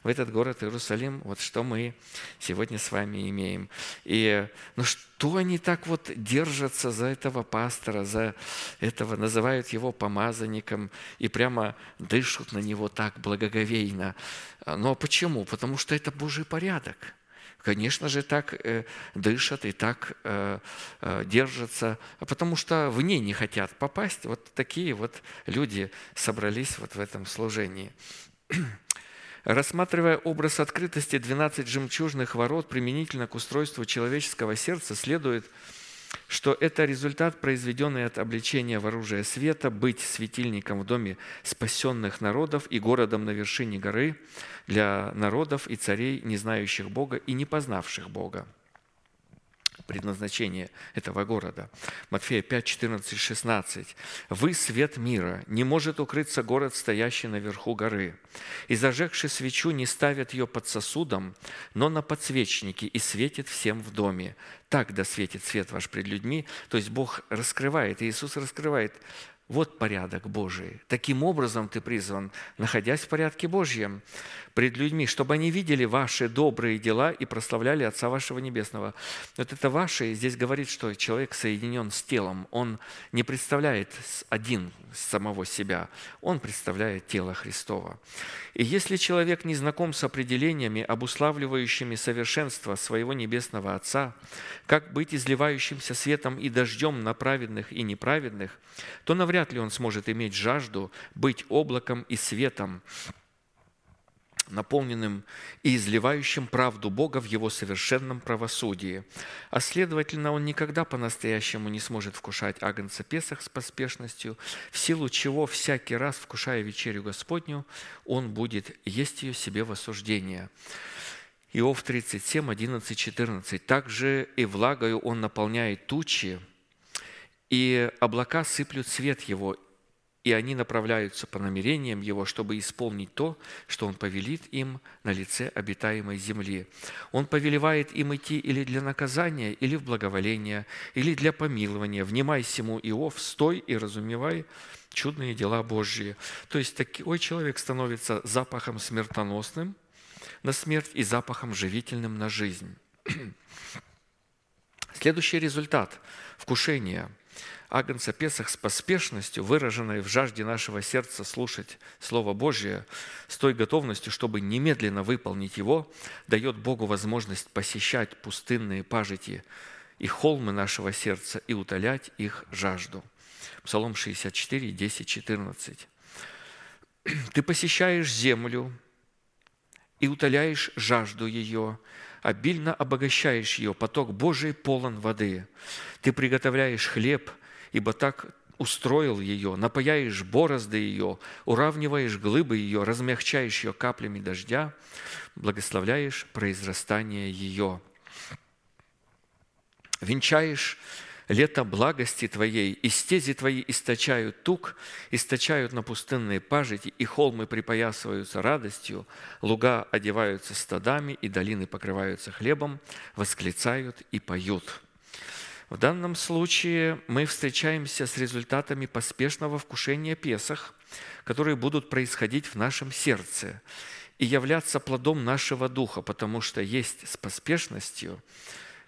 в 0.03 0.09
этот 0.09 0.33
город 0.33 0.63
Иерусалим, 0.63 1.21
вот 1.25 1.41
что 1.41 1.63
мы 1.63 1.95
сегодня 2.39 2.79
с 2.79 2.93
вами 2.93 3.29
имеем. 3.31 3.69
И 4.05 4.47
ну 4.77 4.85
что 4.85 5.37
они 5.37 5.59
так 5.59 5.87
вот 5.87 6.11
держатся 6.17 6.91
за 6.91 7.07
этого 7.07 7.43
пастора, 7.43 8.05
за 8.05 8.35
этого, 8.81 9.17
называют 9.17 9.69
его 9.69 9.93
помазанником 9.93 10.91
и 11.19 11.29
прямо 11.29 11.75
дышат 11.99 12.53
на 12.53 12.59
него 12.59 12.89
так 12.89 13.19
благоговейно. 13.19 14.15
Но 14.67 14.95
почему? 14.95 15.45
Потому 15.45 15.77
что 15.77 15.95
это 15.95 16.11
Божий 16.11 16.45
порядок– 16.45 16.97
конечно 17.69 18.09
же, 18.09 18.23
так 18.23 18.55
э, 18.65 18.85
дышат 19.15 19.65
и 19.65 19.73
так 19.73 20.17
э, 20.25 20.59
э, 21.01 21.25
держатся, 21.27 21.99
потому 22.19 22.57
что 22.57 22.91
в 22.91 23.03
ней 23.03 23.19
не 23.21 23.35
хотят 23.35 23.71
попасть. 23.73 24.25
Вот 24.25 24.55
такие 24.55 24.95
вот 24.95 25.23
люди 25.45 25.91
собрались 26.15 26.79
вот 26.79 26.95
в 26.95 27.01
этом 27.01 27.27
служении. 27.27 27.93
Рассматривая 29.45 30.19
образ 30.19 30.61
открытости 30.61 31.19
12 31.19 31.67
жемчужных 31.67 32.35
ворот 32.35 32.69
применительно 32.69 33.27
к 33.27 33.35
устройству 33.35 33.85
человеческого 33.85 34.57
сердца, 34.57 34.95
следует, 34.95 35.45
что 36.27 36.57
это 36.59 36.85
результат, 36.85 37.41
произведенный 37.41 38.05
от 38.05 38.19
обличения 38.19 38.81
в 38.81 38.87
оружие 38.87 39.25
света, 39.25 39.71
быть 39.71 40.01
светильником 40.01 40.81
в 40.81 40.85
доме 40.85 41.17
спасенных 41.43 42.21
народов 42.21 42.67
и 42.71 42.79
городом 42.79 43.25
на 43.25 43.31
вершине 43.31 43.79
горы 43.79 44.17
для 44.67 45.13
народов 45.15 45.67
и 45.69 45.77
царей, 45.77 46.21
не 46.23 46.37
знающих 46.37 46.91
Бога 46.91 47.17
и 47.17 47.33
не 47.33 47.45
познавших 47.45 48.11
Бога 48.11 48.47
предназначение 49.89 50.71
этого 50.95 51.25
города. 51.25 51.71
Матфея 52.11 52.43
5, 52.43 52.65
14, 52.65 53.19
16. 53.19 53.97
«Вы 54.29 54.55
свет 54.55 54.99
мира, 54.99 55.43
не 55.49 55.65
может 55.65 55.99
укрыться 55.99 56.43
город, 56.43 56.77
стоящий 56.77 57.27
наверху 57.27 57.75
горы. 57.75 58.15
И 58.69 58.77
зажегши 58.77 59.29
свечу, 59.29 59.71
не 59.71 59.87
ставят 59.87 60.35
ее 60.35 60.47
под 60.47 60.69
сосудом, 60.69 61.35
но 61.75 61.89
на 61.89 62.03
подсвечнике, 62.03 62.87
и 62.87 62.99
светит 62.99 63.49
всем 63.49 63.81
в 63.81 63.91
доме. 63.91 64.37
Так 64.69 64.95
да 64.95 65.05
светит 65.05 65.43
свет 65.43 65.73
ваш 65.73 65.89
пред 65.89 66.07
людьми». 66.07 66.47
То 66.69 66.77
есть 66.77 66.91
Бог 66.91 67.23
раскрывает, 67.31 68.03
Иисус 68.03 68.37
раскрывает 68.37 68.93
вот 69.49 69.79
порядок 69.79 70.29
Божий. 70.29 70.81
Таким 70.89 71.23
образом 71.23 71.69
ты 71.69 71.81
призван, 71.81 72.31
находясь 72.59 73.01
в 73.01 73.09
порядке 73.09 73.49
Божьем, 73.49 74.03
пред 74.59 74.77
людьми, 74.77 75.07
чтобы 75.07 75.35
они 75.35 75.53
видели 75.53 75.85
ваши 75.85 76.29
добрые 76.29 76.81
дела 76.81 77.13
и 77.13 77.25
прославляли 77.25 77.85
Отца 77.85 78.09
вашего 78.09 78.41
Небесного. 78.41 78.93
Вот 79.37 79.53
это 79.53 79.71
ваше, 79.71 80.13
здесь 80.15 80.37
говорит, 80.37 80.69
что 80.69 80.93
человек 80.97 81.33
соединен 81.33 81.93
с 81.93 82.03
телом. 82.03 82.49
Он 82.51 82.81
не 83.13 83.23
представляет 83.23 83.93
один 84.31 84.73
самого 84.93 85.47
себя, 85.47 85.89
он 86.23 86.41
представляет 86.41 87.07
тело 87.07 87.35
Христова. 87.35 88.01
И 88.55 88.65
если 88.65 88.97
человек 88.97 89.45
не 89.45 89.55
знаком 89.55 89.93
с 89.93 90.03
определениями, 90.03 90.83
обуславливающими 90.83 91.95
совершенство 91.95 92.75
своего 92.75 93.13
Небесного 93.13 93.77
Отца, 93.77 94.13
как 94.67 94.93
быть 94.93 95.15
изливающимся 95.15 95.95
светом 95.95 96.37
и 96.37 96.49
дождем 96.49 97.05
на 97.05 97.15
праведных 97.15 97.73
и 97.73 97.85
неправедных, 97.85 98.59
то 99.05 99.15
навряд 99.15 99.53
ли 99.53 99.61
он 99.61 99.71
сможет 99.71 100.09
иметь 100.09 100.35
жажду 100.35 100.91
быть 101.15 101.47
облаком 101.49 102.05
и 102.09 102.17
светом, 102.17 102.83
наполненным 104.51 105.25
и 105.63 105.77
изливающим 105.77 106.47
правду 106.47 106.91
Бога 106.91 107.21
в 107.21 107.25
Его 107.25 107.51
совершенном 107.51 108.21
правосудии. 108.21 109.05
А 109.51 109.61
следовательно, 109.61 110.33
он 110.33 110.45
никогда 110.45 110.85
по-настоящему 110.85 111.69
не 111.69 111.81
сможет 111.81 112.17
вкушать 112.17 112.63
агнца 112.63 113.05
Песах 113.05 113.43
с 113.43 113.49
поспешностью, 113.49 114.37
в 114.71 114.79
силу 114.79 115.09
чего 115.09 115.47
всякий 115.47 115.97
раз, 115.97 116.17
вкушая 116.17 116.63
вечерю 116.63 117.03
Господню, 117.03 117.67
он 118.05 118.31
будет 118.31 118.77
есть 118.85 119.23
ее 119.23 119.35
себе 119.35 119.65
в 119.65 119.73
осуждение. 119.73 120.51
Иов 121.53 121.83
37, 121.83 122.51
11, 122.51 122.99
14. 122.99 123.67
«Также 123.67 124.29
и 124.37 124.45
влагою 124.45 124.99
он 124.99 125.21
наполняет 125.21 125.87
тучи, 125.87 126.41
и 127.49 127.91
облака 128.01 128.45
сыплют 128.45 128.87
свет 128.87 129.23
его, 129.23 129.57
и 130.25 130.33
они 130.33 130.55
направляются 130.55 131.27
по 131.27 131.39
намерениям 131.39 132.01
Его, 132.01 132.25
чтобы 132.25 132.59
исполнить 132.59 133.15
то, 133.15 133.39
что 133.67 133.87
Он 133.87 133.95
повелит 133.95 134.43
им 134.53 134.81
на 135.05 135.11
лице 135.11 135.49
обитаемой 135.55 136.19
земли. 136.19 136.67
Он 137.13 137.27
повелевает 137.27 137.93
им 137.93 138.15
идти 138.15 138.39
или 138.39 138.65
для 138.65 138.83
наказания, 138.83 139.53
или 139.53 139.77
в 139.77 139.85
благоволение, 139.85 140.67
или 140.95 141.15
для 141.15 141.33
помилования. 141.33 142.05
Внимай 142.05 142.43
всему, 142.43 142.79
Иов, 142.83 143.21
стой 143.21 143.59
и 143.59 143.77
разумевай 143.77 144.45
чудные 144.91 145.35
дела 145.35 145.63
Божьи. 145.63 146.17
То 146.49 146.59
есть 146.59 146.77
такой 146.77 147.19
человек 147.19 147.59
становится 147.59 148.21
запахом 148.25 148.79
смертоносным 148.79 149.77
на 150.43 150.53
смерть 150.53 150.91
и 150.95 151.05
запахом 151.05 151.55
живительным 151.55 152.19
на 152.19 152.29
жизнь. 152.29 152.75
Следующий 154.95 155.39
результат– 155.39 156.01
вкушение– 156.39 157.09
Агнца 157.71 158.15
Песах 158.15 158.49
с 158.49 158.57
поспешностью, 158.57 159.45
выраженной 159.45 160.01
в 160.01 160.09
жажде 160.09 160.43
нашего 160.43 160.81
сердца 160.81 161.23
слушать 161.23 161.79
Слово 162.01 162.33
Божье, 162.33 162.87
с 163.27 163.37
той 163.37 163.53
готовностью, 163.53 164.11
чтобы 164.11 164.41
немедленно 164.41 165.03
выполнить 165.03 165.59
его, 165.59 165.91
дает 166.29 166.57
Богу 166.57 166.87
возможность 166.87 167.51
посещать 167.51 168.17
пустынные 168.23 168.85
пажити 168.85 169.45
и 169.99 170.07
холмы 170.07 170.53
нашего 170.53 170.93
сердца 170.95 171.43
и 171.47 171.53
утолять 171.53 172.11
их 172.17 172.47
жажду. 172.51 173.05
Псалом 173.63 173.95
64, 173.95 174.73
10, 174.73 175.07
14. 175.07 175.89
«Ты 177.35 177.43
посещаешь 177.43 178.11
землю 178.11 178.73
и 180.01 180.09
утоляешь 180.09 180.71
жажду 180.77 181.27
ее, 181.27 181.79
обильно 182.23 182.73
обогащаешь 182.73 183.59
ее, 183.59 183.75
поток 183.75 184.15
Божий 184.15 184.55
полон 184.55 184.99
воды. 185.01 185.47
Ты 186.01 186.15
приготовляешь 186.15 186.87
хлеб– 186.87 187.31
ибо 187.73 187.93
так 187.93 188.27
устроил 188.59 189.21
ее, 189.21 189.57
напаяешь 189.57 190.25
борозды 190.25 190.79
ее, 190.79 191.19
уравниваешь 191.45 192.19
глыбы 192.19 192.57
ее, 192.57 192.83
размягчаешь 192.83 193.65
ее 193.65 193.73
каплями 193.73 194.19
дождя, 194.19 194.75
благословляешь 195.37 196.27
произрастание 196.33 197.31
ее. 197.31 197.81
Венчаешь 200.01 200.79
лето 201.29 201.63
благости 201.65 202.27
Твоей, 202.27 202.73
и 202.73 202.89
стези 202.89 203.35
Твои 203.35 203.65
источают 203.67 204.43
тук, 204.43 204.77
источают 205.11 205.73
на 205.73 205.83
пустынные 205.83 206.41
пажити, 206.41 206.93
и 206.99 207.05
холмы 207.05 207.47
припоясываются 207.47 208.43
радостью, 208.43 209.07
луга 209.43 209.87
одеваются 209.91 210.55
стадами, 210.55 211.19
и 211.21 211.29
долины 211.29 211.67
покрываются 211.67 212.33
хлебом, 212.33 212.81
восклицают 213.15 214.03
и 214.11 214.19
поют». 214.19 214.83
В 215.71 215.77
данном 215.77 216.15
случае 216.15 217.01
мы 217.09 217.27
встречаемся 217.27 218.07
с 218.07 218.17
результатами 218.17 218.87
поспешного 218.87 219.59
вкушения 219.59 220.17
Песах, 220.17 220.75
которые 221.25 221.57
будут 221.57 221.91
происходить 221.91 222.47
в 222.47 222.55
нашем 222.55 222.91
сердце 222.91 223.61
и 224.19 224.25
являться 224.25 224.81
плодом 224.81 225.25
нашего 225.25 225.69
духа, 225.69 226.01
потому 226.01 226.41
что 226.41 226.63
есть 226.63 227.07
с 227.07 227.17
поспешностью. 227.17 228.23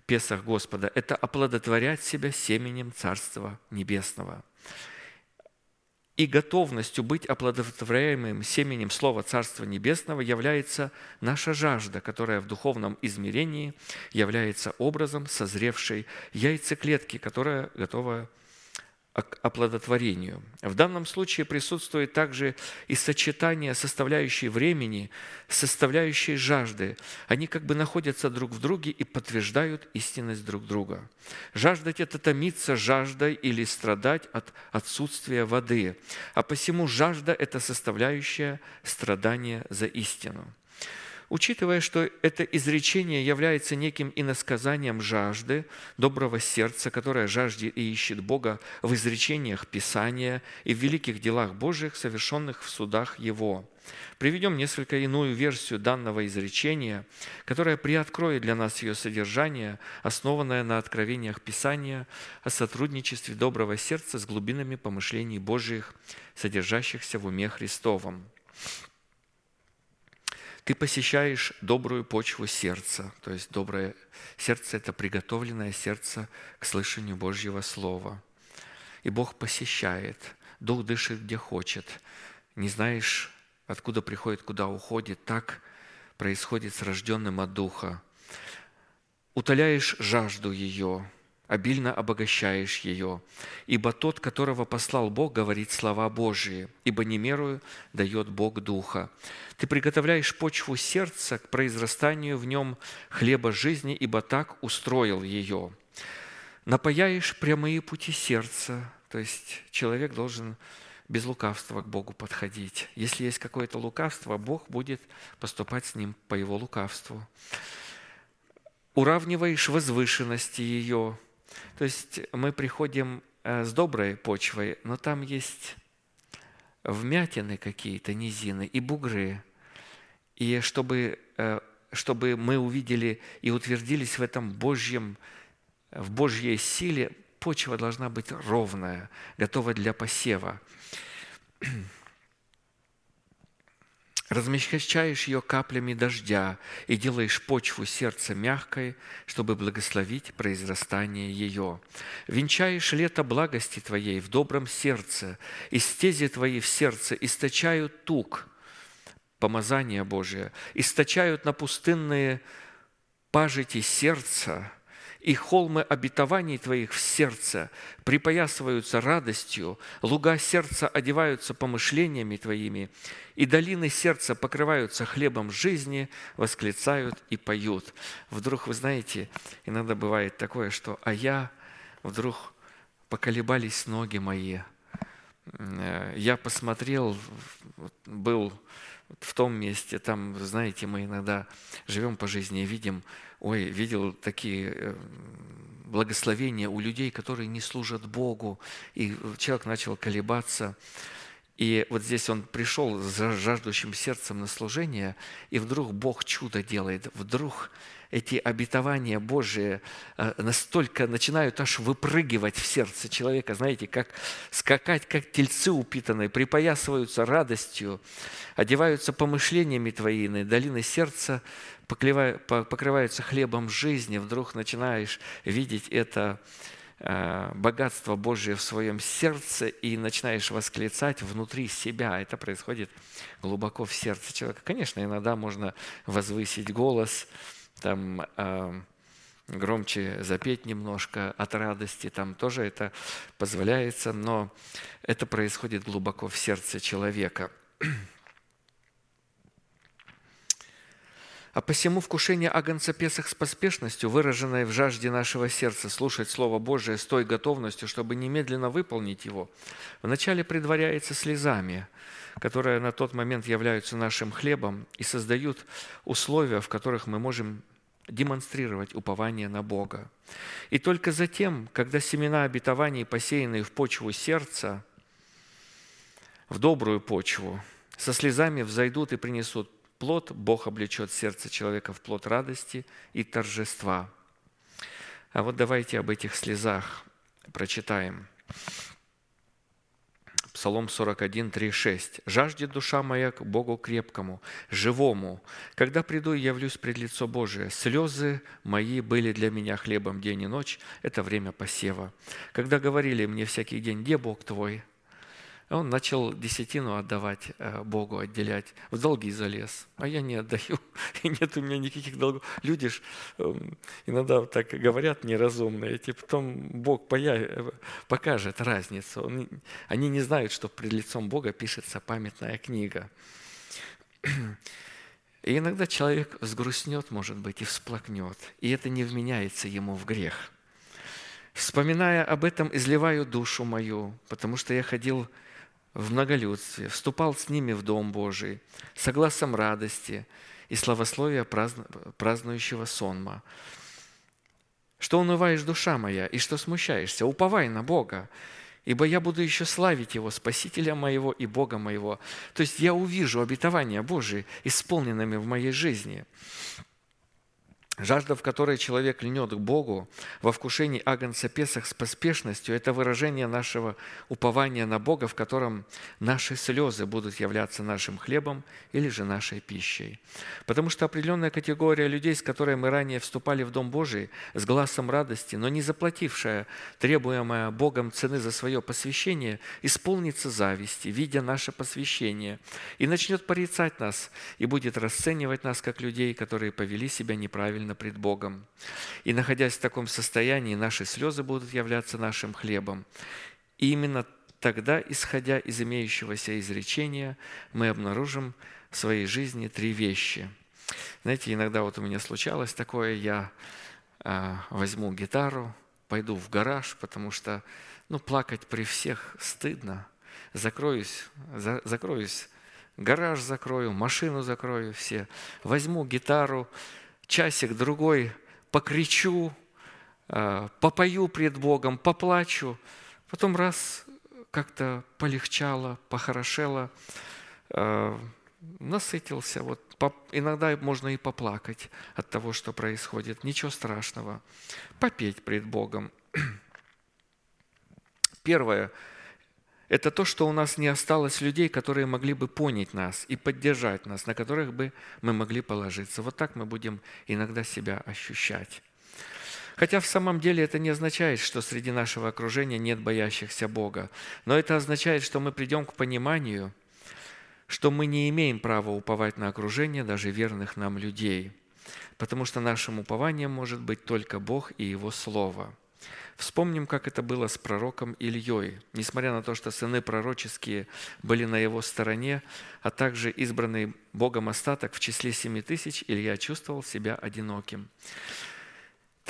Песах 0.07 0.43
Господа– 0.45 0.91
это 0.95 1.15
оплодотворять 1.15 2.03
себя 2.03 2.33
семенем 2.33 2.93
Царства 2.97 3.59
Небесного– 3.71 4.43
и 6.21 6.27
готовностью 6.27 7.03
быть 7.03 7.25
оплодотворяемым 7.25 8.43
семенем 8.43 8.91
Слова 8.91 9.23
Царства 9.23 9.65
Небесного 9.65 10.21
является 10.21 10.93
наша 11.23 11.55
жажда, 11.55 12.03
которая 12.03 12.43
в 12.43 12.47
духовном 12.47 12.99
измерении 13.01 13.73
является 14.13 14.75
образом 14.77 15.27
созревшей 15.27 16.05
яйцеклетки, 16.35 17.17
которая 17.17 17.71
готова 17.75 18.29
оплодотворению. 19.13 20.43
В 20.63 20.75
данном 20.75 21.05
случае 21.05 21.45
присутствует 21.45 22.13
также 22.13 22.55
и 22.87 22.95
сочетание 22.95 23.75
составляющей 23.75 24.49
времени, 24.49 25.11
составляющей 25.49 26.37
жажды. 26.37 26.97
Они 27.27 27.47
как 27.47 27.65
бы 27.65 27.75
находятся 27.75 28.31
друг 28.31 28.53
в 28.53 28.61
друге 28.61 28.93
и 28.93 29.03
подтверждают 29.03 29.89
истинность 29.95 30.45
друг 30.45 30.65
друга. 30.67 31.09
Жаждать– 31.55 32.01
это 32.01 32.19
томиться 32.19 32.77
жаждой 32.77 33.35
или 33.35 33.65
страдать 33.65 34.29
от 34.33 34.53
отсутствия 34.71 35.45
воды. 35.45 35.97
А 36.35 36.43
посему 36.43 36.87
жажда– 36.87 37.33
это 37.39 37.59
составляющая 37.59 38.61
страдания 38.85 39.67
за 39.71 39.87
истину. 39.87 40.55
Учитывая, 41.31 41.81
что 41.81 42.11
это 42.23 42.43
изречение 42.43 43.25
является 43.25 43.77
неким 43.77 44.13
иносказанием 44.17 45.01
жажды, 45.01 45.65
доброго 45.97 46.41
сердца, 46.41 46.91
которое 46.91 47.29
жаждет 47.29 47.79
и 47.79 47.93
ищет 47.93 48.21
Бога 48.21 48.59
в 48.83 48.93
изречениях 48.95 49.69
Писания 49.69 50.43
и 50.65 50.75
в 50.75 50.79
великих 50.79 51.21
делах 51.21 51.55
Божьих, 51.55 51.95
совершенных 51.95 52.65
в 52.65 52.69
судах 52.69 53.17
Его. 53.21 53.65
Приведем 54.19 54.57
несколько 54.57 54.97
иную 54.97 55.33
версию 55.33 55.79
данного 55.79 56.27
изречения, 56.27 57.07
которая 57.45 57.77
приоткроет 57.77 58.43
для 58.43 58.57
нас 58.57 58.83
ее 58.83 58.97
содержание, 58.97 59.79
основанное 60.03 60.65
на 60.65 60.79
откровениях 60.79 61.41
Писания 61.41 62.09
о 62.43 62.51
сотрудничестве 62.51 63.37
доброго 63.37 63.77
сердца 63.77 64.19
с 64.19 64.27
глубинами 64.27 64.75
помышлений 64.75 65.39
Божьих, 65.39 65.95
содержащихся 66.35 67.21
в 67.21 67.27
уме 67.27 67.49
Христовом. 67.49 68.25
Ты 70.71 70.77
посещаешь 70.77 71.53
добрую 71.63 72.05
почву 72.05 72.47
сердца, 72.47 73.13
то 73.23 73.33
есть 73.33 73.51
доброе 73.51 73.97
сердце– 74.37 74.77
это 74.77 74.93
приготовленное 74.93 75.73
сердце 75.73 76.29
к 76.61 76.65
слышанию 76.65 77.17
Божьего 77.17 77.61
Слова. 77.61 78.23
И 79.03 79.11
Бог 79.11 79.35
посещает, 79.35 80.17
Дух 80.61 80.85
дышит, 80.85 81.25
где 81.25 81.37
хочет. 81.37 81.85
Не 82.55 82.69
знаешь, 82.69 83.35
откуда 83.67 84.01
приходит, 84.01 84.45
куда 84.45 84.69
уходит. 84.69 85.25
Так 85.25 85.61
происходит 86.17 86.73
с 86.73 86.83
рожденным 86.83 87.41
от 87.41 87.53
Духа. 87.53 88.01
Утоляешь 89.35 89.97
жажду 89.99 90.53
ее– 90.53 91.05
обильно 91.51 91.93
обогащаешь 91.93 92.79
ее. 92.79 93.21
Ибо 93.67 93.91
тот, 93.93 94.21
которого 94.21 94.65
послал 94.65 95.11
Бог, 95.11 95.33
говорит 95.33 95.73
слова 95.73 96.09
Божии, 96.09 96.69
ибо 96.85 97.05
не 97.05 97.19
мерую 97.19 97.61
дает 97.93 98.29
Бог 98.29 98.61
Духа. 98.61 99.11
Ты 99.57 99.67
приготовляешь 99.67 100.37
почву 100.39 100.77
сердца 100.77 101.39
к 101.39 101.49
произрастанию 101.49 102.39
в 102.39 102.47
нем 102.47 102.79
хлеба 103.09 103.51
жизни, 103.51 103.97
ибо 103.97 104.23
так 104.23 104.63
устроил 104.63 105.25
ее. 105.25 105.73
Напаяешь 106.67 107.37
прямые 107.37 107.83
пути 107.83 108.13
сердца, 108.13 108.89
то 109.09 109.19
есть 109.19 109.65
человек 109.73 110.15
должен 110.15 110.57
без 111.09 111.25
лукавства 111.25 111.83
к 111.83 111.89
Богу 111.89 112.13
подходить. 112.13 112.89
Если 112.95 113.25
есть 113.25 113.41
какое-то 113.41 113.77
лукавство, 113.77 114.37
Бог 114.37 114.69
будет 114.69 115.03
поступать 115.41 115.85
с 115.85 115.97
ним 115.97 116.15
по 116.29 116.37
его 116.37 116.57
лукавству. 116.57 117.27
Уравниваешь 118.95 119.69
возвышенности 119.69 120.63
ее, 120.63 121.19
то 121.77 121.85
есть 121.85 122.21
мы 122.33 122.53
приходим 122.53 123.23
э, 123.43 123.65
с 123.65 123.73
доброй 123.73 124.17
почвой, 124.17 124.79
но 124.85 124.97
там 124.97 125.23
есть 125.23 125.77
вмятины 126.85 127.57
какие-то, 127.57 128.15
низины 128.15 128.67
и 128.67 128.81
бугры. 128.81 129.43
И 130.37 130.61
чтобы, 130.61 131.19
э, 131.37 131.61
чтобы 131.93 132.37
мы 132.37 132.59
увидели 132.59 133.21
и 133.43 133.51
утвердились 133.51 134.19
в 134.19 134.23
этом 134.23 134.51
Божьем, 134.51 135.17
в 135.91 136.11
Божьей 136.11 136.57
силе, 136.57 137.13
почва 137.41 137.77
должна 137.77 138.09
быть 138.09 138.33
ровная, 138.33 139.11
готова 139.39 139.75
для 139.75 139.93
посева 139.93 140.61
размягчаешь 144.31 145.25
ее 145.27 145.43
каплями 145.43 145.93
дождя 145.93 146.57
и 146.87 146.97
делаешь 146.97 147.43
почву 147.43 147.85
сердца 147.85 148.35
мягкой, 148.35 148.95
чтобы 149.27 149.57
благословить 149.57 150.33
произрастание 150.35 151.33
ее. 151.33 151.81
Венчаешь 152.29 152.93
лето 152.93 153.25
благости 153.25 153.81
Твоей 153.81 154.21
в 154.21 154.29
добром 154.29 154.69
сердце, 154.69 155.37
и 155.71 155.81
стези 155.81 156.29
Твои 156.29 156.61
в 156.61 156.67
сердце 156.67 157.17
источают 157.17 158.05
тук, 158.05 158.49
помазание 159.41 160.05
Божие, 160.05 160.53
источают 160.75 161.45
на 161.45 161.53
пустынные 161.53 162.41
пажити 163.33 163.81
сердца– 163.81 164.73
и 165.21 165.35
холмы 165.35 165.83
обетований 165.83 166.59
Твоих 166.59 166.93
в 166.93 167.01
сердце 167.01 167.71
припоясываются 168.05 169.01
радостью, 169.01 169.79
луга 170.03 170.39
сердца 170.39 170.89
одеваются 170.89 171.55
помышлениями 171.55 172.37
Твоими, 172.37 172.91
и 173.37 173.47
долины 173.47 173.89
сердца 173.89 174.35
покрываются 174.35 175.05
хлебом 175.05 175.51
жизни, 175.51 176.09
восклицают 176.37 177.23
и 177.31 177.37
поют. 177.37 177.95
Вдруг, 178.31 178.67
вы 178.67 178.75
знаете, 178.75 179.29
иногда 179.65 179.95
бывает 179.95 180.37
такое, 180.37 180.71
что 180.71 180.99
«а 181.03 181.13
я...» 181.13 181.51
Вдруг 182.03 182.55
поколебались 183.09 183.87
ноги 183.87 184.19
мои. 184.19 184.61
Э, 185.59 186.15
я 186.17 186.37
посмотрел, 186.37 187.17
был 188.07 188.53
в 189.21 189.35
том 189.35 189.53
месте, 189.53 189.99
там, 189.99 190.39
знаете, 190.39 190.87
мы 190.87 191.05
иногда 191.05 191.47
живем 191.87 192.17
по 192.17 192.27
жизни 192.27 192.63
и 192.63 192.67
видим 192.67 193.03
ой, 193.41 193.65
видел 193.65 194.13
такие 194.13 194.73
э, 194.75 194.95
благословения 195.87 196.69
у 196.69 196.79
людей, 196.79 197.11
которые 197.11 197.47
не 197.47 197.61
служат 197.61 198.07
Богу, 198.07 198.61
и 198.95 199.17
человек 199.39 199.67
начал 199.67 199.97
колебаться. 199.97 200.77
И 201.57 201.87
вот 201.91 202.03
здесь 202.03 202.31
он 202.31 202.43
пришел 202.43 202.99
с 203.01 203.17
жаждущим 203.37 203.93
сердцем 203.93 204.41
на 204.41 204.47
служение, 204.47 205.17
и 205.51 205.59
вдруг 205.59 205.93
Бог 205.93 206.25
чудо 206.25 206.63
делает, 206.63 207.09
вдруг 207.15 207.71
эти 208.11 208.37
обетования 208.37 209.21
Божии 209.21 209.81
э, 210.17 210.35
настолько 210.37 211.07
начинают 211.07 211.61
аж 211.61 211.79
выпрыгивать 211.79 212.57
в 212.57 212.67
сердце 212.67 213.09
человека, 213.09 213.55
знаете, 213.55 213.87
как 213.87 214.09
скакать, 214.51 215.07
как 215.07 215.31
тельцы 215.31 215.71
упитанные, 215.71 216.29
припоясываются 216.29 217.25
радостью, 217.25 218.01
одеваются 218.57 219.13
помышлениями 219.13 219.91
твоими, 219.91 220.43
долины 220.43 220.83
сердца 220.83 221.43
покрываются 221.87 223.23
хлебом 223.23 223.69
жизни, 223.69 224.19
вдруг 224.19 224.55
начинаешь 224.55 225.19
видеть 225.45 225.89
это 225.89 226.41
э, 227.01 227.51
богатство 227.55 228.15
Божие 228.17 228.55
в 228.55 228.61
своем 228.61 229.01
сердце 229.01 229.67
и 229.67 229.97
начинаешь 229.97 230.51
восклицать 230.51 231.23
внутри 231.23 231.67
себя. 231.67 232.21
Это 232.21 232.37
происходит 232.37 232.91
глубоко 233.43 233.85
в 233.85 233.93
сердце 233.93 234.33
человека. 234.33 234.63
Конечно, 234.65 235.01
иногда 235.01 235.35
можно 235.35 235.75
возвысить 236.07 236.73
голос, 236.73 237.27
там, 237.81 238.27
э, 238.37 238.81
громче 239.49 240.23
запеть 240.23 240.67
немножко 240.67 241.33
от 241.37 241.55
радости, 241.55 242.11
там 242.11 242.35
тоже 242.35 242.65
это 242.65 242.93
позволяется, 243.39 244.13
но 244.13 244.53
это 245.03 245.27
происходит 245.27 245.85
глубоко 245.85 246.29
в 246.29 246.37
сердце 246.37 246.81
человека. 246.81 247.51
А 251.53 251.61
посему 251.61 252.01
вкушение 252.01 252.49
Агнца 252.49 252.93
Песах 252.93 253.27
с 253.27 253.35
поспешностью, 253.35 254.09
выраженное 254.09 254.65
в 254.65 254.71
жажде 254.71 255.11
нашего 255.11 255.49
сердца 255.49 255.89
слушать 255.89 256.31
Слово 256.31 256.61
Божие 256.61 256.97
с 256.97 257.05
той 257.05 257.25
готовностью, 257.25 257.89
чтобы 257.89 258.15
немедленно 258.15 258.71
выполнить 258.71 259.25
его, 259.25 259.51
вначале 260.01 260.45
предваряется 260.45 261.13
слезами, 261.13 261.89
которые 262.39 262.79
на 262.79 262.93
тот 262.93 263.15
момент 263.15 263.49
являются 263.49 263.97
нашим 263.97 264.31
хлебом 264.31 264.87
и 264.97 265.03
создают 265.03 265.67
условия, 266.05 266.61
в 266.61 266.69
которых 266.69 267.09
мы 267.09 267.19
можем 267.19 267.65
демонстрировать 268.11 268.95
упование 268.95 269.49
на 269.49 269.63
Бога. 269.63 270.11
И 270.71 270.79
только 270.79 271.13
затем, 271.13 271.69
когда 271.73 272.01
семена 272.01 272.45
обетований, 272.45 273.05
посеянные 273.05 273.63
в 273.63 273.73
почву 273.73 274.13
сердца, 274.13 274.85
в 276.49 276.59
добрую 276.59 277.01
почву, 277.01 277.61
со 277.97 278.13
слезами 278.13 278.63
взойдут 278.63 279.13
и 279.13 279.17
принесут 279.17 279.71
плод, 279.99 280.33
Бог 280.33 280.67
облечет 280.67 281.13
сердце 281.13 281.49
человека 281.49 281.93
в 281.93 282.01
плод 282.01 282.27
радости 282.27 282.87
и 283.13 283.23
торжества. 283.23 284.11
А 285.33 285.43
вот 285.43 285.57
давайте 285.57 285.99
об 285.99 286.11
этих 286.11 286.35
слезах 286.35 287.05
прочитаем. 287.53 288.27
Псалом 290.61 290.91
41, 290.91 291.51
3, 291.51 291.71
6. 291.71 292.21
«Жаждет 292.27 292.73
душа 292.73 293.03
моя 293.03 293.31
к 293.31 293.41
Богу 293.41 293.79
крепкому, 293.79 294.43
живому. 294.71 295.41
Когда 295.75 296.03
приду 296.03 296.35
и 296.35 296.41
явлюсь 296.41 296.77
пред 296.77 296.99
лицо 296.99 297.27
Божие, 297.27 297.71
слезы 297.71 298.43
мои 298.63 299.01
были 299.01 299.33
для 299.33 299.51
меня 299.51 299.79
хлебом 299.79 300.21
день 300.21 300.43
и 300.43 300.47
ночь, 300.49 300.79
это 301.01 301.23
время 301.23 301.53
посева. 301.53 302.13
Когда 302.53 302.79
говорили 302.79 303.25
мне 303.25 303.47
всякий 303.47 303.81
день, 303.81 304.03
где 304.03 304.19
Бог 304.19 304.45
твой? 304.45 304.83
Он 305.77 305.89
начал 305.89 306.33
десятину 306.33 306.97
отдавать 306.97 307.53
э, 307.59 307.83
Богу, 307.85 308.19
отделять. 308.19 308.75
В 308.91 308.99
долги 308.99 309.31
залез, 309.31 309.87
а 309.97 310.09
я 310.09 310.21
не 310.21 310.35
отдаю. 310.35 310.81
И 311.23 311.29
нет 311.29 311.57
у 311.57 311.61
меня 311.61 311.79
никаких 311.79 312.19
долгов. 312.19 312.43
Люди 312.65 312.89
ж 312.89 313.01
эм, 313.39 313.79
иногда 314.05 314.45
так 314.47 314.71
говорят 314.71 315.23
неразумные, 315.23 315.99
типа 315.99 316.23
потом 316.23 316.57
Бог 316.83 317.07
появ... 317.07 317.73
покажет 318.09 318.61
разницу. 318.61 319.31
Они 319.87 320.09
не 320.09 320.21
знают, 320.21 320.51
что 320.51 320.69
пред 320.69 320.93
лицом 320.93 321.29
Бога 321.29 321.53
пишется 321.53 322.01
памятная 322.01 322.59
книга. 322.59 323.09
И 325.43 325.57
иногда 325.57 325.87
человек 325.87 326.37
взгрустнет, 326.41 327.11
может 327.11 327.39
быть, 327.39 327.63
и 327.63 327.65
всплакнет, 327.65 328.37
и 328.61 328.71
это 328.71 328.91
не 328.91 329.05
вменяется 329.05 329.69
ему 329.69 329.95
в 329.95 330.05
грех. 330.05 330.53
Вспоминая 331.55 332.25
об 332.25 332.45
этом, 332.45 332.69
изливаю 332.75 333.25
душу 333.25 333.65
мою, 333.65 334.13
потому 334.29 334.59
что 334.59 334.75
я 334.75 334.83
ходил 334.83 335.27
в 335.95 336.13
многолюдстве, 336.13 336.89
вступал 336.89 337.35
с 337.35 337.49
ними 337.49 337.73
в 337.73 337.83
Дом 337.83 338.13
Божий, 338.13 338.61
согласом 338.95 339.55
радости 339.57 340.27
и 340.69 340.77
славословия 340.77 341.45
празднующего 341.45 342.85
сонма. 342.85 343.43
Что 344.99 345.19
унываешь, 345.19 345.63
душа 345.63 345.99
моя, 345.99 346.27
и 346.27 346.39
что 346.39 346.57
смущаешься? 346.59 347.27
Уповай 347.27 347.69
на 347.69 347.83
Бога, 347.83 348.29
ибо 348.85 349.05
я 349.05 349.19
буду 349.21 349.43
еще 349.43 349.65
славить 349.65 350.15
Его, 350.15 350.31
Спасителя 350.31 350.95
моего 350.95 351.33
и 351.33 351.47
Бога 351.47 351.79
моего. 351.79 352.21
То 352.55 352.61
есть 352.61 352.81
я 352.81 352.93
увижу 352.95 353.41
обетования 353.41 354.03
Божии, 354.03 354.47
исполненными 354.63 355.37
в 355.37 355.47
моей 355.47 355.73
жизни. 355.73 356.25
Жажда, 357.99 358.35
в 358.35 358.41
которой 358.41 358.79
человек 358.79 359.23
льнет 359.23 359.51
к 359.51 359.57
Богу 359.57 360.09
во 360.41 360.53
вкушении 360.53 361.03
Агнца 361.05 361.51
Песах 361.51 361.85
с 361.85 361.93
поспешностью, 361.93 362.75
это 362.75 362.95
выражение 362.95 363.47
нашего 363.47 363.95
упования 364.31 364.87
на 364.87 364.99
Бога, 364.99 365.29
в 365.29 365.35
котором 365.35 365.85
наши 366.19 366.57
слезы 366.57 367.05
будут 367.05 367.39
являться 367.41 367.83
нашим 367.83 368.17
хлебом 368.17 368.65
или 368.93 369.09
же 369.09 369.25
нашей 369.25 369.61
пищей. 369.61 370.19
Потому 370.65 370.89
что 370.89 371.05
определенная 371.05 371.51
категория 371.51 372.09
людей, 372.09 372.35
с 372.35 372.41
которой 372.41 372.77
мы 372.77 372.89
ранее 372.89 373.21
вступали 373.21 373.65
в 373.65 373.71
Дом 373.71 373.91
Божий 373.91 374.31
с 374.55 374.65
глазом 374.65 375.11
радости, 375.11 375.57
но 375.57 375.69
не 375.69 375.83
заплатившая 375.83 376.67
требуемая 377.01 377.71
Богом 377.71 378.13
цены 378.13 378.39
за 378.39 378.51
свое 378.51 378.81
посвящение, 378.81 379.61
исполнится 379.83 380.49
зависти, 380.49 381.09
видя 381.09 381.43
наше 381.43 381.71
посвящение, 381.71 382.61
и 382.99 383.07
начнет 383.07 383.47
порицать 383.47 384.01
нас, 384.01 384.31
и 384.57 384.65
будет 384.65 384.97
расценивать 384.97 385.65
нас 385.65 385.83
как 385.83 386.01
людей, 386.01 386.33
которые 386.33 386.73
повели 386.73 387.09
себя 387.09 387.37
неправильно 387.37 387.90
праведно 387.91 387.95
пред 387.95 388.19
Богом. 388.19 388.67
И 389.25 389.33
находясь 389.33 389.77
в 389.77 389.81
таком 389.81 390.07
состоянии, 390.07 390.77
наши 390.77 391.05
слезы 391.05 391.43
будут 391.43 391.73
являться 391.73 392.19
нашим 392.19 392.55
хлебом. 392.55 393.05
И 393.79 393.93
именно 393.93 394.25
тогда, 394.61 395.01
исходя 395.01 395.59
из 395.59 395.81
имеющегося 395.81 396.59
изречения, 396.59 397.37
мы 397.73 397.89
обнаружим 397.89 398.55
в 398.91 398.97
своей 398.97 399.27
жизни 399.27 399.69
три 399.69 399.93
вещи. 399.93 400.49
Знаете, 401.23 401.53
иногда 401.53 401.83
вот 401.83 401.99
у 401.99 402.03
меня 402.03 402.19
случалось 402.19 402.75
такое, 402.75 403.15
я 403.15 403.51
э, 404.25 404.57
возьму 404.71 405.13
гитару, 405.13 405.73
пойду 406.09 406.35
в 406.35 406.51
гараж, 406.51 406.97
потому 407.01 407.31
что 407.31 407.63
ну, 408.09 408.19
плакать 408.19 408.67
при 408.67 408.85
всех 408.85 409.37
стыдно. 409.39 410.07
Закроюсь, 410.53 411.31
за, 411.57 411.81
закроюсь, 411.85 412.49
гараж 412.97 413.41
закрою, 413.41 413.93
машину 413.93 414.43
закрою 414.43 414.93
все. 414.93 415.27
Возьму 415.65 416.05
гитару, 416.05 416.67
часик-другой 417.31 418.33
покричу, 418.73 419.53
э, 420.29 420.69
попою 420.81 421.29
пред 421.29 421.57
Богом, 421.57 421.97
поплачу, 421.97 422.77
потом 423.31 423.57
раз 423.57 424.05
как-то 424.51 425.05
полегчало, 425.17 425.99
похорошело, 426.09 426.91
э, 427.71 428.19
насытился. 428.81 429.63
Вот 429.63 429.81
иногда 430.33 430.77
можно 430.77 431.09
и 431.09 431.17
поплакать 431.17 431.89
от 432.17 432.29
того, 432.29 432.53
что 432.53 432.73
происходит. 432.73 433.45
Ничего 433.45 433.71
страшного. 433.71 434.43
Попеть 434.99 435.45
пред 435.45 435.65
Богом. 435.65 436.11
Первое– 438.43 438.91
это 439.91 440.13
то, 440.13 440.25
что 440.25 440.49
у 440.49 440.53
нас 440.53 440.79
не 440.79 440.87
осталось 440.87 441.41
людей, 441.41 441.69
которые 441.69 442.07
могли 442.07 442.33
бы 442.33 442.47
понять 442.47 442.95
нас 442.95 443.25
и 443.27 443.35
поддержать 443.35 444.07
нас, 444.07 444.25
на 444.25 444.35
которых 444.35 444.73
бы 444.73 444.93
мы 445.21 445.33
могли 445.33 445.63
положиться. 445.63 446.23
Вот 446.23 446.37
так 446.37 446.55
мы 446.55 446.65
будем 446.65 447.01
иногда 447.27 447.65
себя 447.65 448.01
ощущать. 448.07 448.83
Хотя 449.75 449.99
в 449.99 450.07
самом 450.07 450.39
деле 450.39 450.63
это 450.63 450.79
не 450.79 450.91
означает, 450.91 451.41
что 451.41 451.61
среди 451.61 451.91
нашего 451.91 452.29
окружения 452.29 452.79
нет 452.79 453.01
боящихся 453.01 453.67
Бога, 453.67 454.11
но 454.45 454.57
это 454.57 454.77
означает, 454.77 455.25
что 455.25 455.41
мы 455.41 455.51
придем 455.51 455.85
к 455.85 455.95
пониманию, 455.95 456.73
что 457.67 457.91
мы 457.91 458.07
не 458.07 458.29
имеем 458.29 458.61
права 458.61 458.91
уповать 458.91 459.39
на 459.39 459.49
окружение 459.49 460.05
даже 460.05 460.31
верных 460.31 460.77
нам 460.77 460.99
людей, 460.99 461.51
потому 462.17 462.45
что 462.45 462.61
нашим 462.61 463.01
упованием 463.01 463.51
может 463.51 463.81
быть 463.81 464.05
только 464.05 464.39
Бог 464.39 464.71
и 464.79 464.85
Его 464.85 465.11
Слово– 465.11 465.75
Вспомним, 466.41 466.87
как 466.87 467.07
это 467.07 467.21
было 467.21 467.49
с 467.49 467.59
пророком 467.59 468.15
Ильей. 468.15 468.79
Несмотря 468.95 469.31
на 469.31 469.43
то, 469.43 469.55
что 469.55 469.71
сыны 469.71 470.01
пророческие 470.01 470.87
были 471.23 471.45
на 471.45 471.59
его 471.59 471.83
стороне, 471.83 472.43
а 472.81 472.91
также 472.91 473.31
избранный 473.31 473.93
Богом 474.15 474.49
остаток 474.49 474.95
в 474.95 475.01
числе 475.01 475.33
семи 475.33 475.61
тысяч, 475.61 476.03
Илья 476.09 476.39
чувствовал 476.39 476.83
себя 476.83 477.15
одиноким. 477.15 477.91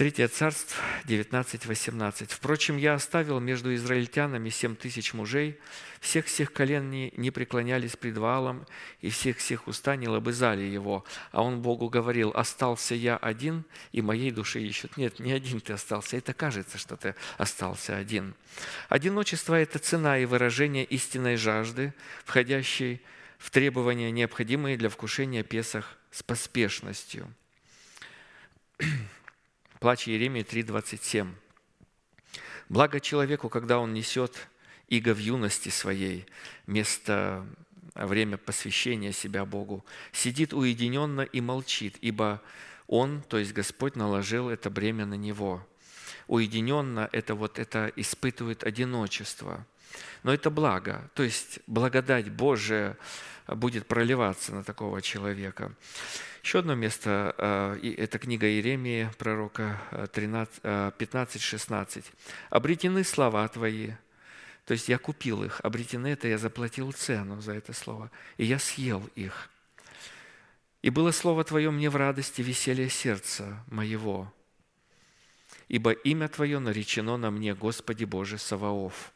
Третье 0.01 0.29
царство 0.29 0.83
19.18. 1.05 2.31
«Впрочем, 2.31 2.79
я 2.79 2.95
оставил 2.95 3.39
между 3.39 3.75
израильтянами 3.75 4.49
семь 4.49 4.75
тысяч 4.75 5.13
мужей, 5.13 5.61
всех 6.01 6.25
всех 6.25 6.55
колен 6.55 6.89
не, 6.89 7.13
не 7.19 7.31
преклонялись 7.31 7.97
пред 7.97 8.17
Ваалом, 8.17 8.67
и 9.03 9.11
всех 9.11 9.37
всех 9.37 9.69
уста 9.69 9.97
не 9.97 10.09
лобызали 10.09 10.63
его. 10.63 11.05
А 11.33 11.43
он 11.43 11.61
Богу 11.61 11.91
говорил, 11.91 12.33
остался 12.35 12.95
я 12.95 13.19
один, 13.19 13.67
и 13.93 14.01
моей 14.01 14.31
души 14.31 14.63
ищут». 14.63 14.97
Нет, 14.97 15.19
не 15.19 15.33
один 15.33 15.61
ты 15.61 15.75
остался, 15.75 16.17
это 16.17 16.33
кажется, 16.33 16.79
что 16.79 16.97
ты 16.97 17.15
остался 17.37 17.99
один. 17.99 18.35
Одиночество– 18.89 19.55
это 19.61 19.79
цена 19.79 20.17
и 20.17 20.25
выражение 20.25 20.87
истинной 20.87 21.37
жажды, 21.37 21.93
входящей 22.25 23.03
в 23.37 23.51
требования, 23.51 24.11
необходимые 24.11 24.79
для 24.79 24.89
вкушения 24.89 25.43
Песах 25.43 25.99
с 26.11 26.23
поспешностью– 26.23 27.31
Плач 29.81 30.09
Иеремии 30.09 30.43
3.27. 30.43 31.33
«Благо 32.69 33.01
человеку, 33.01 33.49
когда 33.49 33.79
он 33.79 33.95
несет 33.95 34.47
иго 34.89 35.15
в 35.15 35.19
юности 35.19 35.71
своей, 35.71 36.27
вместо 36.67 37.47
время 37.95 38.37
посвящения 38.37 39.13
себя 39.13 39.47
Богу, 39.47 39.83
сидит 40.13 40.53
уединенно 40.53 41.23
и 41.23 41.41
молчит, 41.41 41.97
ибо 42.03 42.43
Он, 42.89 43.23
то 43.23 43.39
есть 43.39 43.55
Господь, 43.55 43.97
наложил 43.97 44.51
это 44.51 44.69
бремя 44.69 45.07
на 45.07 45.15
него. 45.15 45.67
уединенно, 46.27 47.09
это 47.11 47.35
вот 47.35 47.59
это 47.59 47.91
испытывает 47.97 48.65
одиночество. 48.65 49.67
Но 50.25 50.35
это 50.35 50.51
благо, 50.51 51.11
то 51.15 51.23
есть 51.23 51.59
благодать 51.67 52.29
Божия 52.29 52.99
будет 53.47 53.87
проливаться 53.87 54.53
на 54.53 54.63
такого 54.63 55.01
человека. 55.01 55.75
Еще 56.43 56.61
одно 56.61 56.75
место, 56.75 57.35
э, 57.37 57.95
это 57.99 58.19
книга 58.19 58.47
Иеремии, 58.47 59.11
пророка 59.19 59.79
15-16. 59.93 61.99
Э, 61.99 62.03
«Обретены 62.49 63.05
слова 63.05 63.47
Твои». 63.49 63.91
То 64.65 64.73
есть 64.73 64.89
я 64.89 64.99
купил 64.99 65.45
их, 65.45 65.61
обретены 65.63 66.09
это, 66.09 66.29
я 66.29 66.39
заплатил 66.39 66.93
цену 66.93 67.41
за 67.41 67.53
это 67.53 67.73
слово, 67.73 68.11
и 68.37 68.45
я 68.45 68.59
съел 68.59 69.09
их. 69.17 69.51
«И 70.81 70.91
было 70.91 71.11
слово 71.11 71.45
Твое 71.45 71.71
мне 71.71 71.91
в 71.91 71.97
радости, 71.97 72.41
веселье 72.41 72.89
сердца 72.89 73.63
моего, 73.67 74.33
ибо 75.69 75.93
имя 75.93 76.29
Твое 76.29 76.59
наречено 76.59 77.19
на 77.19 77.31
мне, 77.31 77.55
Господи 77.55 78.05
Боже 78.05 78.39
Саваоф». 78.39 79.13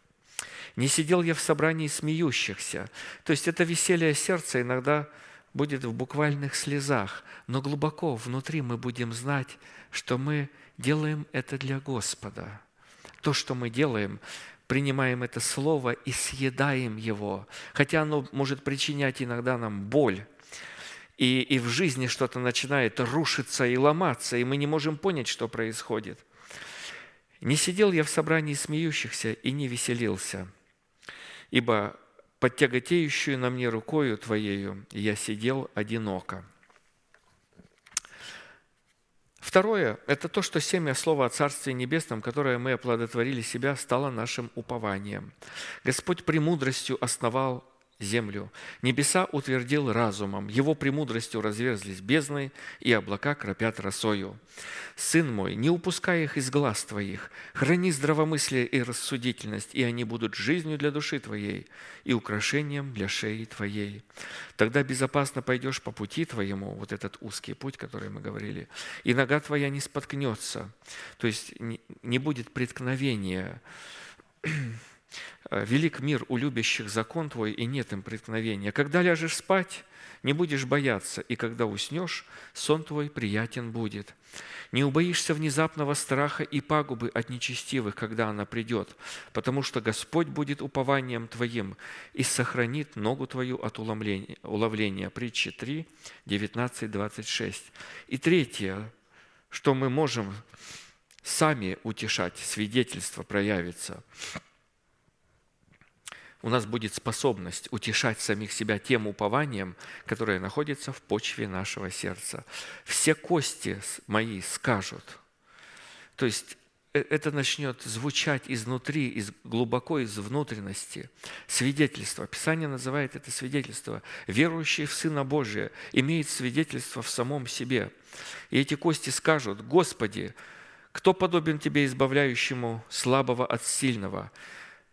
Не 0.77 0.89
сидел 0.89 1.23
я 1.23 1.35
в 1.35 1.41
собрании 1.41 1.87
смеющихся. 1.87 2.91
То 3.23 3.31
есть 3.31 3.47
это 3.47 3.63
веселье 3.63 4.13
сердца 4.13 4.61
иногда 4.61 5.09
будет 5.55 5.85
в 5.85 5.93
буквальных 5.93 6.55
слезах, 6.55 7.25
но 7.47 7.63
глубоко 7.63 8.15
внутри 8.17 8.61
мы 8.61 8.77
будем 8.77 9.13
знать, 9.13 9.59
что 9.91 10.19
мы 10.19 10.51
делаем 10.77 11.27
это 11.33 11.57
для 11.57 11.81
Господа. 11.81 12.61
То, 13.23 13.33
что 13.33 13.55
мы 13.55 13.71
делаем, 13.71 14.21
принимаем 14.67 15.23
это 15.23 15.41
слово 15.41 15.93
и 15.93 16.13
съедаем 16.13 16.97
его, 16.97 17.47
хотя 17.73 18.03
оно 18.03 18.29
может 18.33 18.63
причинять 18.65 19.23
иногда 19.23 19.57
нам 19.57 19.89
боль, 19.89 20.27
и, 21.17 21.41
и 21.41 21.59
в 21.59 21.69
жизни 21.69 22.09
что-то 22.09 22.41
начинает 22.41 23.01
рушиться 23.01 23.65
и 23.65 23.77
ломаться, 23.77 24.37
и 24.37 24.45
мы 24.45 24.57
не 24.57 24.67
можем 24.67 24.99
понять, 24.99 25.29
что 25.29 25.49
происходит. 25.49 26.19
Не 27.41 27.57
сидел 27.57 27.93
я 27.93 28.03
в 28.03 28.09
собрании 28.09 28.55
смеющихся 28.55 29.33
и 29.33 29.53
не 29.53 29.69
веселился– 29.69 30.49
ибо 31.55 31.97
под 32.39 32.57
на 33.37 33.51
мне 33.51 33.69
рукою 33.69 34.19
Твоею 34.19 34.87
я 34.91 35.17
сидел 35.17 35.71
одиноко». 35.75 36.45
Второе– 39.45 39.99
это 40.07 40.29
то, 40.29 40.41
что 40.41 40.59
семя 40.59 40.95
Слова 40.95 41.27
о 41.27 41.29
Царстве 41.29 41.75
Небесном, 41.75 42.23
которое 42.23 42.59
мы 42.59 42.73
оплодотворили 42.73 43.43
себя, 43.43 43.77
стало 43.77 44.11
нашим 44.11 44.51
упованием. 44.55 45.33
Господь 45.85 46.25
премудростью 46.25 46.97
основал 47.05 47.63
землю. 48.01 48.53
Небеса 48.83 49.27
утвердил 49.33 49.93
разумом, 49.93 50.49
его 50.49 50.75
премудростью 50.75 51.41
разверзлись 51.41 52.01
бездны, 52.01 52.53
и 52.81 52.93
облака 52.93 53.35
кропят 53.35 53.81
росою. 53.81 54.39
Сын 54.97 55.33
мой, 55.33 55.55
не 55.55 55.71
упускай 55.71 56.25
их 56.25 56.37
из 56.37 56.51
глаз 56.51 56.85
твоих, 56.85 57.31
храни 57.53 57.91
здравомыслие 57.91 58.67
и 58.67 58.83
рассудительность, 58.83 59.75
и 59.75 59.83
они 59.83 60.05
будут 60.05 60.35
жизнью 60.35 60.79
для 60.79 60.91
души 60.91 61.19
твоей 61.19 61.67
и 62.05 62.13
украшением 62.13 62.93
для 62.93 63.09
шеи 63.09 63.45
твоей. 63.45 64.05
Тогда 64.57 64.83
безопасно 64.83 65.43
пойдешь 65.43 65.83
по 65.83 65.91
пути 65.91 66.25
твоему, 66.25 66.75
вот 66.75 66.93
этот 66.93 67.17
узкий 67.21 67.55
путь, 67.55 67.77
который 67.77 68.09
мы 68.09 68.21
говорили, 68.21 68.69
и 69.03 69.15
нога 69.15 69.41
твоя 69.41 69.69
не 69.69 69.81
споткнется, 69.81 70.71
то 71.19 71.27
есть 71.27 71.55
не 71.59 72.19
будет 72.19 72.53
преткновения 72.53 73.61
велик 75.51 76.01
мир 76.01 76.25
у 76.29 76.37
любящих 76.37 76.89
закон 76.89 77.31
твой, 77.31 77.53
и 77.53 77.67
нет 77.67 77.93
им 77.93 78.03
преткновения. 78.03 78.73
Когда 78.73 79.03
ляжешь 79.03 79.37
спать, 79.37 79.85
не 80.25 80.33
будешь 80.33 80.65
бояться, 80.65 81.21
и 81.21 81.37
когда 81.37 81.67
уснешь, 81.67 82.25
сон 82.55 82.83
твой 82.83 83.11
приятен 83.11 83.71
будет. 83.71 84.15
Не 84.73 84.83
убоишься 84.83 85.35
внезапного 85.35 85.93
страха 85.95 86.43
и 86.43 86.61
пагубы 86.61 87.11
от 87.11 87.29
нечестивых, 87.29 87.95
когда 87.95 88.31
она 88.31 88.47
придет, 88.47 88.97
потому 89.33 89.63
что 89.63 89.81
Господь 89.83 90.27
будет 90.27 90.63
упованием 90.63 91.29
твоим 91.29 91.77
и 92.15 92.23
сохранит 92.23 92.97
ногу 92.97 93.27
твою 93.27 93.57
от 93.57 93.79
уловления. 93.79 94.39
уловления. 94.43 95.11
Притча 95.11 95.53
3, 95.53 95.87
19, 96.25 96.91
26. 96.91 97.73
И 98.09 98.17
третье, 98.17 98.91
что 99.51 99.75
мы 99.75 99.91
можем 99.91 100.35
сами 101.23 101.79
утешать, 101.85 102.39
свидетельство 102.39 103.23
проявится– 103.23 104.03
у 106.45 106.51
нас 106.51 106.67
будет 106.67 106.93
способность 106.95 107.69
утешать 107.71 108.21
самих 108.21 108.53
себя 108.53 108.79
тем 108.79 109.07
упованием, 109.07 109.77
которое 110.05 110.39
находится 110.39 110.93
в 110.93 111.01
почве 111.01 111.49
нашего 111.49 111.91
сердца. 111.91 112.45
Все 112.85 113.15
кости 113.15 113.81
мои 114.09 114.43
скажут. 114.43 115.21
То 116.17 116.27
есть 116.27 116.59
э, 116.93 117.03
это 117.09 117.31
начнет 117.31 117.81
звучать 117.81 118.43
изнутри, 118.47 119.09
из, 119.09 119.33
глубоко 119.43 120.01
из 120.01 120.19
внутренности. 120.19 121.09
Свидетельство. 121.47 122.27
Писание 122.27 122.69
называет 122.69 123.17
это 123.17 123.31
свидетельство. 123.31 124.03
Верующий 124.27 124.85
в 124.85 124.93
Сына 124.93 125.25
Божия 125.25 125.71
имеет 125.93 126.29
свидетельство 126.29 127.01
в 127.01 127.09
самом 127.09 127.47
себе. 127.47 127.91
И 128.51 128.61
эти 128.61 128.75
кости 128.75 129.09
скажут, 129.09 129.67
Господи, 129.67 130.35
кто 130.93 131.15
подобен 131.15 131.59
Тебе, 131.59 131.87
избавляющему 131.87 132.85
слабого 132.91 133.47
от 133.47 133.65
сильного? 133.65 134.31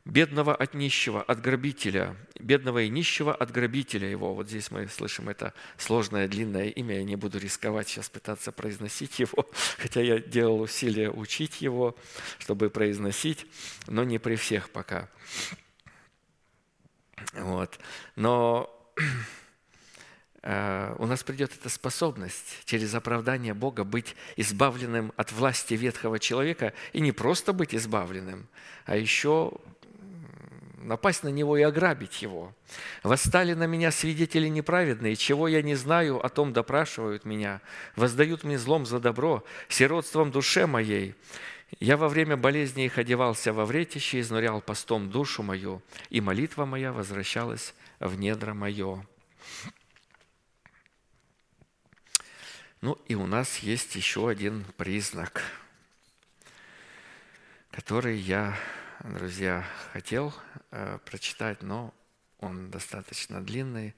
Бедного 0.05 0.55
от 0.55 0.73
нищего, 0.73 1.21
от 1.21 1.41
грабителя, 1.41 2.15
бедного 2.39 2.81
и 2.81 2.89
нищего 2.89 3.33
от 3.33 3.51
грабителя 3.51 4.09
его. 4.09 4.33
Вот 4.33 4.47
здесь 4.47 4.71
мы 4.71 4.87
слышим 4.87 5.29
это 5.29 5.53
сложное, 5.77 6.27
длинное 6.27 6.69
имя. 6.69 6.97
Я 6.97 7.03
не 7.03 7.15
буду 7.15 7.37
рисковать 7.37 7.87
сейчас 7.87 8.09
пытаться 8.09 8.51
произносить 8.51 9.19
его, 9.19 9.49
хотя 9.77 10.01
я 10.01 10.19
делал 10.19 10.61
усилия 10.61 11.09
учить 11.09 11.61
его, 11.61 11.95
чтобы 12.39 12.69
произносить, 12.69 13.45
но 13.87 14.03
не 14.03 14.17
при 14.17 14.35
всех 14.35 14.71
пока. 14.71 15.09
Вот. 17.33 17.79
Но 18.15 18.75
э, 20.41 20.95
у 20.97 21.05
нас 21.05 21.23
придет 21.23 21.53
эта 21.53 21.69
способность 21.69 22.65
через 22.65 22.95
оправдание 22.95 23.53
Бога 23.53 23.83
быть 23.83 24.15
избавленным 24.35 25.13
от 25.15 25.31
власти 25.31 25.75
ветхого 25.75 26.17
человека 26.17 26.73
и 26.91 27.01
не 27.01 27.11
просто 27.11 27.53
быть 27.53 27.75
избавленным, 27.75 28.47
а 28.85 28.95
еще 28.95 29.53
напасть 30.81 31.23
на 31.23 31.29
него 31.29 31.57
и 31.57 31.61
ограбить 31.61 32.21
его. 32.21 32.53
Восстали 33.03 33.53
на 33.53 33.65
меня 33.65 33.91
свидетели 33.91 34.47
неправедные, 34.47 35.15
чего 35.15 35.47
я 35.47 35.61
не 35.61 35.75
знаю, 35.75 36.23
о 36.23 36.29
том 36.29 36.53
допрашивают 36.53 37.25
меня, 37.25 37.61
воздают 37.95 38.43
мне 38.43 38.57
злом 38.57 38.85
за 38.85 38.99
добро, 38.99 39.43
сиротством 39.69 40.31
душе 40.31 40.65
моей. 40.65 41.15
Я 41.79 41.97
во 41.97 42.09
время 42.09 42.35
болезни 42.35 42.85
их 42.85 42.97
одевался 42.97 43.53
во 43.53 43.65
вретище, 43.65 44.19
изнурял 44.19 44.61
постом 44.61 45.09
душу 45.09 45.41
мою, 45.41 45.81
и 46.09 46.19
молитва 46.19 46.65
моя 46.65 46.91
возвращалась 46.91 47.73
в 47.99 48.19
недра 48.19 48.53
мое. 48.53 49.05
Ну 52.81 52.97
и 53.07 53.15
у 53.15 53.27
нас 53.27 53.59
есть 53.59 53.95
еще 53.95 54.27
один 54.27 54.65
признак, 54.75 55.43
который 57.69 58.17
я 58.17 58.57
друзья, 59.03 59.65
хотел 59.93 60.33
э, 60.69 60.99
прочитать, 61.05 61.63
но 61.63 61.93
он 62.39 62.69
достаточно 62.69 63.43
длинный, 63.43 63.95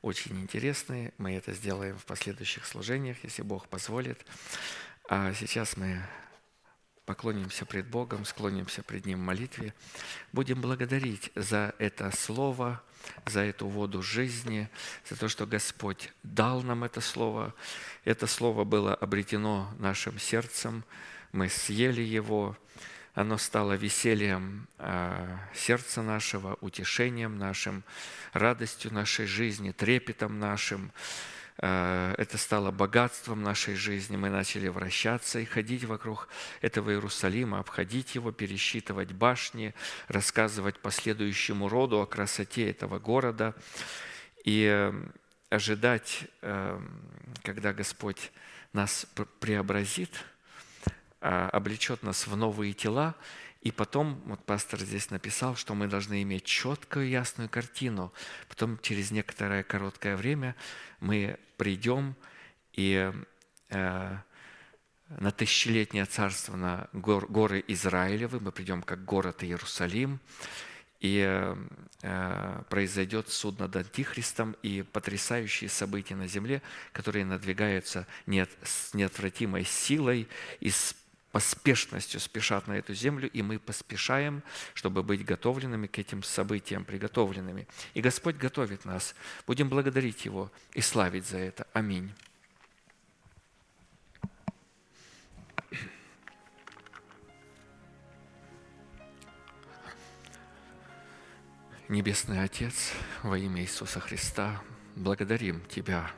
очень 0.00 0.40
интересный. 0.40 1.12
Мы 1.18 1.34
это 1.34 1.52
сделаем 1.52 1.98
в 1.98 2.06
последующих 2.06 2.64
служениях, 2.64 3.18
если 3.24 3.42
Бог 3.42 3.68
позволит. 3.68 4.24
А 5.08 5.34
сейчас 5.34 5.76
мы 5.76 6.02
поклонимся 7.04 7.66
пред 7.66 7.88
Богом, 7.88 8.24
склонимся 8.24 8.82
пред 8.82 9.06
Ним 9.06 9.20
в 9.20 9.24
молитве. 9.24 9.74
Будем 10.32 10.60
благодарить 10.60 11.30
за 11.34 11.74
это 11.78 12.10
слово, 12.16 12.82
за 13.26 13.40
эту 13.40 13.66
воду 13.66 14.02
жизни, 14.02 14.68
за 15.08 15.16
то, 15.16 15.28
что 15.28 15.46
Господь 15.46 16.12
дал 16.22 16.62
нам 16.62 16.84
это 16.84 17.00
слово. 17.00 17.54
Это 18.04 18.26
слово 18.26 18.64
было 18.64 18.94
обретено 18.94 19.74
нашим 19.78 20.18
сердцем, 20.18 20.84
мы 21.32 21.48
съели 21.50 22.02
его, 22.02 22.56
оно 23.18 23.36
стало 23.36 23.72
весельем 23.72 24.68
а, 24.78 25.40
сердца 25.52 26.02
нашего, 26.02 26.56
утешением 26.60 27.36
нашим, 27.36 27.82
радостью 28.32 28.94
нашей 28.94 29.26
жизни, 29.26 29.72
трепетом 29.72 30.38
нашим. 30.38 30.92
А, 31.58 32.14
это 32.16 32.38
стало 32.38 32.70
богатством 32.70 33.42
нашей 33.42 33.74
жизни. 33.74 34.16
Мы 34.16 34.30
начали 34.30 34.68
вращаться 34.68 35.40
и 35.40 35.44
ходить 35.44 35.82
вокруг 35.82 36.28
этого 36.60 36.92
Иерусалима, 36.92 37.58
обходить 37.58 38.14
его, 38.14 38.30
пересчитывать 38.30 39.10
башни, 39.10 39.74
рассказывать 40.06 40.78
последующему 40.78 41.68
роду 41.68 42.00
о 42.00 42.06
красоте 42.06 42.70
этого 42.70 43.00
города 43.00 43.56
и 44.44 44.64
э, 44.64 44.92
ожидать, 45.50 46.20
э, 46.42 46.80
когда 47.42 47.72
Господь 47.72 48.30
нас 48.72 49.08
преобразит– 49.40 50.24
облечет 51.20 52.02
нас 52.02 52.26
в 52.26 52.36
новые 52.36 52.72
тела, 52.72 53.14
и 53.60 53.72
потом, 53.72 54.22
вот 54.26 54.44
пастор 54.44 54.80
здесь 54.80 55.10
написал, 55.10 55.56
что 55.56 55.74
мы 55.74 55.88
должны 55.88 56.22
иметь 56.22 56.44
четкую, 56.44 57.08
ясную 57.08 57.48
картину. 57.48 58.12
Потом 58.48 58.78
через 58.78 59.10
некоторое 59.10 59.64
короткое 59.64 60.16
время 60.16 60.54
мы 61.00 61.38
придем 61.56 62.14
и 62.72 63.12
э, 63.70 64.16
на 65.08 65.30
тысячелетнее 65.32 66.04
царство, 66.04 66.54
на 66.54 66.88
гор, 66.92 67.26
горы 67.26 67.64
Израилевы. 67.66 68.38
Мы 68.38 68.52
придем 68.52 68.82
как 68.82 69.04
город 69.04 69.42
Иерусалим. 69.42 70.20
И 71.00 71.24
э, 72.02 72.62
произойдет 72.70 73.28
суд 73.28 73.58
над 73.58 73.74
Антихристом 73.74 74.56
и 74.62 74.82
потрясающие 74.82 75.70
события 75.70 76.16
на 76.16 76.26
земле, 76.26 76.60
которые 76.92 77.24
надвигаются 77.24 78.06
неотвратимой 78.26 79.64
силой 79.64 80.28
и 80.58 80.70
с 80.70 80.96
поспешностью 81.32 82.20
спешат 82.20 82.66
на 82.66 82.72
эту 82.74 82.94
землю, 82.94 83.28
и 83.30 83.42
мы 83.42 83.58
поспешаем, 83.58 84.42
чтобы 84.74 85.02
быть 85.02 85.24
готовленными 85.24 85.86
к 85.86 85.98
этим 85.98 86.22
событиям, 86.22 86.84
приготовленными. 86.84 87.66
И 87.94 88.00
Господь 88.00 88.36
готовит 88.36 88.84
нас. 88.84 89.14
Будем 89.46 89.68
благодарить 89.68 90.24
Его 90.24 90.50
и 90.72 90.80
славить 90.80 91.26
за 91.26 91.38
это. 91.38 91.66
Аминь. 91.72 92.12
Небесный 101.88 102.42
Отец, 102.42 102.92
во 103.22 103.38
имя 103.38 103.62
Иисуса 103.62 103.98
Христа, 103.98 104.60
благодарим 104.94 105.62
Тебя 105.68 106.10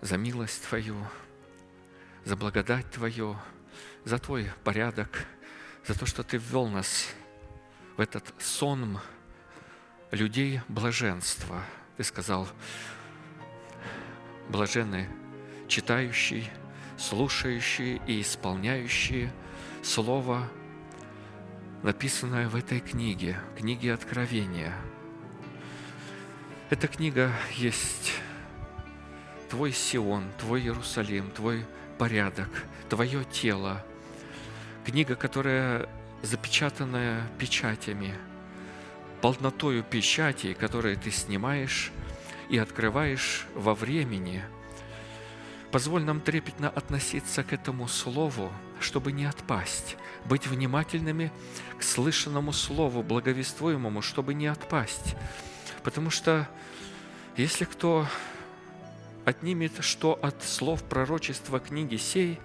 за 0.00 0.16
милость 0.16 0.66
Твою, 0.66 0.96
за 2.24 2.34
благодать 2.34 2.90
Твою, 2.90 3.36
за 4.04 4.18
Твой 4.18 4.50
порядок, 4.62 5.26
за 5.86 5.98
то, 5.98 6.06
что 6.06 6.22
Ты 6.22 6.36
ввел 6.36 6.68
нас 6.68 7.08
в 7.96 8.00
этот 8.00 8.24
сон 8.38 8.98
людей 10.10 10.60
блаженства. 10.68 11.62
Ты 11.96 12.04
сказал, 12.04 12.48
блаженны 14.48 15.08
читающие, 15.68 16.50
слушающие 16.96 18.00
и 18.06 18.20
исполняющие 18.20 19.32
Слово 19.82 20.48
написанное 21.84 22.48
в 22.48 22.56
этой 22.56 22.80
книге, 22.80 23.38
книге 23.58 23.92
Откровения. 23.92 24.74
Эта 26.70 26.88
книга 26.88 27.30
есть 27.56 28.14
Твой 29.50 29.70
Сион, 29.70 30.24
Твой 30.38 30.62
Иерусалим, 30.62 31.30
Твой 31.30 31.66
порядок, 31.98 32.48
Твое 32.88 33.22
тело. 33.24 33.84
Книга, 34.84 35.16
которая 35.16 35.88
запечатанная 36.22 37.22
печатями, 37.38 38.14
полнотою 39.22 39.82
печатей, 39.82 40.52
которые 40.54 40.96
ты 40.96 41.10
снимаешь 41.10 41.90
и 42.50 42.58
открываешь 42.58 43.46
во 43.54 43.74
времени. 43.74 44.44
Позволь 45.72 46.04
нам 46.04 46.20
трепетно 46.20 46.68
относиться 46.68 47.42
к 47.42 47.52
этому 47.52 47.88
слову, 47.88 48.52
чтобы 48.78 49.12
не 49.12 49.24
отпасть, 49.24 49.96
быть 50.26 50.46
внимательными 50.46 51.32
к 51.78 51.82
слышанному 51.82 52.52
слову, 52.52 53.02
благовествуемому, 53.02 54.02
чтобы 54.02 54.34
не 54.34 54.46
отпасть. 54.46 55.16
Потому 55.82 56.10
что 56.10 56.46
если 57.36 57.64
кто 57.64 58.06
отнимет 59.24 59.72
что 59.80 60.18
от 60.22 60.44
слов 60.44 60.82
пророчества 60.84 61.58
книги 61.58 61.96
сей, 61.96 62.38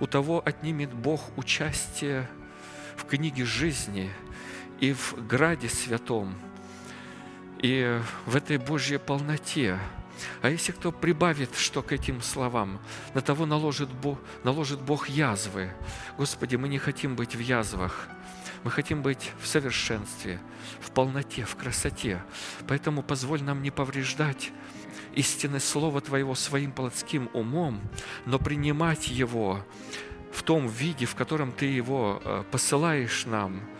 у 0.00 0.06
того 0.06 0.42
отнимет 0.44 0.92
Бог 0.92 1.20
участие 1.36 2.28
в 2.96 3.04
книге 3.04 3.44
жизни 3.44 4.10
и 4.80 4.92
в 4.92 5.14
граде 5.26 5.68
святом, 5.68 6.34
и 7.58 8.00
в 8.26 8.34
этой 8.34 8.58
Божьей 8.58 8.98
полноте– 8.98 9.78
а 10.42 10.50
если 10.50 10.72
кто 10.72 10.92
прибавит 10.92 11.54
что 11.54 11.82
к 11.82 11.92
этим 11.92 12.22
словам, 12.22 12.80
на 13.14 13.20
того 13.20 13.46
наложит 13.46 13.88
Бог, 13.88 14.18
наложит 14.44 14.80
Бог 14.80 15.08
язвы. 15.08 15.72
Господи, 16.16 16.56
мы 16.56 16.68
не 16.68 16.78
хотим 16.78 17.16
быть 17.16 17.34
в 17.34 17.40
язвах, 17.40 18.08
мы 18.64 18.70
хотим 18.70 19.02
быть 19.02 19.32
в 19.40 19.46
совершенстве, 19.46 20.38
в 20.80 20.90
полноте, 20.90 21.44
в 21.44 21.56
красоте. 21.56 22.22
Поэтому 22.68 23.02
позволь 23.02 23.42
нам 23.42 23.62
не 23.62 23.70
повреждать 23.70 24.50
истинное 25.14 25.60
Слово 25.60 26.00
Твоего 26.00 26.34
своим 26.34 26.72
плотским 26.72 27.30
умом, 27.32 27.80
но 28.26 28.38
принимать 28.38 29.08
его 29.08 29.64
в 30.32 30.42
том 30.42 30.68
виде, 30.68 31.06
в 31.06 31.14
котором 31.14 31.52
Ты 31.52 31.66
его 31.66 32.20
э, 32.24 32.44
посылаешь 32.50 33.26
нам– 33.26 33.60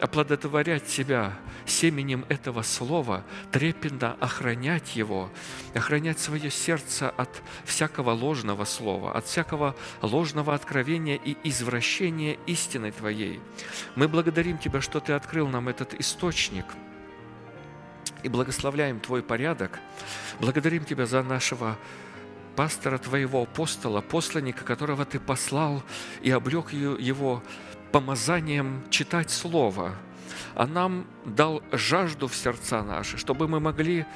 оплодотворять 0.00 0.88
себя 0.88 1.38
семенем 1.66 2.24
этого 2.28 2.62
слова, 2.62 3.24
трепетно 3.50 4.16
охранять 4.20 4.96
его, 4.96 5.30
охранять 5.74 6.18
свое 6.18 6.50
сердце 6.50 7.10
от 7.10 7.42
всякого 7.64 8.10
ложного 8.10 8.64
слова, 8.64 9.12
от 9.12 9.26
всякого 9.26 9.74
ложного 10.00 10.54
откровения 10.54 11.16
и 11.16 11.36
извращения 11.44 12.38
истины 12.46 12.92
Твоей. 12.92 13.40
Мы 13.96 14.08
благодарим 14.08 14.58
Тебя, 14.58 14.80
что 14.80 15.00
Ты 15.00 15.12
открыл 15.12 15.48
нам 15.48 15.68
этот 15.68 15.94
источник 15.94 16.64
и 18.22 18.28
благословляем 18.28 19.00
Твой 19.00 19.22
порядок. 19.22 19.78
Благодарим 20.40 20.84
Тебя 20.84 21.06
за 21.06 21.22
нашего 21.22 21.76
пастора 22.56 22.98
Твоего 22.98 23.42
апостола, 23.42 24.00
посланника, 24.00 24.64
которого 24.64 25.04
Ты 25.04 25.20
послал 25.20 25.82
и 26.22 26.30
облег 26.30 26.72
его 26.72 27.42
помазанием 27.92 28.82
читать 28.90 29.30
Слово, 29.30 29.94
а 30.54 30.66
нам 30.66 31.06
дал 31.24 31.62
жажду 31.72 32.28
в 32.28 32.34
сердца 32.34 32.82
наши, 32.82 33.16
чтобы 33.16 33.48
мы 33.48 33.60
могли, 33.60 34.06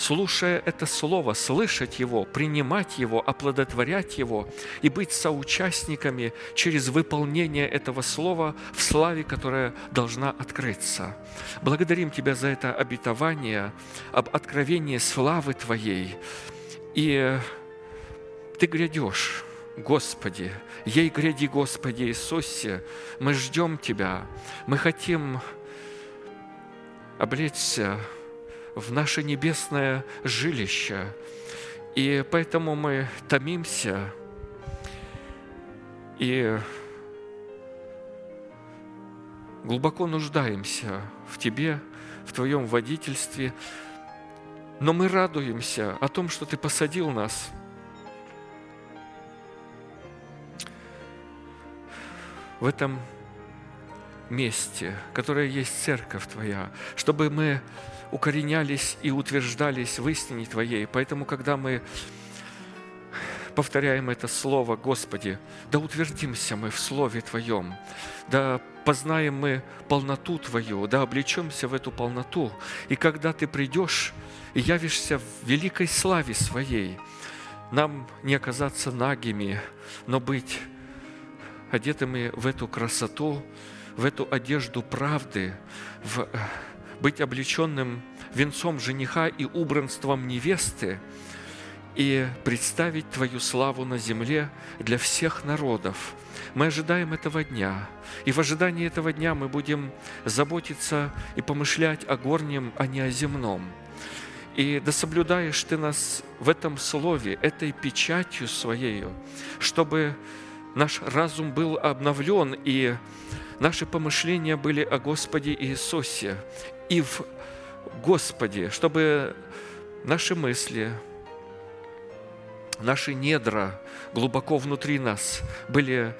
слушая 0.00 0.62
это 0.64 0.86
Слово, 0.86 1.34
слышать 1.34 1.98
его, 1.98 2.24
принимать 2.24 2.98
его, 2.98 3.22
оплодотворять 3.24 4.18
его 4.18 4.48
и 4.80 4.88
быть 4.88 5.12
соучастниками 5.12 6.32
через 6.54 6.88
выполнение 6.88 7.68
этого 7.68 8.00
Слова 8.00 8.56
в 8.72 8.82
славе, 8.82 9.24
которая 9.24 9.74
должна 9.90 10.30
открыться. 10.30 11.16
Благодарим 11.62 12.10
Тебя 12.10 12.34
за 12.34 12.48
это 12.48 12.74
обетование, 12.74 13.72
об 14.12 14.34
откровении 14.34 14.98
славы 14.98 15.52
Твоей. 15.52 16.16
И 16.94 17.38
Ты 18.58 18.66
грядешь, 18.66 19.44
Господи, 19.76 20.50
ей 20.86 21.10
гряди, 21.10 21.46
Господи 21.46 22.04
Иисусе, 22.04 22.82
мы 23.20 23.34
ждем 23.34 23.76
Тебя, 23.76 24.26
мы 24.66 24.78
хотим 24.78 25.40
облечься 27.18 27.98
в 28.80 28.92
наше 28.92 29.22
небесное 29.22 30.04
жилище, 30.24 31.06
и 31.94 32.24
поэтому 32.30 32.74
мы 32.74 33.08
томимся 33.28 34.12
и 36.18 36.58
глубоко 39.64 40.06
нуждаемся 40.06 41.02
в 41.28 41.38
Тебе, 41.38 41.80
в 42.26 42.32
Твоем 42.32 42.66
водительстве, 42.66 43.52
но 44.80 44.92
мы 44.92 45.08
радуемся 45.08 45.96
о 46.00 46.08
том, 46.08 46.28
что 46.28 46.44
Ты 46.46 46.56
посадил 46.56 47.10
нас– 47.10 47.50
в 52.60 52.66
этом 52.66 53.00
месте, 54.28 54.94
которое 55.12 55.46
есть 55.46 55.82
церковь 55.82 56.26
Твоя, 56.28 56.70
чтобы 56.94 57.30
мы 57.30 57.60
укоренялись 58.12 58.96
и 59.02 59.10
утверждались 59.10 59.98
в 59.98 60.08
истине 60.08 60.46
Твоей. 60.46 60.86
Поэтому, 60.86 61.24
когда 61.24 61.56
мы 61.56 61.82
повторяем 63.54 64.10
это 64.10 64.28
слово, 64.28 64.76
Господи, 64.76 65.38
да 65.70 65.78
утвердимся 65.78 66.56
мы 66.56 66.70
в 66.70 66.78
Слове 66.78 67.20
Твоем, 67.20 67.74
да 68.28 68.60
познаем 68.84 69.34
мы 69.34 69.62
полноту 69.88 70.38
Твою, 70.38 70.86
да 70.86 71.02
облечемся 71.02 71.68
в 71.68 71.74
эту 71.74 71.90
полноту. 71.90 72.52
И 72.88 72.96
когда 72.96 73.32
Ты 73.32 73.46
придешь 73.46 74.12
и 74.54 74.60
явишься 74.60 75.18
в 75.18 75.24
великой 75.44 75.88
славе 75.88 76.34
Своей, 76.34 76.98
нам 77.70 78.08
не 78.22 78.34
оказаться 78.34 78.90
нагими, 78.90 79.60
но 80.06 80.18
быть 80.20 80.58
одетыми 81.70 82.32
в 82.34 82.46
эту 82.46 82.66
красоту, 82.66 83.42
в 83.96 84.04
эту 84.04 84.26
одежду 84.30 84.82
правды, 84.82 85.54
в 86.02 86.28
быть 87.00 87.20
облеченным 87.20 88.02
венцом 88.34 88.78
жениха 88.78 89.28
и 89.28 89.44
убранством 89.44 90.28
невесты, 90.28 90.98
и 91.96 92.26
представить 92.44 93.10
Твою 93.10 93.40
славу 93.40 93.84
на 93.84 93.98
земле 93.98 94.48
для 94.78 94.96
всех 94.96 95.44
народов. 95.44 96.14
Мы 96.54 96.66
ожидаем 96.66 97.12
этого 97.12 97.42
дня, 97.44 97.88
и 98.24 98.32
в 98.32 98.38
ожидании 98.38 98.86
этого 98.86 99.12
дня 99.12 99.34
мы 99.34 99.48
будем 99.48 99.90
заботиться 100.24 101.12
и 101.36 101.42
помышлять 101.42 102.08
о 102.08 102.16
горнем, 102.16 102.72
а 102.76 102.86
не 102.86 103.00
о 103.00 103.10
земном. 103.10 103.68
И 104.56 104.80
да 104.84 104.92
соблюдаешь 104.92 105.62
Ты 105.64 105.76
нас 105.76 106.22
в 106.38 106.48
этом 106.48 106.78
слове, 106.78 107.38
этой 107.42 107.72
печатью 107.72 108.48
Своею, 108.48 109.12
чтобы 109.58 110.16
наш 110.74 111.00
разум 111.02 111.52
был 111.52 111.76
обновлен, 111.76 112.56
и 112.64 112.94
наши 113.58 113.86
помышления 113.86 114.56
были 114.56 114.82
о 114.82 114.98
Господе 114.98 115.54
Иисусе 115.54 116.36
и 116.90 117.00
в 117.00 117.22
Господе, 118.02 118.68
чтобы 118.68 119.34
наши 120.04 120.34
мысли, 120.34 120.92
наши 122.80 123.14
недра 123.14 123.80
глубоко 124.12 124.58
внутри 124.58 124.98
нас 124.98 125.40
были 125.68 126.14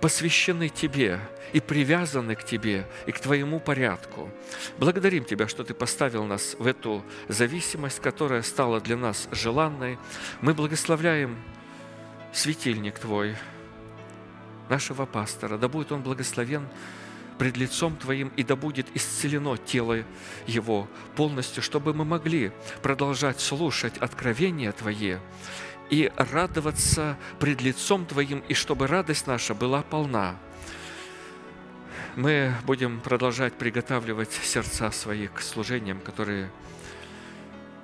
посвящены 0.00 0.68
Тебе 0.68 1.20
и 1.52 1.60
привязаны 1.60 2.34
к 2.34 2.44
Тебе 2.44 2.86
и 3.06 3.12
к 3.12 3.20
Твоему 3.20 3.60
порядку. 3.60 4.28
Благодарим 4.76 5.24
Тебя, 5.24 5.46
что 5.48 5.64
Ты 5.64 5.72
поставил 5.72 6.24
нас 6.24 6.56
в 6.58 6.66
эту 6.66 7.04
зависимость, 7.28 8.00
которая 8.00 8.42
стала 8.42 8.80
для 8.80 8.96
нас 8.96 9.28
желанной. 9.30 9.98
Мы 10.40 10.52
благословляем 10.52 11.38
светильник 12.32 12.98
Твой, 12.98 13.36
нашего 14.68 15.06
пастора. 15.06 15.58
Да 15.58 15.68
будет 15.68 15.92
он 15.92 16.02
благословен 16.02 16.68
пред 17.38 17.56
лицом 17.56 17.96
Твоим, 17.96 18.32
и 18.36 18.42
да 18.42 18.56
будет 18.56 18.86
исцелено 18.94 19.56
тело 19.56 20.04
его 20.46 20.88
полностью, 21.16 21.62
чтобы 21.62 21.94
мы 21.94 22.04
могли 22.04 22.52
продолжать 22.82 23.40
слушать 23.40 23.96
откровения 23.98 24.72
Твои 24.72 25.16
и 25.90 26.12
радоваться 26.16 27.16
пред 27.38 27.62
лицом 27.62 28.04
Твоим, 28.06 28.40
и 28.48 28.54
чтобы 28.54 28.86
радость 28.86 29.26
наша 29.26 29.54
была 29.54 29.82
полна. 29.82 30.36
Мы 32.16 32.52
будем 32.64 33.00
продолжать 33.00 33.54
приготавливать 33.54 34.32
сердца 34.32 34.90
свои 34.90 35.28
к 35.28 35.40
служениям, 35.40 36.00
которые 36.00 36.50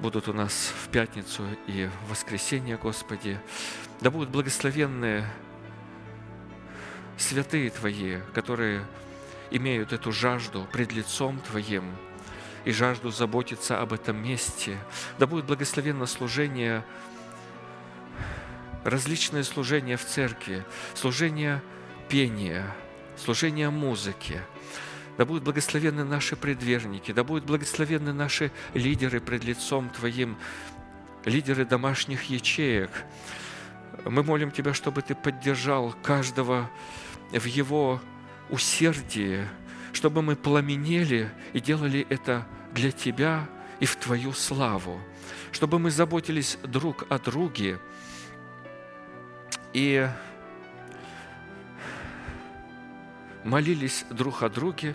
будут 0.00 0.28
у 0.28 0.32
нас 0.32 0.72
в 0.82 0.88
пятницу 0.88 1.44
и 1.68 1.86
в 1.86 2.10
воскресенье, 2.10 2.76
Господи. 2.76 3.38
Да 4.00 4.10
будут 4.10 4.30
благословенные 4.30 5.24
святые 7.16 7.70
Твои, 7.70 8.18
которые 8.34 8.84
имеют 9.50 9.92
эту 9.92 10.12
жажду 10.12 10.66
пред 10.72 10.92
лицом 10.92 11.40
Твоим 11.40 11.84
и 12.64 12.72
жажду 12.72 13.10
заботиться 13.10 13.80
об 13.80 13.92
этом 13.92 14.16
месте. 14.16 14.78
Да 15.18 15.26
будет 15.26 15.44
благословенно 15.44 16.06
служение, 16.06 16.84
различные 18.84 19.44
служения 19.44 19.96
в 19.96 20.04
церкви, 20.04 20.64
служение 20.94 21.62
пения, 22.08 22.74
служение 23.16 23.70
музыки. 23.70 24.40
Да 25.16 25.24
будут 25.24 25.44
благословенны 25.44 26.04
наши 26.04 26.34
предверники, 26.36 27.12
да 27.12 27.22
будут 27.22 27.44
благословенны 27.44 28.12
наши 28.12 28.50
лидеры 28.72 29.20
пред 29.20 29.44
лицом 29.44 29.90
Твоим, 29.90 30.36
лидеры 31.24 31.64
домашних 31.64 32.24
ячеек. 32.24 32.90
Мы 34.04 34.22
молим 34.24 34.50
Тебя, 34.50 34.74
чтобы 34.74 35.02
Ты 35.02 35.14
поддержал 35.14 35.94
каждого 36.02 36.68
в 37.30 37.44
его 37.44 38.00
усердии, 38.50 39.46
чтобы 39.92 40.22
мы 40.22 40.36
пламенели 40.36 41.30
и 41.52 41.60
делали 41.60 42.06
это 42.08 42.46
для 42.72 42.90
Тебя 42.90 43.48
и 43.80 43.86
в 43.86 43.96
Твою 43.96 44.32
славу, 44.32 45.00
чтобы 45.52 45.78
мы 45.78 45.90
заботились 45.90 46.58
друг 46.62 47.06
о 47.08 47.18
друге 47.18 47.78
и 49.72 50.08
молились 53.44 54.04
друг 54.10 54.42
о 54.42 54.48
друге, 54.48 54.94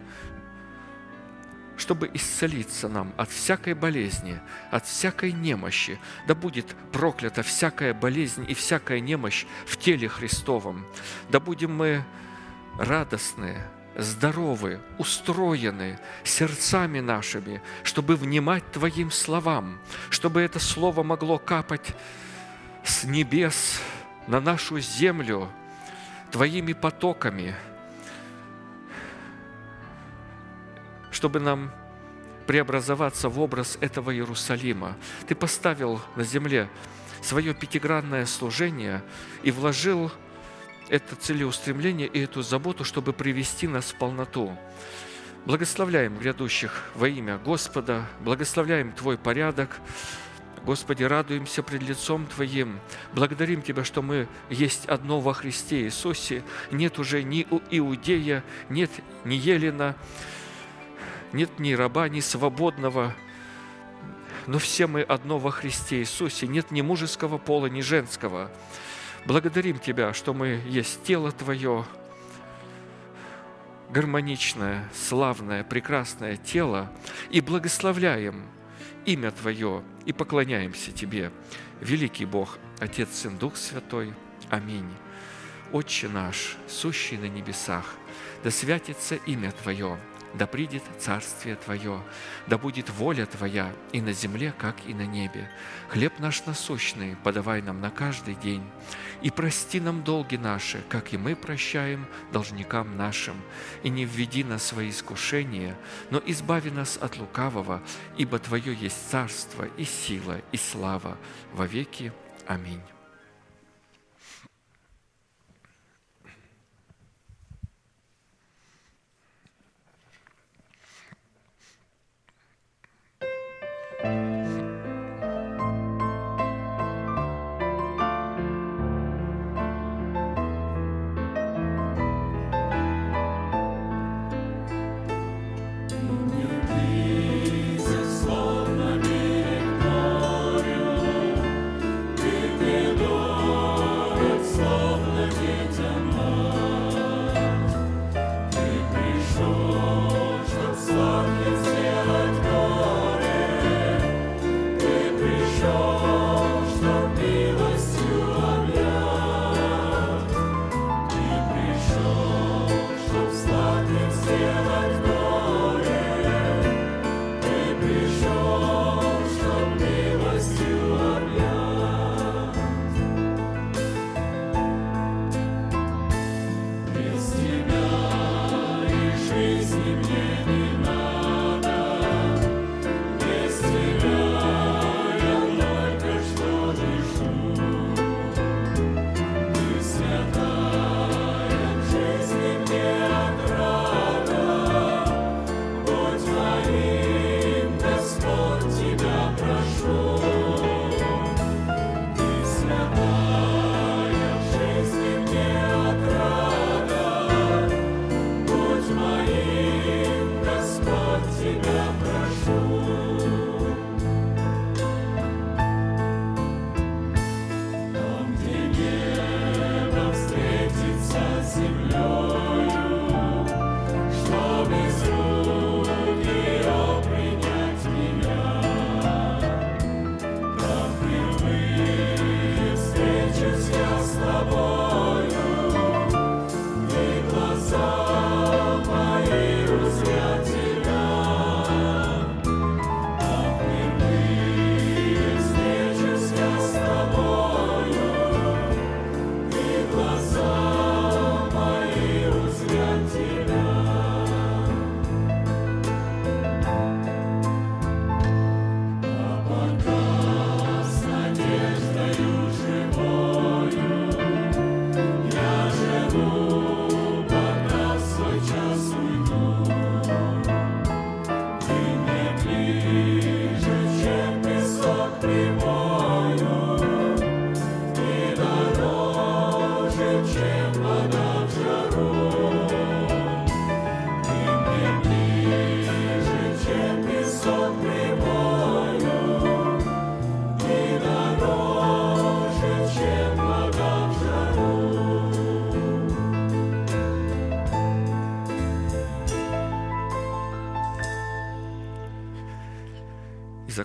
чтобы 1.77 2.09
исцелиться 2.13 2.89
нам 2.89 3.13
от 3.15 3.30
всякой 3.30 3.73
болезни, 3.73 4.39
от 4.69 4.85
всякой 4.85 5.31
немощи. 5.31 5.99
Да 6.27 6.35
будет 6.35 6.76
проклята 6.91 7.41
всякая 7.41 7.93
болезнь 7.93 8.45
и 8.49 8.53
всякая 8.53 8.99
немощь 8.99 9.45
в 9.65 9.77
теле 9.77 10.09
Христовом. 10.09 10.85
Да 11.30 11.39
будем 11.39 11.73
мы 11.73 12.03
радостные, 12.80 13.68
здоровы, 13.97 14.80
устроены 14.97 15.99
сердцами 16.23 17.01
нашими, 17.01 17.61
чтобы 17.84 18.15
внимать 18.15 18.64
Твоим 18.72 19.11
словам, 19.11 19.80
чтобы 20.10 20.41
это 20.41 20.60
Слово 20.60 21.03
могло 21.03 21.38
капать 21.38 21.93
с 22.84 23.03
небес 23.03 23.81
на 24.27 24.39
нашу 24.39 24.80
землю 24.80 25.49
Твоими 26.31 26.73
потоками, 26.73 27.53
чтобы 31.11 31.41
нам 31.41 31.72
преобразоваться 32.47 33.27
в 33.27 33.39
образ 33.39 33.77
этого 33.81 34.14
Иерусалима. 34.14 34.95
Ты 35.27 35.35
поставил 35.35 36.01
на 36.15 36.23
земле 36.23 36.69
свое 37.22 37.53
пятигранное 37.53 38.26
служение 38.26 39.03
и 39.43 39.51
вложил 39.51 40.11
это 40.90 41.16
целеустремление 41.16 42.07
и 42.07 42.20
эту 42.22 42.41
заботу, 42.41 42.84
чтобы 42.84 43.14
привести 43.14 43.68
нас 43.68 43.91
в 43.91 43.95
полноту. 43.95 44.57
Благословляем 45.45 46.18
грядущих 46.18 46.84
во 46.95 47.07
имя 47.07 47.38
Господа, 47.38 48.06
благословляем 48.22 48.91
Твой 48.91 49.18
порядок, 49.18 49.80
Господи, 50.66 51.03
радуемся 51.03 51.64
пред 51.64 51.84
лицом 51.84 52.28
Твоим. 52.28 52.80
Благодарим 53.14 53.61
Тебя, 53.61 53.84
что 53.84 54.02
мы 54.02 54.28
есть 54.49 54.86
одно 54.86 55.22
во 55.22 55.34
Христе 55.34 55.84
Иисусе. 55.84 56.44
Нет 56.72 56.99
уже 56.99 57.24
ни 57.24 57.48
иудея, 57.72 58.44
нет 58.68 58.91
ни 59.24 59.36
елена, 59.36 59.95
нет 61.32 61.60
ни 61.60 61.74
раба, 61.74 62.10
ни 62.10 62.20
свободного, 62.20 63.16
но 64.48 64.60
все 64.60 64.88
мы 64.88 65.02
одно 65.02 65.38
во 65.38 65.52
Христе 65.52 65.99
Иисусе. 65.99 66.48
Нет 66.48 66.72
ни 66.72 66.82
мужеского 66.82 67.38
пола, 67.38 67.68
ни 67.68 67.82
женского. 67.82 68.52
Благодарим 69.26 69.80
Тебя, 69.80 70.14
что 70.14 70.34
мы 70.34 70.62
есть 70.66 71.04
тело 71.04 71.32
Твое, 71.32 71.86
гармоничное, 73.90 74.88
славное, 74.94 75.64
прекрасное 75.64 76.38
тело, 76.38 76.91
и 77.30 77.41
благословляем 77.41 78.44
имя 79.06 79.32
Твое 79.32 79.84
и 80.06 80.14
поклоняемся 80.14 80.91
Тебе, 80.91 81.32
великий 81.82 82.26
Бог, 82.26 82.58
Отец, 82.80 83.10
Сын, 83.14 83.38
Дух 83.38 83.56
Святой. 83.56 84.14
Аминь. 84.50 84.90
Отче 85.72 86.08
наш, 86.08 86.58
сущий 86.68 87.18
на 87.18 87.26
небесах, 87.26 87.86
да 88.44 88.50
святится 88.50 89.16
имя 89.16 89.52
Твое, 89.52 90.00
да 90.34 90.48
придет 90.48 90.84
Царствие 91.00 91.56
Твое, 91.56 92.02
да 92.48 92.58
будет 92.58 92.90
воля 92.90 93.26
Твоя 93.26 93.72
и 93.91 94.02
на 94.02 94.14
земле, 94.14 94.54
как 94.58 94.76
и 94.88 94.94
на 94.94 95.06
небе. 95.06 95.50
Хлеб 95.90 96.20
наш 96.20 96.46
насущный 96.46 97.16
подавай 97.24 97.62
нам 97.62 97.82
на 97.82 97.90
каждый 97.90 98.36
день, 98.36 98.64
и 99.22 99.30
прости 99.30 99.80
нам 99.80 100.04
долги 100.04 100.38
наши, 100.38 100.82
как 100.90 101.14
и 101.14 101.18
мы 101.18 101.36
прощаем 101.36 102.08
должникам 102.32 102.98
нашим. 102.98 103.36
И 103.84 103.90
не 103.90 104.06
введи 104.06 104.44
нас 104.44 104.62
в 104.62 104.66
свои 104.66 104.90
искушения, 104.90 105.78
но 106.10 106.22
избави 106.26 106.72
нас 106.72 106.98
от 107.02 107.18
лукавого, 107.18 107.82
ибо 108.18 108.40
Твое 108.40 108.74
есть 108.74 109.10
царство 109.10 109.68
и 109.78 109.84
сила 109.84 110.41
и 110.52 110.58
слава 110.58 111.18
во 111.54 111.66
веки. 111.66 112.12
Аминь. 112.48 112.82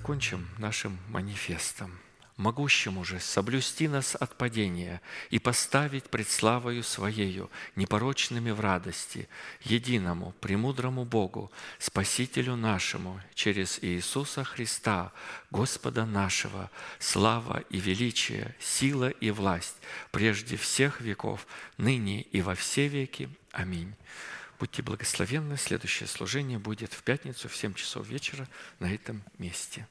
Закончим 0.05 0.47
нашим 0.59 0.98
манифестом. 1.09 1.98
Могущему 2.36 3.05
же 3.05 3.20
соблюсти 3.20 3.89
нас 3.89 4.14
от 4.14 4.36
падения 4.36 5.01
и 5.31 5.39
поставить 5.39 6.10
пред 6.10 6.28
славою 6.28 6.82
Своею, 6.82 7.51
непорочными 7.74 8.51
в 8.51 8.60
радости, 8.60 9.31
единому, 9.62 10.35
премудрому 10.43 11.06
Богу, 11.06 11.51
Спасителю 11.78 12.55
нашему, 12.55 13.18
через 13.35 13.78
Иисуса 13.81 14.44
Христа, 14.44 15.10
Господа 15.51 16.05
нашего, 16.05 16.70
слава 16.98 17.64
и 17.70 17.81
величие, 17.81 18.55
сила 18.60 19.09
и 19.09 19.31
власть, 19.31 19.76
прежде 20.10 20.59
всех 20.59 21.01
веков, 21.01 21.47
ныне 21.78 22.20
и 22.20 22.43
во 22.43 22.55
все 22.55 22.89
веки. 22.89 23.31
Аминь. 23.52 23.94
Будьте 24.59 24.82
благословенны. 24.82 25.56
Следующее 25.56 26.09
служение 26.09 26.59
будет 26.59 26.93
в 26.93 27.02
пятницу 27.02 27.48
в 27.48 27.56
7 27.56 27.72
часов 27.72 28.06
вечера 28.06 28.47
на 28.81 28.93
этом 28.93 29.22
месте. 29.39 29.86